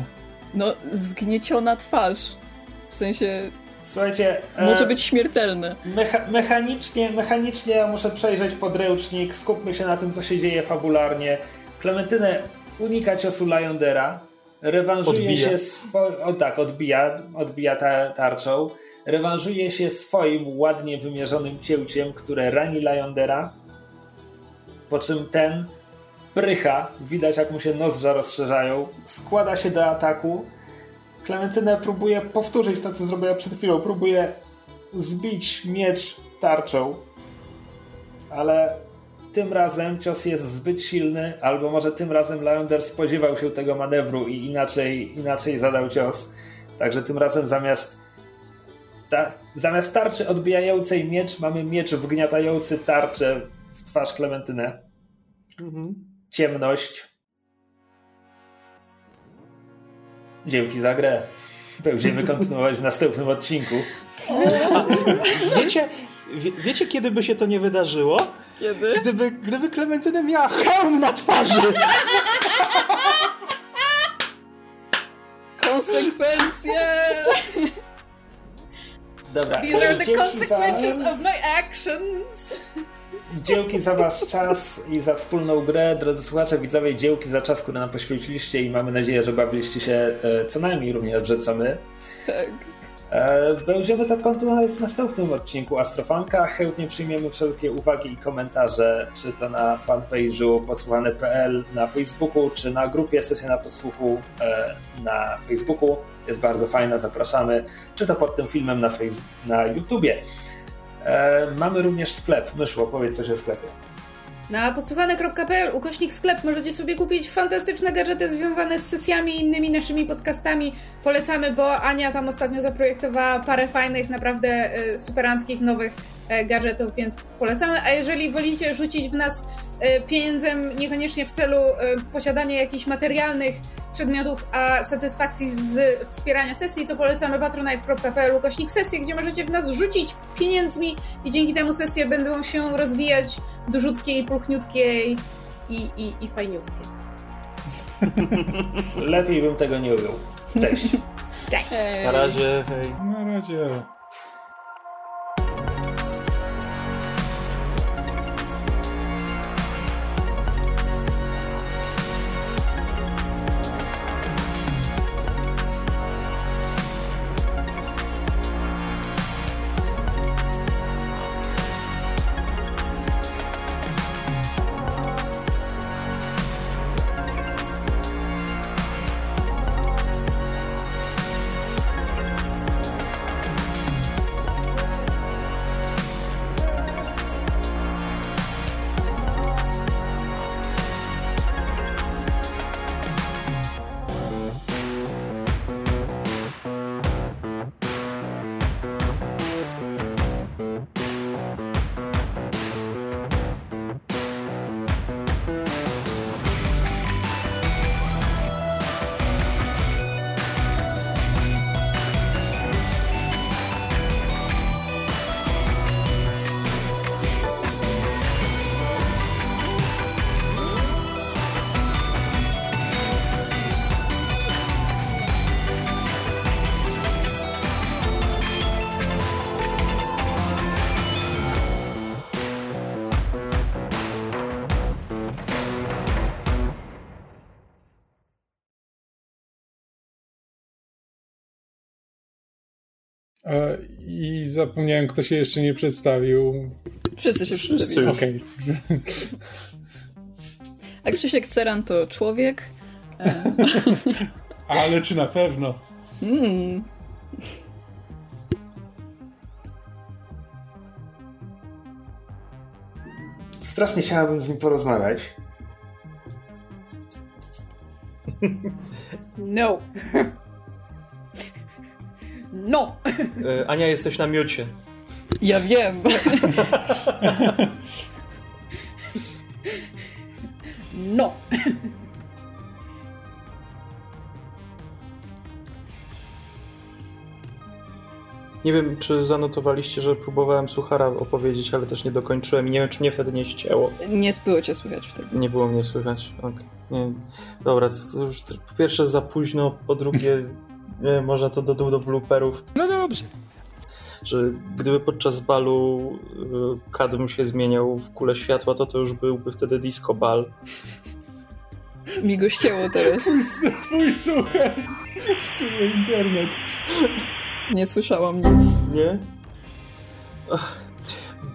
[0.53, 2.17] No, zgnieciona twarz.
[2.89, 3.51] W sensie,
[3.81, 4.41] Słuchajcie.
[4.55, 5.75] e, może być śmiertelne.
[5.85, 11.37] Mecha- mechanicznie, mechanicznie ja muszę przejrzeć podręcznik, skupmy się na tym, co się dzieje fabularnie.
[11.79, 12.41] Klementynę
[12.79, 14.19] unika ciosu Lyondera,
[14.61, 15.49] rewanżuje Odbija.
[15.49, 18.69] się swo- o tak, odbija, odbija ta- tarczą,
[19.05, 23.53] rewanżuje się swoim ładnie wymierzonym cięciem, które rani Lyondera,
[24.89, 25.65] po czym ten
[26.33, 30.45] prycha, widać jak mu się nozdrza rozszerzają, składa się do ataku.
[31.23, 34.33] Klementynę próbuje powtórzyć to, co zrobiła przed chwilą, próbuje
[34.93, 36.95] zbić miecz tarczą,
[38.29, 38.73] ale
[39.35, 44.27] tym razem cios jest zbyt silny, albo może tym razem Launder spodziewał się tego manewru
[44.27, 46.33] i inaczej, inaczej zadał cios.
[46.79, 47.97] Także tym razem zamiast,
[49.09, 53.41] ta, zamiast tarczy odbijającej miecz, mamy miecz wgniatający tarczę
[53.73, 54.79] w twarz Klementynę.
[55.59, 55.95] Mhm.
[56.29, 57.15] Ciemność.
[60.45, 61.21] Dzięki za grę.
[61.83, 63.75] Będziemy kontynuować w następnym odcinku.
[65.57, 65.89] Wiecie,
[66.33, 68.44] wie, wiecie, kiedy by się to nie wydarzyło?
[68.59, 68.93] Kiedy?
[69.01, 71.73] Gdyby, gdyby Klementyna miała hełm na twarzy!
[75.61, 76.95] Konsekwencje!
[79.33, 79.61] Dobra.
[79.61, 82.59] These are the consequences za, of my actions.
[83.43, 85.95] Dzięki za wasz czas i za wspólną grę.
[85.99, 90.15] Drodzy słuchacze, widzowie, dzięki za czas, który nam poświęciliście i mamy nadzieję, że bawiliście się
[90.41, 91.77] e, co najmniej równie dobrze co my.
[92.27, 92.49] Tak.
[93.15, 96.47] E, Będziemy to kontynuować w następnym odcinku Astrofanka.
[96.47, 102.87] Chętnie przyjmiemy wszelkie uwagi i komentarze, czy to na fanpage'u podsłuchane.pl na Facebooku, czy na
[102.87, 105.97] grupie Sesja na Podsłuchu e, na Facebooku.
[106.27, 107.65] Jest bardzo fajna, zapraszamy.
[107.95, 110.21] Czy to pod tym filmem na, face- na YouTubie.
[111.05, 112.55] E, Mamy również sklep.
[112.55, 113.67] Myszło, powiedz coś o sklepie.
[114.49, 120.05] Na podsłuchane.pl ukośnik sklep możecie sobie kupić fantastyczne gadżety związane z sesjami i innymi naszymi
[120.05, 120.73] podcastami.
[121.03, 125.93] Polecamy, bo Ania tam ostatnio zaprojektowała parę fajnych, naprawdę y, superanckich, nowych
[126.45, 127.81] gadżetów, więc polecamy.
[127.81, 129.45] A jeżeli wolicie rzucić w nas
[129.79, 131.73] e, pieniędzem niekoniecznie w celu e,
[132.13, 133.55] posiadania jakichś materialnych
[133.93, 135.79] przedmiotów, a satysfakcji z
[136.09, 140.95] wspierania sesji, to polecamy patronite.pl ukośnik sesję, gdzie możecie w nas rzucić pieniędzmi
[141.25, 143.37] i dzięki temu sesje będą się rozwijać
[143.67, 145.17] dużutkie i pulchniutkie i,
[145.69, 146.85] i, i fajniutkie.
[148.97, 150.13] Lepiej bym tego nie ujął.
[150.61, 150.87] Cześć.
[151.51, 151.69] Cześć!
[151.69, 152.05] Hej.
[152.05, 152.95] Na razie, hej.
[153.05, 153.94] Na razie.
[244.07, 246.69] I zapomniałem, kto się jeszcze nie przedstawił.
[247.17, 248.11] Wszyscy się przedstawili.
[248.11, 248.43] Okej.
[251.03, 252.63] A Krzysiek Ceran to człowiek.
[254.67, 255.79] Ale czy na pewno?
[256.23, 256.83] mm,
[263.61, 265.21] Strasznie chciałabym z nim porozmawiać.
[269.37, 269.79] No!
[272.55, 272.95] No!
[273.45, 274.67] E, Ania, jesteś na miucie.
[275.41, 276.01] ja wiem.
[280.93, 281.33] No!
[288.65, 292.89] Nie wiem, czy zanotowaliście, że próbowałem Suchara opowiedzieć, ale też nie dokończyłem i nie wiem,
[292.89, 293.91] czy mnie wtedy nie ścięło.
[294.09, 295.39] Nie było cię słychać wtedy.
[295.39, 296.33] Nie było mnie słychać.
[296.39, 296.63] Okay.
[296.91, 297.11] Nie.
[297.61, 300.43] Dobra, to, to już po pierwsze za późno, po drugie
[301.23, 302.63] można to dodać do blooperów.
[302.75, 303.23] No dobrze.
[304.23, 304.43] Że
[304.77, 305.99] gdyby podczas balu
[306.85, 310.51] y, kadm się zmieniał w kulę światła, to to już byłby wtedy disco bal.
[312.23, 313.23] Mi go ścięło teraz.
[313.23, 314.71] Twój, twój słuchaj
[315.43, 316.49] psuje internet.
[317.73, 318.87] Nie słyszałam nic.
[318.93, 319.19] Nie?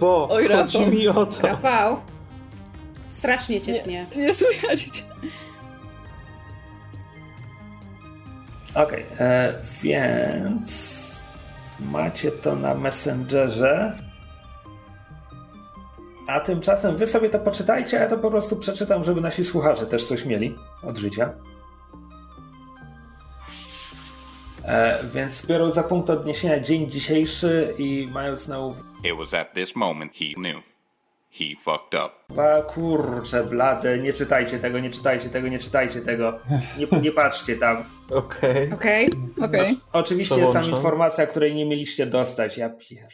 [0.00, 0.86] Bo Oj, chodzi Rafał.
[0.92, 1.42] mi o to.
[1.46, 2.00] Rafał!
[3.08, 4.06] Strasznie cię tnie.
[4.16, 5.02] Nie słychać cię.
[8.74, 11.10] Okej, e, więc
[11.80, 13.98] macie to na Messengerze.
[16.28, 19.86] A tymczasem wy sobie to poczytajcie, a ja to po prostu przeczytam, żeby nasi słuchacze
[19.86, 21.32] też coś mieli od życia.
[24.64, 28.84] E, więc biorąc za punkt odniesienia dzień dzisiejszy i mając na uwadze...
[29.04, 30.69] It was at this moment he knew.
[31.32, 32.10] He fucked up.
[32.66, 36.38] Kurczę, blade, nie czytajcie tego, nie czytajcie tego, nie czytajcie tego.
[36.78, 37.84] Nie, nie patrzcie tam.
[38.10, 38.72] Okej.
[38.72, 39.10] Okej?
[39.42, 39.76] Okej.
[39.92, 40.84] Oczywiście jest tam Przełączam.
[40.84, 42.58] informacja, której nie mieliście dostać.
[42.58, 43.08] Ja pier...